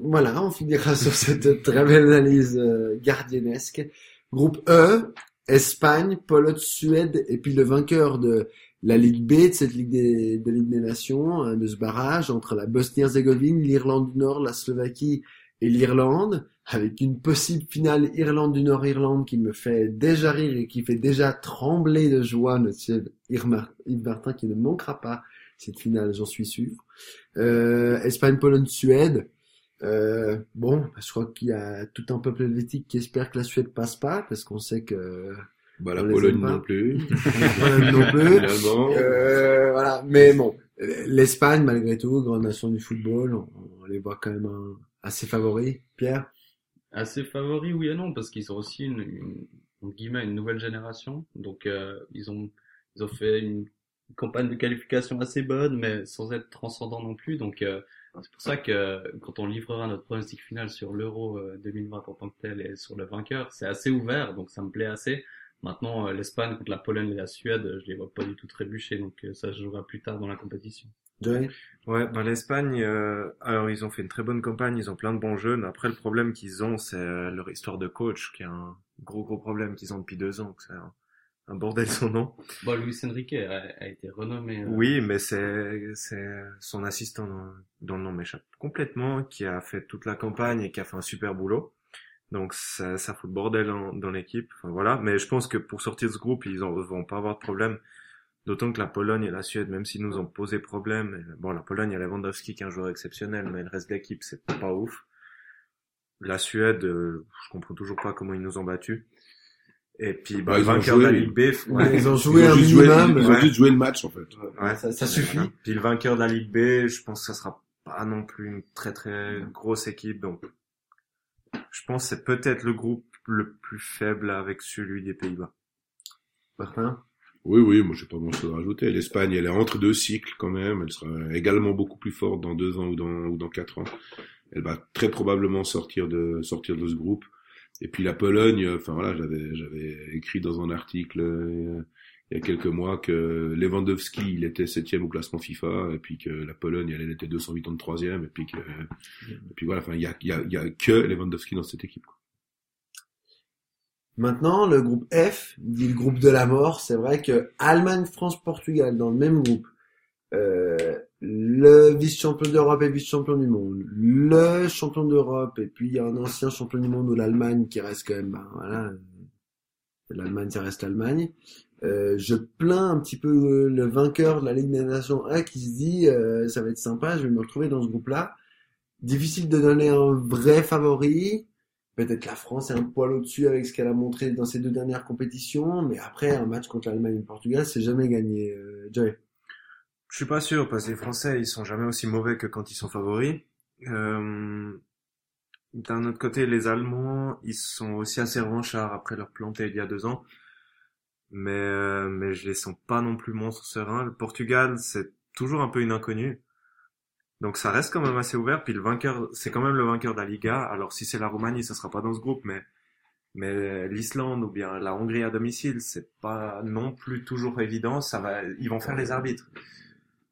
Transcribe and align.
Voilà, 0.00 0.42
on 0.42 0.50
finira 0.50 0.94
sur 0.94 1.12
cette 1.12 1.62
très 1.62 1.84
belle 1.84 2.06
analyse 2.06 2.56
euh, 2.56 2.98
gardiennesque. 3.02 3.86
Groupe 4.32 4.66
E, 4.70 5.12
Espagne, 5.48 6.16
Pologne, 6.26 6.56
Suède, 6.56 7.24
et 7.28 7.36
puis 7.36 7.52
le 7.52 7.62
vainqueur 7.62 8.18
de 8.18 8.48
la 8.82 8.96
Ligue 8.96 9.24
B, 9.26 9.48
de 9.48 9.52
cette 9.52 9.74
Ligue 9.74 9.90
des, 9.90 10.38
de 10.38 10.50
Ligue 10.50 10.68
des 10.68 10.80
Nations, 10.80 11.42
hein, 11.42 11.56
de 11.56 11.66
ce 11.66 11.76
barrage 11.76 12.30
entre 12.30 12.54
la 12.54 12.66
Bosnie-Herzégovine, 12.66 13.60
l'Irlande 13.60 14.12
du 14.12 14.18
Nord, 14.18 14.40
la 14.40 14.52
Slovaquie 14.52 15.22
et 15.60 15.68
l'Irlande, 15.68 16.48
avec 16.68 17.00
une 17.00 17.20
possible 17.20 17.64
finale 17.70 18.10
Irlande 18.14 18.52
du 18.54 18.62
Nord-Irlande 18.62 19.26
qui 19.26 19.38
me 19.38 19.52
fait 19.52 19.88
déjà 19.88 20.32
rire 20.32 20.56
et 20.56 20.66
qui 20.66 20.82
fait 20.82 20.96
déjà 20.96 21.32
trembler 21.32 22.08
de 22.08 22.22
joie 22.22 22.58
notre 22.58 22.78
chef 22.80 23.02
Yves 23.30 23.46
Mar- 23.46 23.72
Yves 23.86 24.02
Martin 24.04 24.32
qui 24.32 24.46
ne 24.46 24.54
manquera 24.56 25.00
pas 25.00 25.22
cette 25.58 25.78
finale, 25.78 26.12
j'en 26.12 26.26
suis 26.26 26.44
sûr. 26.44 26.70
Euh, 27.36 27.98
Espagne, 28.02 28.38
Pologne, 28.38 28.66
Suède. 28.66 29.28
Euh, 29.82 30.38
bon, 30.54 30.84
je 30.98 31.10
crois 31.10 31.26
qu'il 31.34 31.48
y 31.48 31.52
a 31.52 31.86
tout 31.86 32.04
un 32.10 32.18
peuple 32.18 32.42
helvétique 32.44 32.86
qui 32.88 32.98
espère 32.98 33.30
que 33.30 33.38
la 33.38 33.44
Suède 33.44 33.68
passe 33.68 33.94
pas, 33.96 34.24
parce 34.28 34.42
qu'on 34.42 34.58
sait 34.58 34.82
que 34.82 35.32
Bah, 35.80 35.94
la 35.94 36.02
Pologne 36.12 36.40
non 36.40 36.60
plus. 36.60 36.98
Pologne 37.60 37.92
non 37.92 38.10
plus. 38.10 38.38
Euh, 38.96 39.70
voilà, 39.72 40.02
mais 40.06 40.32
bon, 40.32 40.56
l'Espagne 41.06 41.62
malgré 41.62 41.96
tout, 41.96 42.22
grande 42.22 42.42
nation 42.42 42.70
du 42.70 42.80
football, 42.80 43.34
on, 43.34 43.48
on 43.82 43.84
les 43.86 43.98
voit 43.98 44.18
quand 44.20 44.32
même 44.32 44.46
un- 44.46 44.78
assez 45.02 45.26
favoris. 45.26 45.76
Pierre, 45.96 46.26
Assez 46.96 47.24
favoris, 47.24 47.74
oui 47.74 47.88
et 47.88 47.94
non, 47.94 48.14
parce 48.14 48.30
qu'ils 48.30 48.50
ont 48.52 48.56
aussi 48.56 48.84
une, 48.86 49.00
une, 49.00 49.46
en 49.82 49.88
guillemets, 49.88 50.24
une 50.24 50.34
nouvelle 50.34 50.58
génération. 50.58 51.26
Donc, 51.34 51.66
euh, 51.66 52.00
ils 52.12 52.30
ont, 52.30 52.50
ils 52.96 53.04
ont 53.04 53.08
fait 53.08 53.38
une 53.40 53.68
campagne 54.16 54.48
de 54.48 54.54
qualification 54.54 55.20
assez 55.20 55.42
bonne, 55.42 55.76
mais 55.78 56.06
sans 56.06 56.32
être 56.32 56.48
transcendant 56.48 57.02
non 57.02 57.14
plus. 57.14 57.36
Donc, 57.36 57.60
euh, 57.60 57.82
c'est 58.22 58.32
pour 58.32 58.40
ça 58.40 58.56
que 58.56 59.02
quand 59.20 59.38
on 59.38 59.46
livrera 59.46 59.86
notre 59.88 60.04
pronostic 60.04 60.40
final 60.40 60.70
sur 60.70 60.94
l'Euro 60.94 61.36
euh, 61.38 61.58
2020 61.62 62.04
en 62.08 62.14
tant 62.14 62.30
que 62.30 62.40
tel 62.40 62.62
et 62.62 62.76
sur 62.76 62.96
le 62.96 63.04
vainqueur, 63.04 63.52
c'est 63.52 63.66
assez 63.66 63.90
ouvert, 63.90 64.34
donc 64.34 64.50
ça 64.50 64.62
me 64.62 64.70
plaît 64.70 64.86
assez. 64.86 65.22
Maintenant, 65.66 66.08
euh, 66.08 66.12
l'Espagne 66.14 66.56
contre 66.56 66.70
la 66.70 66.78
Pologne 66.78 67.10
et 67.10 67.14
la 67.14 67.26
Suède, 67.26 67.80
je 67.82 67.86
les 67.86 67.94
vois 67.96 68.12
pas 68.14 68.24
du 68.24 68.34
tout 68.36 68.46
trébucher, 68.46 68.98
donc 68.98 69.14
euh, 69.24 69.34
ça 69.34 69.52
se 69.52 69.62
jouera 69.62 69.86
plus 69.86 70.00
tard 70.02 70.18
dans 70.18 70.28
la 70.28 70.36
compétition. 70.36 70.88
Joey, 71.22 71.48
Ouais, 71.86 72.06
ben 72.08 72.22
l'Espagne, 72.22 72.82
euh, 72.82 73.30
alors 73.40 73.70
ils 73.70 73.84
ont 73.84 73.90
fait 73.90 74.02
une 74.02 74.08
très 74.08 74.22
bonne 74.22 74.42
campagne, 74.42 74.76
ils 74.76 74.90
ont 74.90 74.96
plein 74.96 75.14
de 75.14 75.18
bons 75.18 75.36
jeunes. 75.36 75.64
Après, 75.64 75.88
le 75.88 75.94
problème 75.94 76.32
qu'ils 76.32 76.64
ont, 76.64 76.78
c'est 76.78 76.96
euh, 76.96 77.30
leur 77.30 77.48
histoire 77.50 77.78
de 77.78 77.86
coach, 77.86 78.32
qui 78.32 78.42
est 78.42 78.46
un 78.46 78.76
gros 79.02 79.24
gros 79.24 79.38
problème 79.38 79.76
qu'ils 79.76 79.94
ont 79.94 79.98
depuis 80.00 80.16
deux 80.16 80.40
ans. 80.40 80.52
que 80.54 80.62
C'est 80.64 80.72
un, 80.74 80.92
un 81.48 81.54
bordel 81.56 81.88
son 81.88 82.10
nom. 82.10 82.34
Bon, 82.62 82.74
Luis 82.76 82.98
Enrique 83.04 83.32
a, 83.34 83.62
a 83.80 83.86
été 83.88 84.10
renommé. 84.10 84.62
euh, 84.62 84.66
Oui, 84.68 85.00
mais 85.00 85.18
c'est 85.18 85.94
c'est 85.94 86.42
son 86.60 86.84
assistant 86.84 87.26
dont 87.80 87.96
le 87.96 88.02
nom 88.02 88.12
m'échappe 88.12 88.44
complètement, 88.58 89.22
qui 89.24 89.44
a 89.46 89.60
fait 89.60 89.86
toute 89.86 90.06
la 90.06 90.16
campagne 90.16 90.60
et 90.62 90.72
qui 90.72 90.80
a 90.80 90.84
fait 90.84 90.96
un 90.96 91.02
super 91.02 91.34
boulot. 91.34 91.72
Donc 92.32 92.54
ça, 92.54 92.98
ça 92.98 93.14
fout 93.14 93.28
le 93.30 93.34
bordel 93.34 93.70
en- 93.70 93.92
dans 93.92 94.10
l'équipe. 94.10 94.50
Enfin, 94.58 94.70
voilà. 94.70 94.96
Mais 95.02 95.18
je 95.18 95.28
pense 95.28 95.46
que 95.46 95.58
pour 95.58 95.80
sortir 95.80 96.08
de 96.08 96.12
ce 96.14 96.18
groupe, 96.18 96.44
ils 96.46 96.62
en, 96.64 96.72
vont 96.72 97.04
pas 97.04 97.18
avoir 97.18 97.34
de 97.34 97.40
problème. 97.40 97.78
D'autant 98.46 98.72
que 98.72 98.78
la 98.78 98.86
Pologne 98.86 99.24
et 99.24 99.30
la 99.30 99.42
Suède, 99.42 99.68
même 99.68 99.84
s'ils 99.84 100.02
nous 100.02 100.18
ont 100.18 100.26
posé 100.26 100.58
problème, 100.60 101.34
bon, 101.40 101.50
la 101.52 101.62
Pologne, 101.62 101.90
il 101.90 101.94
y 101.94 101.96
a 101.96 101.98
Lewandowski 101.98 102.54
qui 102.54 102.62
est 102.62 102.66
un 102.66 102.70
joueur 102.70 102.88
exceptionnel, 102.88 103.48
mais 103.52 103.62
le 103.64 103.68
reste 103.68 103.88
de 103.88 103.94
l'équipe, 103.94 104.22
c'est 104.22 104.44
pas 104.46 104.72
ouf. 104.72 105.04
La 106.20 106.38
Suède, 106.38 106.84
euh, 106.84 107.26
je 107.44 107.50
comprends 107.50 107.74
toujours 107.74 107.96
pas 107.96 108.12
comment 108.12 108.34
ils 108.34 108.40
nous 108.40 108.56
ont 108.58 108.64
battus. 108.64 109.04
Et 109.98 110.14
puis, 110.14 110.42
bah, 110.42 110.58
Bah, 110.58 110.62
vainqueur 110.74 110.98
de 110.98 111.02
la. 111.04 111.10
Ligue 111.12 111.32
B, 111.34 111.38
ouais, 111.70 111.96
ils 111.96 112.08
ont 112.08 112.16
Ils 112.16 112.22
joué 112.22 112.46
ont 112.46 112.52
un 112.52 112.54
joué, 112.56 112.86
minimum. 112.86 113.18
ils 113.18 113.26
ont 113.26 113.30
ouais. 113.30 113.40
juste 113.40 113.54
joué 113.54 113.70
le 113.70 113.76
match, 113.76 114.04
en 114.04 114.10
fait. 114.10 114.28
Ouais, 114.60 114.76
ça, 114.76 114.92
ça 114.92 115.06
suffit. 115.06 115.36
Voilà. 115.38 115.50
Puis 115.62 115.74
le 115.74 115.80
vainqueur 115.80 116.14
de 116.16 116.20
la 116.20 116.28
Ligue 116.28 116.50
B, 116.50 116.86
je 116.86 117.02
pense 117.02 117.20
que 117.26 117.32
ça 117.32 117.34
sera 117.34 117.62
pas 117.84 118.04
non 118.04 118.24
plus 118.24 118.46
une 118.48 118.62
très 118.74 118.92
très 118.92 119.42
grosse 119.52 119.86
équipe, 119.88 120.20
donc 120.20 120.42
je 121.70 121.82
pense 121.86 122.04
que 122.04 122.16
c'est 122.16 122.24
peut-être 122.24 122.64
le 122.64 122.72
groupe 122.72 123.06
le 123.26 123.56
plus 123.56 123.78
faible 123.78 124.30
avec 124.30 124.62
celui 124.62 125.02
des 125.02 125.14
Pays-Bas. 125.14 125.52
Martin, 126.58 127.02
Oui, 127.44 127.60
oui, 127.60 127.82
moi 127.82 127.94
j'ai 127.94 128.06
pas 128.06 128.16
grand 128.16 128.32
chose 128.32 128.52
à 128.52 128.56
rajouter. 128.56 128.90
L'Espagne, 128.90 129.32
elle 129.32 129.46
est 129.46 129.50
entre 129.50 129.78
deux 129.78 129.92
cycles 129.92 130.34
quand 130.38 130.50
même. 130.50 130.82
Elle 130.82 130.92
sera 130.92 131.34
également 131.34 131.72
beaucoup 131.72 131.98
plus 131.98 132.12
forte 132.12 132.40
dans 132.40 132.54
deux 132.54 132.78
ans 132.78 132.86
ou 132.86 132.96
dans, 132.96 133.26
ou 133.26 133.36
dans 133.36 133.48
quatre 133.48 133.78
ans. 133.78 133.84
Elle 134.52 134.62
va 134.62 134.76
très 134.94 135.10
probablement 135.10 135.64
sortir 135.64 136.08
de, 136.08 136.40
sortir 136.42 136.76
de 136.76 136.86
ce 136.86 136.94
groupe. 136.94 137.24
Et 137.82 137.88
puis 137.88 138.02
la 138.04 138.14
Pologne, 138.14 138.64
euh, 138.64 138.76
enfin 138.76 138.94
voilà, 138.94 139.14
j'avais, 139.14 139.54
j'avais 139.54 139.96
écrit 140.14 140.40
dans 140.40 140.62
un 140.62 140.70
article 140.70 141.20
euh, 141.20 141.82
il 142.30 142.38
y 142.38 142.40
a 142.40 142.44
quelques 142.44 142.66
mois 142.66 142.98
que 142.98 143.54
Lewandowski, 143.56 144.34
il 144.34 144.44
était 144.44 144.66
septième 144.66 145.04
au 145.04 145.08
classement 145.08 145.38
FIFA, 145.38 145.90
et 145.94 145.98
puis 145.98 146.18
que 146.18 146.30
la 146.30 146.54
Pologne, 146.54 146.90
elle, 146.90 147.02
elle 147.02 147.10
était 147.10 147.26
283e, 147.26 148.24
et 148.24 148.26
puis 148.26 148.46
que, 148.46 148.58
et 149.30 149.54
puis 149.54 149.66
voilà, 149.66 149.80
enfin, 149.80 149.94
il 149.94 150.00
y 150.00 150.06
a, 150.06 150.16
y 150.22 150.32
a, 150.32 150.42
y 150.48 150.56
a 150.56 150.68
que 150.70 150.92
Lewandowski 150.92 151.54
dans 151.54 151.62
cette 151.62 151.84
équipe. 151.84 152.04
quoi. 152.04 152.16
Maintenant, 154.16 154.66
le 154.66 154.80
groupe 154.80 155.06
F, 155.12 155.54
dit 155.58 155.88
le 155.88 155.94
groupe 155.94 156.18
de 156.18 156.30
la 156.30 156.46
mort, 156.46 156.80
c'est 156.80 156.96
vrai 156.96 157.20
que 157.20 157.50
Allemagne, 157.58 158.06
France, 158.06 158.42
Portugal 158.42 158.96
dans 158.96 159.10
le 159.10 159.16
même 159.16 159.42
groupe, 159.42 159.66
euh, 160.32 160.98
le 161.20 161.94
vice-champion 161.94 162.50
d'Europe 162.50 162.82
et 162.82 162.90
vice-champion 162.90 163.36
du 163.36 163.46
monde, 163.46 163.84
le 163.94 164.68
champion 164.68 165.04
d'Europe 165.04 165.58
et 165.58 165.66
puis 165.66 165.88
il 165.88 165.94
y 165.94 165.98
a 165.98 166.04
un 166.04 166.16
ancien 166.16 166.50
champion 166.50 166.78
du 166.78 166.88
monde 166.88 167.10
ou 167.10 167.14
l'Allemagne 167.14 167.68
qui 167.68 167.80
reste 167.80 168.06
quand 168.06 168.14
même, 168.14 168.30
ben, 168.30 168.48
voilà, 168.54 168.84
euh, 168.86 168.98
l'Allemagne 170.10 170.50
ça 170.50 170.62
reste 170.62 170.82
l'Allemagne. 170.82 171.30
Euh, 171.82 172.16
je 172.18 172.34
plains 172.34 172.90
un 172.90 172.98
petit 173.00 173.18
peu 173.18 173.68
le 173.68 173.86
vainqueur 173.86 174.40
de 174.40 174.46
la 174.46 174.52
Ligue 174.54 174.70
des 174.70 174.82
Nations 174.82 175.26
1 175.26 175.42
qui 175.42 175.60
se 175.60 175.76
dit 175.76 176.08
euh, 176.08 176.48
ça 176.48 176.62
va 176.62 176.70
être 176.70 176.78
sympa, 176.78 177.18
je 177.18 177.24
vais 177.24 177.30
me 177.30 177.40
retrouver 177.40 177.68
dans 177.68 177.82
ce 177.82 177.88
groupe-là. 177.88 178.34
Difficile 179.02 179.48
de 179.48 179.60
donner 179.60 179.90
un 179.90 180.14
vrai 180.14 180.62
favori. 180.62 181.46
Peut-être 181.96 182.26
la 182.26 182.34
France 182.34 182.70
est 182.70 182.74
un 182.74 182.82
poil 182.82 183.12
au-dessus 183.12 183.46
avec 183.48 183.64
ce 183.66 183.72
qu'elle 183.72 183.86
a 183.86 183.92
montré 183.94 184.30
dans 184.30 184.44
ses 184.44 184.58
deux 184.58 184.70
dernières 184.70 185.04
compétitions, 185.04 185.82
mais 185.82 185.98
après 185.98 186.36
un 186.36 186.44
match 186.44 186.68
contre 186.68 186.88
l'Allemagne 186.88 187.14
et 187.14 187.18
le 187.18 187.24
Portugal, 187.24 187.64
c'est 187.64 187.80
jamais 187.80 188.08
gagné. 188.08 188.52
Euh, 188.52 188.88
Joey. 188.92 189.18
Je 190.10 190.16
suis 190.16 190.26
pas 190.26 190.40
sûr 190.40 190.68
parce 190.68 190.84
que 190.84 190.90
les 190.90 190.96
Français 190.96 191.38
ils 191.38 191.46
sont 191.46 191.64
jamais 191.64 191.86
aussi 191.86 192.06
mauvais 192.06 192.36
que 192.36 192.46
quand 192.46 192.70
ils 192.70 192.74
sont 192.74 192.88
favoris. 192.88 193.40
Euh, 193.88 194.72
D'un 195.74 196.04
autre 196.04 196.18
côté, 196.18 196.46
les 196.46 196.68
Allemands 196.68 197.38
ils 197.42 197.54
sont 197.54 197.92
aussi 197.94 198.20
assez 198.20 198.40
revanchards 198.40 198.92
après 198.92 199.16
leur 199.16 199.30
planté 199.30 199.66
il 199.68 199.74
y 199.74 199.80
a 199.80 199.86
deux 199.86 200.06
ans, 200.06 200.22
mais 201.30 201.50
euh, 201.50 202.08
mais 202.08 202.34
je 202.34 202.48
les 202.48 202.54
sens 202.54 202.74
pas 202.86 203.00
non 203.02 203.16
plus 203.16 203.32
monstres 203.32 203.64
sereins. 203.64 204.04
Le 204.04 204.12
Portugal 204.12 204.78
c'est 204.78 205.12
toujours 205.34 205.62
un 205.62 205.68
peu 205.68 205.80
une 205.80 205.92
inconnue, 205.92 206.40
donc 207.40 207.56
ça 207.56 207.70
reste 207.70 207.92
quand 207.92 208.00
même 208.00 208.16
assez 208.16 208.36
ouvert. 208.36 208.64
Puis 208.64 208.72
le 208.74 208.80
vainqueur 208.80 209.28
c'est 209.32 209.50
quand 209.50 209.62
même 209.62 209.76
le 209.76 209.84
vainqueur 209.84 210.14
de 210.14 210.20
la 210.20 210.26
Liga. 210.26 210.62
Alors 210.62 210.92
si 210.92 211.04
c'est 211.04 211.18
la 211.18 211.28
Roumanie, 211.28 211.64
ça 211.64 211.74
sera 211.74 211.90
pas 211.90 212.00
dans 212.00 212.14
ce 212.14 212.20
groupe, 212.20 212.42
mais 212.44 212.62
mais 213.34 213.88
l'Islande 213.88 214.42
ou 214.44 214.50
bien 214.50 214.78
la 214.78 214.94
Hongrie 214.94 215.22
à 215.22 215.30
domicile, 215.30 215.80
c'est 215.82 216.10
pas 216.20 216.62
non 216.64 216.92
plus 216.92 217.24
toujours 217.24 217.60
évident. 217.60 218.00
Ça 218.00 218.18
va, 218.18 218.42
ils 218.58 218.70
vont 218.70 218.80
faire 218.80 218.96
les 218.96 219.10
arbitres. 219.12 219.50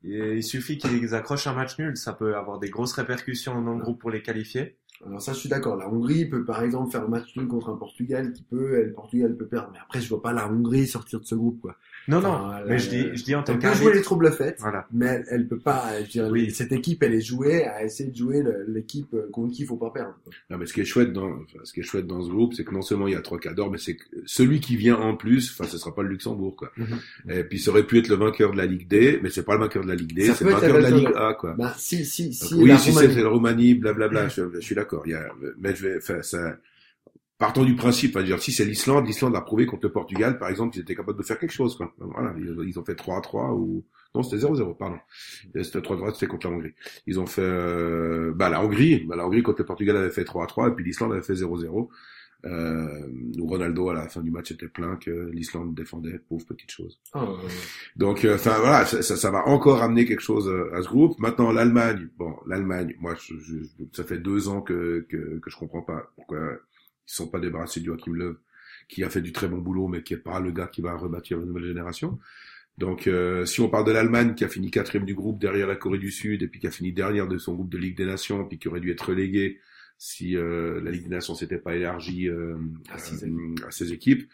Et 0.04 0.36
il 0.36 0.42
suffit 0.42 0.78
qu'ils 0.78 1.14
accrochent 1.14 1.46
un 1.46 1.54
match 1.54 1.78
nul, 1.78 1.96
ça 1.96 2.12
peut 2.12 2.36
avoir 2.36 2.58
des 2.58 2.68
grosses 2.68 2.92
répercussions 2.92 3.62
dans 3.62 3.74
le 3.74 3.80
groupe 3.80 4.00
pour 4.00 4.10
les 4.10 4.22
qualifier. 4.22 4.78
Alors 5.06 5.20
ça, 5.20 5.32
je 5.32 5.38
suis 5.38 5.48
d'accord. 5.48 5.76
La 5.76 5.88
Hongrie 5.88 6.24
peut 6.24 6.44
par 6.44 6.62
exemple 6.62 6.90
faire 6.90 7.02
un 7.04 7.08
match 7.08 7.36
nul 7.36 7.46
contre 7.46 7.68
un 7.70 7.76
Portugal 7.76 8.32
qui 8.32 8.42
peut, 8.42 8.78
et 8.80 8.84
le 8.84 8.92
Portugal 8.92 9.36
peut 9.36 9.46
perdre. 9.46 9.68
Mais 9.72 9.78
après, 9.82 10.00
je 10.00 10.08
vois 10.08 10.22
pas 10.22 10.32
la 10.32 10.48
Hongrie 10.50 10.86
sortir 10.86 11.20
de 11.20 11.24
ce 11.26 11.34
groupe, 11.34 11.60
quoi. 11.60 11.76
Non, 12.06 12.18
Enfin, 12.18 12.60
non, 12.60 12.64
mais 12.68 12.78
je 12.78 12.90
dis, 12.90 13.06
je 13.14 13.24
dis 13.24 13.34
en 13.34 13.42
tant 13.42 13.54
Elle 13.54 13.58
peut 13.60 13.66
jouer 13.68 13.74
les 13.76 13.82
qu'arbitre. 13.84 14.02
troubles 14.04 14.32
faites, 14.32 14.56
Voilà. 14.60 14.86
mais 14.92 15.06
elle, 15.06 15.24
elle 15.30 15.48
peut 15.48 15.58
pas. 15.58 15.84
Je 16.04 16.10
dire, 16.10 16.28
Oui. 16.30 16.50
cette 16.50 16.70
équipe, 16.72 17.02
elle 17.02 17.14
est 17.14 17.20
jouée 17.22 17.64
à 17.64 17.82
essayer 17.84 18.10
de 18.10 18.16
jouer 18.16 18.42
l'équipe 18.68 19.12
euh, 19.14 19.28
contre 19.32 19.52
qui 19.54 19.62
il 19.62 19.66
faut 19.66 19.76
pas 19.76 19.90
perdre. 19.90 20.14
quoi. 20.22 20.32
Non, 20.50 20.58
mais 20.58 20.66
ce 20.66 20.72
qui 20.74 20.80
est 20.82 20.84
chouette 20.84 21.12
dans, 21.12 21.28
enfin, 21.32 21.58
ce 21.64 21.72
qui 21.72 21.80
est 21.80 21.82
chouette 21.82 22.06
dans 22.06 22.22
ce 22.22 22.28
groupe, 22.30 22.52
c'est 22.54 22.64
que 22.64 22.72
non 22.74 22.82
seulement 22.82 23.08
il 23.08 23.14
y 23.14 23.16
a 23.16 23.22
trois 23.22 23.38
cadors, 23.38 23.70
mais 23.70 23.78
c'est 23.78 23.96
que 23.96 24.04
celui 24.26 24.60
qui 24.60 24.76
vient 24.76 24.96
en 24.96 25.16
plus, 25.16 25.50
enfin, 25.50 25.68
ce 25.68 25.76
sera 25.78 25.94
pas 25.94 26.02
le 26.02 26.08
Luxembourg, 26.10 26.56
quoi. 26.56 26.70
Mhm. 26.76 26.98
Et 27.30 27.44
puis, 27.44 27.58
ça 27.58 27.70
aurait 27.70 27.86
pu 27.86 27.98
être 27.98 28.08
le 28.08 28.16
vainqueur 28.16 28.52
de 28.52 28.56
la 28.58 28.66
Ligue 28.66 28.86
D, 28.88 29.18
mais 29.22 29.30
c'est 29.30 29.44
pas 29.44 29.54
le 29.54 29.60
vainqueur 29.60 29.82
de 29.82 29.88
la 29.88 29.94
Ligue 29.94 30.14
D, 30.14 30.26
Ça 30.26 30.34
c'est 30.34 30.44
peut 30.44 30.50
le 30.50 30.56
être 30.56 30.60
vainqueur 30.62 30.76
de 30.78 30.82
la 30.82 30.90
Ligue 30.90 31.12
A, 31.16 31.34
quoi. 31.34 31.54
Bah, 31.58 31.74
si, 31.78 32.04
si, 32.04 32.24
Donc, 32.24 32.32
si. 32.34 32.54
oui, 32.54 32.68
la 32.68 32.76
si 32.78 32.92
c'est 32.92 33.14
la 33.14 33.28
Roumanie, 33.28 33.74
blablabla, 33.74 34.28
je, 34.28 34.42
je 34.52 34.60
suis 34.60 34.74
d'accord. 34.84 35.02
Il 35.06 35.12
y 35.12 35.14
a, 35.14 35.28
mais 35.58 35.74
je 35.74 35.86
vais, 35.86 35.96
enfin, 35.96 36.22
ça, 36.22 36.56
partons 37.38 37.64
du 37.64 37.74
principe, 37.74 38.18
dire, 38.18 38.40
si 38.40 38.52
c'est 38.52 38.64
l'Islande, 38.64 39.06
l'Islande 39.06 39.36
a 39.36 39.40
prouvé 39.40 39.66
contre 39.66 39.86
le 39.86 39.92
Portugal, 39.92 40.38
par 40.38 40.48
exemple, 40.48 40.72
qu'ils 40.72 40.82
étaient 40.82 40.94
capables 40.94 41.18
de 41.18 41.24
faire 41.24 41.38
quelque 41.38 41.52
chose, 41.52 41.76
quoi. 41.76 41.92
Voilà, 41.98 42.34
ils, 42.38 42.78
ont 42.78 42.84
fait 42.84 42.94
3 42.94 43.18
à 43.18 43.20
3 43.20 43.52
ou, 43.52 43.84
non, 44.14 44.22
c'était 44.22 44.44
0-0, 44.46 44.76
pardon. 44.76 44.98
C'était 45.54 45.82
3 45.82 45.96
à 45.96 45.98
3, 45.98 46.14
c'était 46.14 46.26
contre 46.26 46.48
la 46.48 46.54
Hongrie. 46.54 46.74
Ils 47.06 47.18
ont 47.18 47.26
fait, 47.26 47.42
euh, 47.42 48.32
bah, 48.34 48.48
la 48.48 48.64
Hongrie, 48.64 49.04
bah, 49.04 49.16
la 49.16 49.26
Hongrie 49.26 49.42
contre 49.42 49.60
le 49.60 49.66
Portugal 49.66 49.96
avait 49.96 50.10
fait 50.10 50.24
3 50.24 50.44
à 50.44 50.46
3, 50.46 50.68
et 50.68 50.70
puis 50.72 50.84
l'Islande 50.84 51.12
avait 51.12 51.22
fait 51.22 51.34
0-0. 51.34 51.88
Euh, 52.44 53.06
où 53.38 53.46
Ronaldo, 53.46 53.88
à 53.88 53.94
la 53.94 54.08
fin 54.08 54.20
du 54.20 54.30
match, 54.30 54.50
était 54.52 54.68
plein 54.68 54.96
que 54.96 55.30
l'Islande 55.32 55.74
défendait, 55.74 56.20
pauvre 56.28 56.44
petite 56.44 56.70
chose. 56.70 57.00
Oh, 57.14 57.38
Donc, 57.96 58.24
euh, 58.26 58.34
enfin 58.34 58.56
voilà, 58.58 58.84
ça, 58.84 59.00
ça, 59.00 59.16
ça 59.16 59.30
va 59.30 59.46
encore 59.48 59.82
amener 59.82 60.04
quelque 60.04 60.20
chose 60.20 60.46
euh, 60.48 60.70
à 60.74 60.82
ce 60.82 60.88
groupe. 60.88 61.18
Maintenant, 61.18 61.52
l'Allemagne, 61.52 62.08
bon, 62.18 62.34
l'Allemagne, 62.46 62.94
moi, 63.00 63.14
je, 63.14 63.34
je- 63.38 63.84
ça 63.94 64.04
fait 64.04 64.18
deux 64.18 64.48
ans 64.48 64.60
que, 64.60 65.06
que 65.08 65.38
que 65.38 65.50
je 65.50 65.56
comprends 65.56 65.80
pas 65.80 66.10
pourquoi 66.16 66.38
ils 66.38 67.12
sont 67.14 67.28
pas 67.28 67.40
débarrassés 67.40 67.80
du 67.80 67.86
Joachim 67.86 68.12
Löw, 68.12 68.36
qui 68.88 69.02
a 69.04 69.08
fait 69.08 69.22
du 69.22 69.32
très 69.32 69.48
bon 69.48 69.58
boulot, 69.58 69.88
mais 69.88 70.02
qui 70.02 70.12
est 70.12 70.18
pas 70.18 70.38
le 70.38 70.50
gars 70.52 70.66
qui 70.66 70.82
va 70.82 70.94
rebâtir 70.96 71.38
la 71.38 71.46
nouvelle 71.46 71.64
génération. 71.64 72.18
Donc, 72.76 73.06
euh, 73.06 73.46
si 73.46 73.60
on 73.62 73.70
parle 73.70 73.86
de 73.86 73.92
l'Allemagne, 73.92 74.34
qui 74.34 74.44
a 74.44 74.48
fini 74.48 74.70
quatrième 74.70 75.06
du 75.06 75.14
groupe 75.14 75.38
derrière 75.40 75.66
la 75.68 75.76
Corée 75.76 75.96
du 75.98 76.10
Sud, 76.10 76.42
et 76.42 76.48
puis 76.48 76.60
qui 76.60 76.66
a 76.66 76.70
fini 76.70 76.92
dernière 76.92 77.26
de 77.28 77.38
son 77.38 77.54
groupe 77.54 77.70
de 77.70 77.78
Ligue 77.78 77.96
des 77.96 78.04
Nations, 78.04 78.44
puis 78.44 78.58
qui 78.58 78.68
aurait 78.68 78.80
dû 78.80 78.90
être 78.90 79.08
relégué 79.08 79.60
si 79.98 80.36
euh, 80.36 80.80
la 80.82 80.90
Ligue 80.90 81.04
des 81.04 81.10
Nations 81.10 81.34
s'était 81.34 81.58
pas 81.58 81.74
élargie 81.76 82.28
euh, 82.28 82.56
À 82.90 82.96
euh, 82.96 83.54
à 83.66 83.70
ses 83.70 83.92
équipes. 83.92 84.30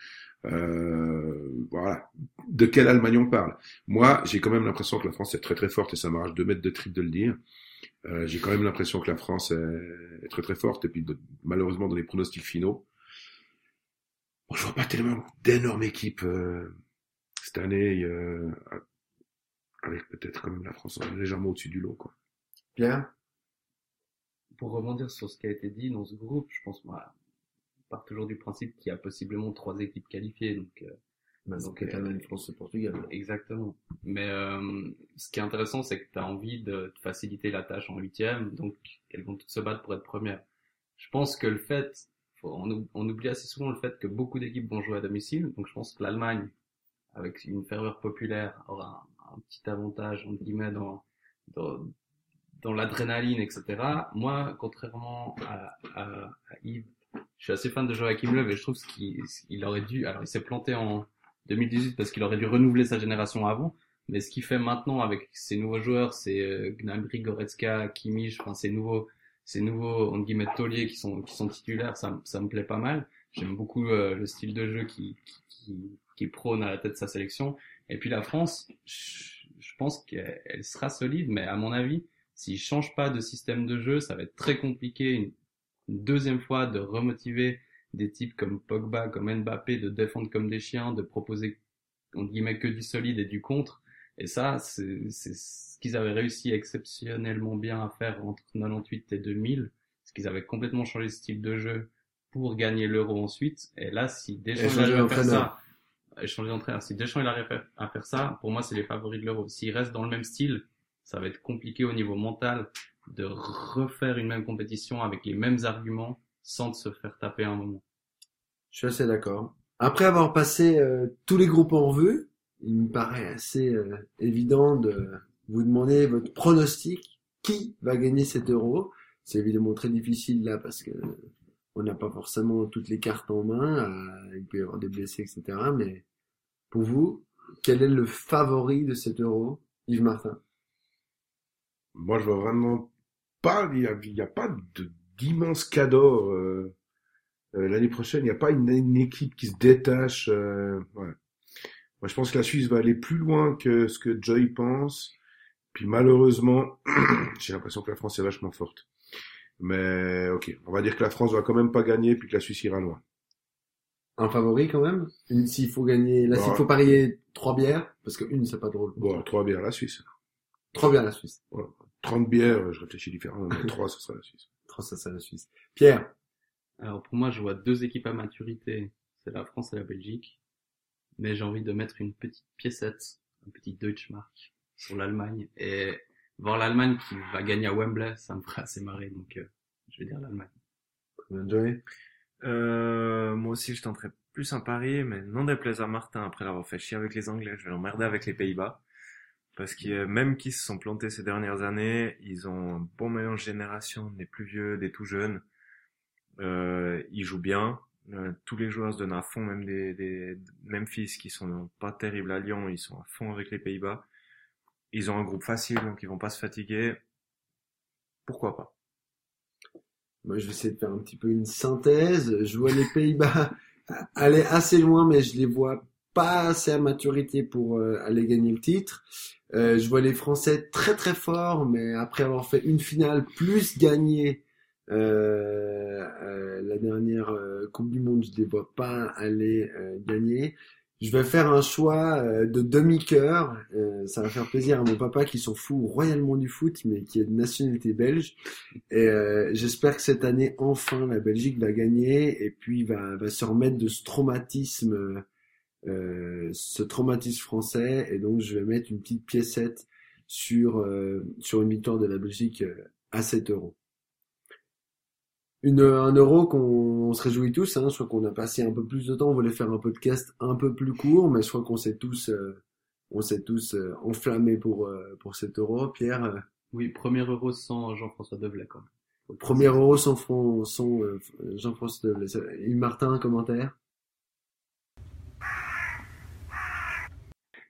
Euh, 0.46 1.50
voilà. 1.70 2.10
De 2.48 2.66
quelle 2.66 2.88
Allemagne 2.88 3.18
on 3.18 3.28
parle? 3.28 3.56
Moi, 3.86 4.22
j'ai 4.24 4.40
quand 4.40 4.50
même 4.50 4.64
l'impression 4.64 4.98
que 4.98 5.06
la 5.06 5.12
France 5.12 5.34
est 5.34 5.40
très 5.40 5.54
très 5.54 5.68
forte, 5.68 5.92
et 5.92 5.96
ça 5.96 6.08
m'arrache 6.10 6.34
deux 6.34 6.44
mètres 6.46 6.62
de 6.62 6.70
trip 6.70 6.92
de 6.92 7.02
le 7.02 7.10
dire. 7.10 7.36
Euh, 8.06 8.26
j'ai 8.26 8.38
quand 8.40 8.50
même 8.50 8.64
l'impression 8.64 9.00
que 9.00 9.10
la 9.10 9.16
France 9.16 9.50
est, 9.50 10.24
est 10.24 10.28
très 10.28 10.42
très 10.42 10.54
forte, 10.54 10.84
et 10.86 10.88
puis 10.88 11.02
de- 11.02 11.18
malheureusement 11.44 11.88
dans 11.88 11.96
les 11.96 12.04
pronostics 12.04 12.42
finaux, 12.42 12.86
bon, 14.48 14.56
je 14.56 14.62
vois 14.64 14.74
pas 14.74 14.84
tellement 14.86 15.22
d'énormes 15.42 15.82
équipes 15.82 16.22
euh, 16.24 16.74
cette 17.42 17.58
année, 17.58 18.02
euh, 18.04 18.50
avec 19.82 20.08
peut-être 20.08 20.40
quand 20.42 20.50
même 20.50 20.64
la 20.64 20.72
France 20.72 20.98
légèrement 21.16 21.50
au-dessus 21.50 21.68
du 21.68 21.80
lot. 21.80 21.94
Quoi. 21.94 22.14
Pierre? 22.74 23.12
Pour 24.60 24.72
rebondir 24.72 25.10
sur 25.10 25.28
ce 25.30 25.38
qui 25.38 25.48
a 25.48 25.52
été 25.52 25.70
dit 25.70 25.90
dans 25.90 26.06
ce 26.06 26.14
groupe, 26.14 26.48
je 26.52 26.60
pense, 26.64 26.82
voilà, 26.84 27.14
part 27.90 28.04
toujours 28.06 28.26
du 28.26 28.36
principe 28.36 28.76
qu'il 28.78 28.90
y 28.90 28.92
a 28.92 28.98
possiblement 28.98 29.52
trois 29.52 29.78
équipes 29.80 30.08
qualifiées. 30.08 30.56
Donc, 30.56 30.82
euh, 30.82 30.90
Bah, 31.46 31.58
Donc, 31.58 31.82
donc, 31.82 31.82
euh, 31.82 31.96
Allemagne, 31.96 32.20
France 32.20 32.48
et 32.50 32.54
Portugal. 32.54 32.94
exactement. 33.10 33.76
Mais 34.04 34.28
euh, 34.28 34.90
ce 35.16 35.30
qui 35.30 35.40
est 35.40 35.42
intéressant, 35.42 35.82
c'est 35.82 36.00
que 36.00 36.10
tu 36.12 36.18
as 36.18 36.26
envie 36.26 36.62
de 36.62 36.92
te 36.94 37.00
faciliter 37.00 37.50
la 37.50 37.62
tâche 37.62 37.90
en 37.90 37.98
huitième, 37.98 38.54
donc 38.54 38.76
elles 39.10 39.24
vont 39.24 39.36
toutes 39.36 39.50
se 39.50 39.60
battre 39.60 39.82
pour 39.82 39.94
être 39.94 40.02
premières. 40.04 40.44
Je 40.98 41.08
pense 41.10 41.36
que 41.36 41.46
le 41.46 41.58
fait, 41.58 42.08
faut- 42.36 42.54
on, 42.54 42.88
on 42.94 43.08
oublie 43.08 43.28
assez 43.28 43.46
souvent 43.48 43.70
le 43.70 43.76
fait 43.76 43.98
que 43.98 44.06
beaucoup 44.06 44.38
d'équipes 44.38 44.70
vont 44.70 44.82
jouer 44.82 44.98
à 44.98 45.00
domicile, 45.00 45.52
donc 45.56 45.66
je 45.68 45.72
pense 45.74 45.94
que 45.94 46.02
l'Allemagne, 46.02 46.48
avec 47.14 47.44
une 47.44 47.64
ferveur 47.64 48.00
populaire, 48.00 48.62
aura 48.68 49.06
un, 49.30 49.36
un 49.36 49.40
petit 49.40 49.68
avantage, 49.70 50.26
entre 50.26 50.42
guillemets, 50.44 50.72
dans, 50.72 51.04
dans, 51.56 51.86
dans 52.62 52.72
l'adrénaline, 52.72 53.40
etc. 53.40 53.64
Moi, 54.14 54.56
contrairement 54.58 55.34
à, 55.46 55.76
à, 55.94 56.04
à 56.04 56.56
Yves, 56.64 56.84
je 57.38 57.44
suis 57.44 57.52
assez 57.52 57.70
fan 57.70 57.86
de 57.86 57.94
Joachim 57.94 58.32
Löw 58.32 58.48
et 58.48 58.56
je 58.56 58.62
trouve 58.62 58.76
qu'il 58.76 59.22
il 59.48 59.64
aurait 59.64 59.80
dû, 59.80 60.06
alors 60.06 60.22
il 60.22 60.26
s'est 60.26 60.42
planté 60.42 60.74
en 60.74 61.06
2018 61.46 61.96
parce 61.96 62.10
qu'il 62.10 62.22
aurait 62.22 62.36
dû 62.36 62.46
renouveler 62.46 62.84
sa 62.84 62.98
génération 62.98 63.46
avant, 63.46 63.74
mais 64.08 64.20
ce 64.20 64.30
qu'il 64.30 64.44
fait 64.44 64.58
maintenant 64.58 65.00
avec 65.00 65.28
ses 65.32 65.56
nouveaux 65.56 65.80
joueurs, 65.80 66.12
c'est 66.12 66.40
euh, 66.40 66.70
Gnabry, 66.78 67.20
Goretzka, 67.20 67.88
Kimmich, 67.88 68.40
enfin 68.40 68.54
ces 68.54 68.70
nouveaux, 68.70 69.08
ces 69.44 69.60
nouveaux 69.60 70.12
entre 70.12 70.24
guillemets 70.26 70.46
tauliers 70.56 70.86
qui 70.86 70.96
sont 70.96 71.22
qui 71.22 71.34
sont 71.34 71.48
titulaires, 71.48 71.96
ça, 71.96 72.20
ça 72.24 72.40
me 72.40 72.48
plaît 72.48 72.64
pas 72.64 72.76
mal. 72.76 73.08
J'aime 73.32 73.56
beaucoup 73.56 73.88
euh, 73.88 74.14
le 74.14 74.26
style 74.26 74.54
de 74.54 74.66
jeu 74.66 74.84
qui, 74.84 75.16
qui, 75.48 75.98
qui, 76.16 76.26
prône 76.26 76.62
à 76.62 76.70
la 76.70 76.78
tête 76.78 76.92
de 76.92 76.96
sa 76.96 77.06
sélection. 77.06 77.56
Et 77.88 77.96
puis 77.96 78.10
la 78.10 78.22
France, 78.22 78.70
je, 78.84 79.72
pense 79.78 80.04
qu'elle 80.04 80.42
elle 80.44 80.64
sera 80.64 80.90
solide, 80.90 81.28
mais 81.30 81.42
à 81.42 81.56
mon 81.56 81.72
avis, 81.72 82.04
s'ils 82.40 82.58
changent 82.58 82.94
pas 82.94 83.10
de 83.10 83.20
système 83.20 83.66
de 83.66 83.78
jeu, 83.78 84.00
ça 84.00 84.14
va 84.16 84.22
être 84.22 84.36
très 84.36 84.58
compliqué 84.58 85.10
une, 85.12 85.32
une 85.88 86.04
deuxième 86.04 86.40
fois 86.40 86.66
de 86.66 86.78
remotiver 86.78 87.60
des 87.94 88.10
types 88.10 88.34
comme 88.36 88.60
Pogba, 88.60 89.08
comme 89.08 89.32
Mbappé, 89.42 89.76
de 89.78 89.90
défendre 89.90 90.30
comme 90.30 90.48
des 90.48 90.60
chiens, 90.60 90.92
de 90.92 91.02
proposer 91.02 91.58
entre 92.14 92.32
guillemets 92.32 92.58
que 92.58 92.68
du 92.68 92.82
solide 92.82 93.18
et 93.18 93.24
du 93.24 93.40
contre. 93.40 93.82
Et 94.18 94.26
ça, 94.26 94.58
c'est 94.58 95.10
ce 95.10 95.78
qu'ils 95.80 95.96
avaient 95.96 96.12
réussi 96.12 96.50
exceptionnellement 96.52 97.56
bien 97.56 97.82
à 97.82 97.88
faire 97.98 98.24
entre 98.24 98.42
98 98.52 99.12
et 99.12 99.18
2000, 99.18 99.70
parce 100.02 100.12
qu'ils 100.12 100.28
avaient 100.28 100.44
complètement 100.44 100.84
changé 100.84 101.06
de 101.06 101.12
style 101.12 101.40
de 101.40 101.56
jeu 101.56 101.90
pour 102.30 102.56
gagner 102.56 102.86
l'euro 102.86 103.22
ensuite. 103.22 103.70
Et 103.76 103.90
là, 103.90 104.08
si 104.08 104.36
Deschamps 104.38 104.62
il 104.72 104.78
arrive 104.82 104.94
à 105.04 105.08
faire 105.08 105.18
ça, 106.18 106.26
changer 106.26 106.48
d'entraîneur, 106.50 106.82
si 106.82 106.94
Deschamps 106.94 107.20
il 107.20 107.26
arrive 107.26 107.44
à 107.44 107.48
faire- 107.48 107.66
à 107.76 107.88
faire 107.88 108.04
ça, 108.04 108.38
pour 108.40 108.50
moi, 108.50 108.62
c'est 108.62 108.74
les 108.76 108.84
favoris 108.84 109.20
de 109.20 109.26
l'euro. 109.26 109.48
S'ils 109.48 109.72
restent 109.76 109.92
dans 109.92 110.04
le 110.04 110.10
même 110.10 110.24
style, 110.24 110.64
ça 111.10 111.18
va 111.18 111.26
être 111.26 111.42
compliqué 111.42 111.84
au 111.84 111.92
niveau 111.92 112.14
mental 112.14 112.70
de 113.08 113.24
refaire 113.24 114.16
une 114.16 114.28
même 114.28 114.44
compétition 114.44 115.02
avec 115.02 115.26
les 115.26 115.34
mêmes 115.34 115.58
arguments 115.64 116.22
sans 116.44 116.72
se 116.72 116.92
faire 116.92 117.18
taper 117.18 117.42
un 117.42 117.56
moment. 117.56 117.82
Je 118.70 118.78
suis 118.78 118.86
assez 118.86 119.06
d'accord. 119.08 119.56
Après 119.80 120.04
avoir 120.04 120.32
passé 120.32 120.78
euh, 120.78 121.08
tous 121.26 121.36
les 121.36 121.48
groupes 121.48 121.72
en 121.72 121.88
revue, 121.88 122.30
il 122.60 122.82
me 122.82 122.88
paraît 122.88 123.26
assez 123.26 123.74
euh, 123.74 124.08
évident 124.20 124.76
de 124.76 125.10
vous 125.48 125.64
demander 125.64 126.06
votre 126.06 126.32
pronostic. 126.32 127.20
Qui 127.42 127.74
va 127.82 127.96
gagner 127.96 128.24
cet 128.24 128.48
euro? 128.50 128.92
C'est 129.24 129.38
évidemment 129.38 129.74
très 129.74 129.88
difficile 129.88 130.44
là 130.44 130.58
parce 130.58 130.82
que 130.82 130.90
on 131.74 131.82
n'a 131.82 131.94
pas 131.94 132.10
forcément 132.10 132.66
toutes 132.66 132.88
les 132.88 133.00
cartes 133.00 133.30
en 133.32 133.42
main. 133.42 133.90
euh, 133.90 134.36
il 134.36 134.44
peut 134.44 134.58
y 134.58 134.62
avoir 134.62 134.78
des 134.78 134.88
blessés, 134.88 135.22
etc. 135.22 135.58
Mais 135.74 136.04
pour 136.68 136.82
vous, 136.82 137.24
quel 137.64 137.82
est 137.82 137.88
le 137.88 138.06
favori 138.06 138.84
de 138.84 138.94
cet 138.94 139.20
euro? 139.20 139.60
Yves 139.88 140.02
Martin. 140.02 140.38
Moi, 141.94 142.18
je 142.18 142.24
vois 142.24 142.36
vraiment 142.36 142.92
pas, 143.42 143.70
il 143.72 143.80
y 143.82 144.20
a, 144.20 144.26
pas 144.26 144.54
d'immense 145.18 145.64
cadeau, 145.64 146.30
euh, 146.32 146.74
euh, 147.56 147.68
l'année 147.68 147.88
prochaine. 147.88 148.20
Il 148.20 148.24
n'y 148.24 148.30
a 148.30 148.34
pas 148.34 148.50
une, 148.50 148.68
une 148.68 148.96
équipe 148.96 149.34
qui 149.36 149.46
se 149.48 149.56
détache, 149.58 150.28
euh, 150.28 150.78
ouais. 150.94 151.08
Moi, 152.02 152.08
je 152.08 152.14
pense 152.14 152.30
que 152.30 152.38
la 152.38 152.44
Suisse 152.44 152.68
va 152.68 152.78
aller 152.78 152.94
plus 152.94 153.18
loin 153.18 153.56
que 153.56 153.86
ce 153.88 153.98
que 153.98 154.18
Joy 154.22 154.48
pense. 154.48 155.12
Puis 155.74 155.86
malheureusement, 155.86 156.80
j'ai 157.38 157.52
l'impression 157.52 157.82
que 157.82 157.90
la 157.90 157.96
France 157.96 158.18
est 158.18 158.22
vachement 158.22 158.50
forte. 158.52 158.88
Mais 159.58 160.30
ok, 160.30 160.56
on 160.66 160.72
va 160.72 160.80
dire 160.80 160.96
que 160.96 161.02
la 161.02 161.10
France 161.10 161.32
va 161.32 161.42
quand 161.42 161.54
même 161.54 161.70
pas 161.72 161.82
gagner, 161.82 162.16
puis 162.16 162.28
que 162.28 162.34
la 162.34 162.40
Suisse 162.40 162.64
ira 162.64 162.80
loin. 162.80 163.02
Un 164.16 164.30
favori 164.30 164.68
quand 164.68 164.80
même? 164.80 165.08
S'il 165.46 165.70
faut 165.70 165.84
gagner, 165.84 166.26
là 166.26 166.36
s'il 166.36 166.50
Ouais. 166.50 166.56
faut 166.56 166.66
parier 166.66 167.20
trois 167.34 167.54
bières, 167.54 167.94
parce 168.02 168.16
que 168.16 168.24
une 168.24 168.46
c'est 168.46 168.60
pas 168.60 168.70
drôle. 168.70 168.92
Bon, 168.96 169.22
trois 169.22 169.44
bières 169.44 169.60
la 169.60 169.70
Suisse. 169.70 170.02
Trois 170.72 170.90
bières 170.90 171.02
la 171.02 171.12
Suisse. 171.12 171.42
30 172.02 172.28
bières, 172.30 172.72
je 172.72 172.80
réfléchis 172.80 173.10
différemment, 173.10 173.48
mais 173.48 173.66
trois, 173.66 173.88
ce 173.88 174.00
sera 174.00 174.14
la 174.16 174.22
Suisse. 174.22 174.48
Trois 174.68 174.84
ça 174.84 174.96
c'est 174.96 175.10
la 175.10 175.18
Suisse. 175.18 175.50
Pierre. 175.74 176.14
Alors 176.78 177.02
pour 177.02 177.14
moi, 177.14 177.30
je 177.30 177.40
vois 177.40 177.54
deux 177.54 177.84
équipes 177.84 178.06
à 178.06 178.12
maturité, 178.12 178.92
c'est 179.18 179.32
la 179.32 179.44
France 179.44 179.72
et 179.72 179.76
la 179.76 179.82
Belgique. 179.82 180.40
Mais 181.18 181.34
j'ai 181.34 181.44
envie 181.44 181.62
de 181.62 181.72
mettre 181.72 182.00
une 182.00 182.14
petite 182.14 182.46
piécette, 182.56 183.18
un 183.46 183.50
petit 183.50 183.74
Deutschmark 183.74 184.54
sur 184.76 184.96
l'Allemagne 184.96 185.48
et 185.56 185.98
voir 186.38 186.56
l'Allemagne 186.56 186.96
qui 187.08 187.16
va 187.32 187.42
gagner 187.42 187.66
à 187.66 187.74
Wembley, 187.74 188.16
ça 188.16 188.34
me 188.34 188.42
ferait 188.42 188.62
assez 188.62 188.80
marrer. 188.80 189.10
Donc 189.10 189.36
euh, 189.36 189.44
je 189.88 189.98
vais 189.98 190.06
dire 190.06 190.18
l'Allemagne. 190.20 190.48
Euh, 192.44 193.36
moi 193.36 193.52
aussi, 193.52 193.74
je 193.74 193.82
tenterais 193.82 194.10
plus 194.32 194.52
un 194.52 194.60
pari, 194.60 195.04
mais 195.04 195.20
non 195.22 195.44
déplaise 195.44 195.80
à 195.80 195.86
Martin, 195.86 196.24
après 196.24 196.44
l'avoir 196.44 196.66
fait 196.66 196.78
chier 196.78 196.96
avec 196.96 197.14
les 197.14 197.28
Anglais, 197.28 197.56
je 197.58 197.64
vais 197.64 197.70
l'emmerder 197.70 198.04
avec 198.04 198.26
les 198.26 198.34
Pays-Bas. 198.34 198.80
Parce 199.56 199.74
que 199.74 199.88
euh, 199.88 200.06
même 200.06 200.36
qu'ils 200.36 200.52
se 200.52 200.64
sont 200.64 200.78
plantés 200.78 201.10
ces 201.10 201.22
dernières 201.22 201.62
années, 201.62 202.16
ils 202.20 202.48
ont 202.48 202.76
un 202.76 202.88
bon 202.98 203.10
mélange 203.10 203.40
de 203.40 203.44
génération, 203.52 204.10
des 204.10 204.26
plus 204.26 204.44
vieux, 204.44 204.78
des 204.78 204.90
tout 204.92 205.04
jeunes. 205.04 205.42
Euh, 206.40 207.02
ils 207.10 207.24
jouent 207.24 207.40
bien. 207.40 207.78
Euh, 208.12 208.32
tous 208.44 208.56
les 208.56 208.70
joueurs 208.70 208.92
se 208.92 208.98
donnent 208.98 209.12
à 209.12 209.22
fond, 209.22 209.40
même 209.44 209.64
des, 209.64 209.94
des 209.94 210.38
Memphis 210.64 211.18
qui 211.20 211.30
sont 211.30 211.70
pas 211.78 211.92
terribles 211.92 212.32
à 212.32 212.40
Lyon, 212.40 212.68
ils 212.68 212.78
sont 212.78 212.96
à 212.96 213.04
fond 213.06 213.32
avec 213.32 213.50
les 213.50 213.58
Pays-Bas. 213.58 214.06
Ils 214.92 215.10
ont 215.10 215.18
un 215.18 215.24
groupe 215.24 215.44
facile, 215.44 215.80
donc 215.80 216.02
ils 216.02 216.08
vont 216.08 216.18
pas 216.18 216.30
se 216.30 216.38
fatiguer. 216.40 216.96
Pourquoi 218.26 218.56
pas? 218.56 218.74
Moi, 220.24 220.38
je 220.38 220.46
vais 220.46 220.52
essayer 220.52 220.74
de 220.74 220.78
faire 220.78 220.90
un 220.90 220.98
petit 220.98 221.16
peu 221.16 221.28
une 221.28 221.46
synthèse. 221.46 222.44
Je 222.44 222.58
vois 222.58 222.72
les 222.72 222.86
Pays-Bas 222.92 223.52
aller 224.14 224.42
assez 224.42 224.78
loin, 224.78 225.06
mais 225.06 225.22
je 225.22 225.36
les 225.36 225.46
vois 225.46 225.84
pas 226.14 226.48
assez 226.48 226.70
à 226.70 226.78
maturité 226.78 227.42
pour 227.42 227.78
euh, 227.78 228.00
aller 228.04 228.26
gagner 228.26 228.52
le 228.52 228.60
titre. 228.60 229.04
Euh, 229.54 229.78
je 229.78 229.88
vois 229.88 230.00
les 230.00 230.14
Français 230.14 230.68
très 230.70 230.94
très 230.94 231.14
forts, 231.14 231.66
mais 231.66 231.94
après 231.94 232.22
avoir 232.22 232.46
fait 232.48 232.60
une 232.64 232.78
finale 232.80 233.24
plus 233.24 233.78
gagné 233.78 234.44
euh, 234.90 236.04
euh, 236.22 236.62
la 236.62 236.78
dernière 236.78 237.30
euh, 237.30 237.68
Coupe 237.72 237.90
du 237.90 238.00
Monde, 238.00 238.24
je 238.24 238.40
les 238.40 238.46
vois 238.46 238.72
pas 238.74 239.04
aller 239.16 239.70
gagner. 240.06 240.56
Je 241.00 241.10
vais 241.10 241.24
faire 241.24 241.50
un 241.50 241.62
choix 241.62 242.22
de 242.44 242.60
demi-cœur. 242.60 243.56
Ça 244.04 244.20
va 244.20 244.28
faire 244.28 244.46
plaisir 244.46 244.80
à 244.80 244.84
mon 244.84 244.96
papa 244.96 245.24
qui 245.24 245.38
s'en 245.38 245.54
fout 245.54 245.78
royalement 245.80 246.36
du 246.36 246.48
foot, 246.48 246.84
mais 246.84 247.04
qui 247.04 247.20
est 247.20 247.24
de 247.24 247.32
nationalité 247.32 247.94
belge. 247.94 248.36
Et 248.90 249.08
j'espère 249.52 249.96
que 249.96 250.02
cette 250.02 250.26
année, 250.26 250.54
enfin, 250.58 251.06
la 251.06 251.18
Belgique 251.18 251.58
va 251.58 251.72
gagner 251.72 252.44
et 252.44 252.50
puis 252.50 252.84
va, 252.84 253.16
va 253.16 253.30
se 253.30 253.46
remettre 253.46 253.78
de 253.78 253.88
ce 253.88 254.04
traumatisme, 254.04 255.24
euh, 255.86 256.50
ce 256.52 256.82
traumatisme 256.82 257.42
français. 257.42 258.08
Et 258.10 258.18
donc, 258.18 258.40
je 258.40 258.58
vais 258.58 258.64
mettre 258.64 258.90
une 258.90 259.00
petite 259.00 259.24
piécette 259.26 259.86
sur 260.26 260.78
euh, 260.78 261.24
sur 261.38 261.62
une 261.62 261.70
victoire 261.70 261.98
de 261.98 262.06
la 262.06 262.18
Belgique 262.18 262.62
euh, 262.62 262.84
à 263.12 263.22
7 263.22 263.50
euros. 263.50 263.74
Une, 265.62 265.80
un 265.80 266.14
euro 266.14 266.46
qu'on 266.46 266.58
on 267.10 267.12
se 267.12 267.22
réjouit 267.22 267.52
tous. 267.52 267.76
Hein, 267.76 267.88
je 267.88 267.94
crois 267.94 268.06
qu'on 268.06 268.24
a 268.24 268.30
passé 268.30 268.62
un 268.62 268.72
peu 268.72 268.86
plus 268.86 269.06
de 269.06 269.14
temps. 269.14 269.30
On 269.30 269.34
voulait 269.34 269.50
faire 269.50 269.70
un 269.70 269.78
podcast 269.78 270.34
un 270.40 270.54
peu 270.54 270.74
plus 270.74 270.94
court, 270.94 271.30
mais 271.30 271.42
je 271.42 271.48
crois 271.48 271.62
qu'on 271.62 271.76
s'est 271.76 271.96
tous 271.96 272.30
euh, 272.30 272.62
on 273.10 273.20
s'est 273.20 273.42
tous 273.42 273.74
euh, 273.74 273.94
enflammés 274.02 274.56
pour 274.56 274.86
euh, 274.86 275.16
pour 275.20 275.36
cet 275.36 275.58
euro. 275.58 275.88
Pierre. 275.88 276.44
Oui, 276.72 276.88
premier 276.88 277.20
euro 277.20 277.52
sans 277.52 277.94
Jean-François 277.96 278.38
Develay 278.38 278.66
quand 278.66 278.78
même. 278.78 279.36
Premier 279.38 279.66
euro 279.66 279.96
sans, 279.96 280.16
sans 280.64 281.02
euh, 281.02 281.20
Jean-François. 281.56 282.10
Yves 282.60 282.76
Martin, 282.76 283.12
un 283.12 283.18
commentaire? 283.18 283.76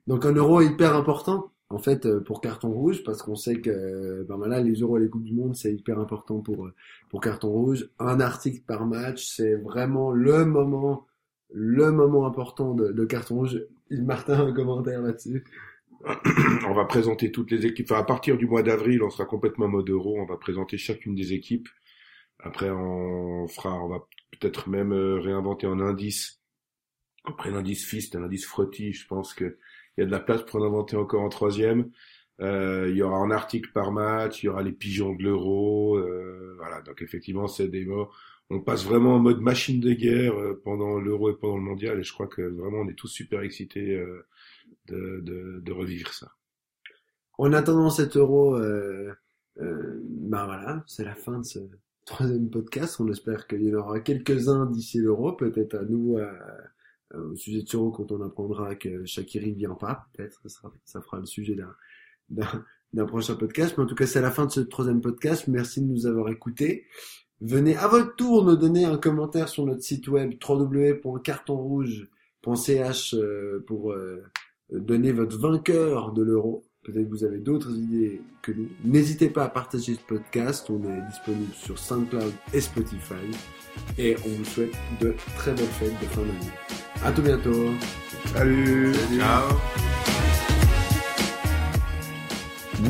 Donc 0.07 0.25
un 0.25 0.33
euro 0.33 0.61
hyper 0.61 0.97
important, 0.97 1.53
en 1.69 1.79
fait, 1.79 2.07
euh, 2.07 2.21
pour 2.21 2.41
carton 2.41 2.71
rouge, 2.71 3.05
parce 3.05 3.23
qu'on 3.23 3.37
sait 3.37 3.61
que 3.61 4.25
ben 4.29 4.37
voilà, 4.37 4.61
les 4.61 4.75
euros 4.81 4.99
et 4.99 5.01
les 5.01 5.09
Coupes 5.09 5.25
du 5.25 5.35
Monde, 5.35 5.55
c'est 5.55 5.73
hyper 5.73 5.99
important 5.99 6.41
pour, 6.41 6.67
euh, 6.67 6.75
pour 7.09 7.21
carton 7.21 7.49
rouge. 7.49 7.89
Un 7.99 8.21
article 8.21 8.63
par 8.67 8.87
match, 8.87 9.25
c'est 9.25 9.55
vraiment 9.55 10.11
le 10.11 10.45
moment, 10.45 11.07
le 11.53 11.93
moment 11.93 12.27
important 12.27 12.75
de, 12.75 13.05
carton 13.05 13.37
rouge. 13.37 13.63
Martin, 13.91 14.47
un 14.47 14.53
commentaire 14.53 15.03
là-dessus? 15.03 15.45
On 16.67 16.75
va 16.75 16.85
présenter 16.87 17.31
toutes 17.31 17.51
les 17.51 17.67
équipes. 17.67 17.91
Enfin, 17.91 18.01
à 18.01 18.05
partir 18.05 18.37
du 18.37 18.47
mois 18.47 18.63
d'avril, 18.63 19.03
on 19.03 19.11
sera 19.11 19.27
complètement 19.27 19.67
en 19.67 19.69
mode 19.69 19.91
euro. 19.91 20.19
On 20.19 20.25
va 20.25 20.39
présenter 20.39 20.79
chacune 20.79 21.15
des 21.15 21.35
équipes. 21.35 21.69
Après, 22.39 22.71
on 22.71 23.47
fera, 23.49 23.85
on 23.85 23.89
va 23.89 23.99
peut-être 24.33 24.69
même 24.71 24.93
euh, 24.93 25.21
réinventer 25.21 25.67
un 25.67 25.81
indice. 25.81 26.41
Après 27.25 27.51
l'indice 27.51 27.85
Fist, 27.85 28.17
un 28.17 28.23
indice 28.23 28.47
Frotty, 28.47 28.93
je 28.93 29.07
pense 29.07 29.35
que 29.35 29.59
il 30.01 30.05
y 30.05 30.07
a 30.07 30.07
de 30.07 30.13
la 30.13 30.21
place 30.21 30.43
pour 30.43 30.63
en 30.63 30.65
inventer 30.65 30.97
encore 30.97 31.21
en 31.21 31.29
troisième. 31.29 31.91
Euh, 32.41 32.89
il 32.89 32.97
y 32.97 33.03
aura 33.03 33.19
un 33.19 33.31
article 33.31 33.71
par 33.73 33.93
match, 33.93 34.43
il 34.43 34.47
y 34.47 34.49
aura 34.49 34.63
les 34.63 34.73
pigeons 34.73 35.15
de 35.15 35.23
l'euro. 35.23 35.99
euh, 35.99 36.55
voilà, 36.57 36.81
donc 36.81 37.03
effectivement, 37.03 37.47
c'est 37.47 37.69
des 37.69 37.85
mots. 37.85 38.09
on 38.49 38.61
passe 38.61 38.85
vraiment 38.85 39.17
en 39.17 39.19
mode 39.19 39.43
machine 39.43 39.79
de 39.79 39.93
guerre 39.93 40.39
euh, 40.41 40.61
pendant 40.65 40.99
l'Euro 40.99 41.31
et 41.31 41.37
pendant 41.37 41.59
le 41.59 41.63
Mondial, 41.63 42.01
et 42.01 42.03
je 42.03 42.13
crois 42.15 42.29
que 42.29 42.41
vraiment 42.41 42.79
on 42.79 42.89
est 42.89 42.95
tous 42.95 43.09
super 43.09 43.43
excités 43.43 44.03
de, 44.89 45.21
de, 45.63 45.73
revivre 45.73 46.13
ça. 46.15 46.33
En 47.37 47.53
attendant 47.53 47.91
cet 47.91 48.17
Euro, 48.17 48.59
bah 48.59 50.45
voilà, 50.47 50.83
c'est 50.87 51.05
la 51.05 51.15
fin 51.15 51.39
de 51.41 51.45
ce 51.45 51.59
troisième 52.07 52.49
podcast. 52.49 53.01
On 53.01 53.09
espère 53.09 53.47
qu'il 53.47 53.63
y 53.63 53.75
en 53.75 53.81
aura 53.81 54.01
quelques-uns 54.01 54.65
d'ici 54.65 54.99
l'Euro, 54.99 55.33
peut-être 55.33 55.75
à 55.75 55.83
nous 55.83 56.17
à, 56.19 56.33
au 57.15 57.37
sujet 57.37 57.63
de 57.63 57.69
ce 57.69 57.77
Euro 57.77 57.91
quand 57.91 58.13
on 58.13 58.23
apprendra 58.23 58.75
que 58.75 59.05
Shakiri 59.05 59.53
vient 59.53 59.75
pas, 59.75 60.07
peut-être 60.13 60.41
ça, 60.49 60.71
ça 60.85 61.01
fera 61.01 61.19
le 61.19 61.27
sujet 61.27 61.57
d'un 62.31 63.07
prochain 63.07 63.35
podcast. 63.35 63.75
Mais 63.77 63.85
en 63.85 63.87
tout 63.87 63.95
cas, 63.95 64.07
c'est 64.07 64.21
la 64.21 64.31
fin 64.31 64.47
de 64.47 64.51
ce 64.51 64.61
troisième 64.61 65.01
podcast. 65.01 65.49
Merci 65.49 65.81
de 65.81 65.87
nous 65.87 66.07
avoir 66.07 66.29
écoutés. 66.29 66.87
Venez 67.41 67.77
à 67.77 67.89
votre 67.89 68.15
tour 68.17 68.45
nous 68.45 68.57
donner 68.57 68.85
un 68.85 68.99
commentaire 68.99 69.49
sur 69.49 69.65
notre 69.65 69.83
site 69.83 70.09
web 70.09 70.35
www.cartonrouge.ch 70.47 73.15
euh, 73.15 73.65
pour 73.67 73.93
euh, 73.93 74.23
donner 74.71 75.13
votre 75.13 75.39
vainqueur 75.39 76.13
de 76.13 76.23
l'euro. 76.23 76.67
Peut-être 76.83 77.05
que 77.05 77.11
vous 77.11 77.25
avez 77.25 77.39
d'autres 77.39 77.75
idées 77.75 78.21
que 78.43 78.53
nous. 78.53 78.69
N'hésitez 78.85 79.31
pas 79.31 79.45
à 79.45 79.49
partager 79.49 79.95
ce 79.95 80.01
podcast. 80.01 80.69
On 80.71 80.83
est 80.85 81.01
disponible 81.09 81.55
sur 81.55 81.79
SoundCloud 81.79 82.33
et 82.53 82.61
Spotify. 82.61 83.15
Et 83.99 84.17
on 84.27 84.29
vous 84.29 84.45
souhaite 84.45 84.75
de 85.01 85.15
très 85.37 85.53
bonnes 85.53 85.65
fêtes 85.67 85.99
de 86.01 86.07
fin 86.07 86.23
d'année. 86.23 86.90
À 87.05 87.11
tout 87.13 87.23
bientôt. 87.23 87.71
Salut. 88.35 88.93
Ciao. 89.17 89.43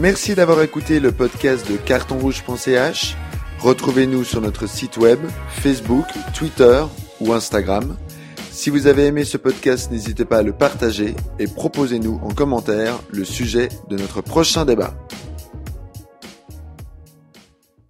Merci 0.00 0.34
d'avoir 0.34 0.62
écouté 0.62 1.00
le 1.00 1.12
podcast 1.12 1.70
de 1.70 1.76
cartonrouge.ch. 1.76 3.16
Retrouvez-nous 3.60 4.24
sur 4.24 4.40
notre 4.40 4.66
site 4.66 4.96
web, 4.96 5.20
Facebook, 5.48 6.06
Twitter 6.34 6.84
ou 7.20 7.32
Instagram. 7.32 7.96
Si 8.50 8.70
vous 8.70 8.86
avez 8.86 9.06
aimé 9.06 9.24
ce 9.24 9.36
podcast, 9.36 9.90
n'hésitez 9.90 10.24
pas 10.24 10.38
à 10.38 10.42
le 10.42 10.52
partager 10.52 11.14
et 11.38 11.46
proposez-nous 11.46 12.20
en 12.22 12.34
commentaire 12.34 12.98
le 13.10 13.24
sujet 13.24 13.68
de 13.88 13.96
notre 13.96 14.22
prochain 14.22 14.64
débat. 14.64 14.94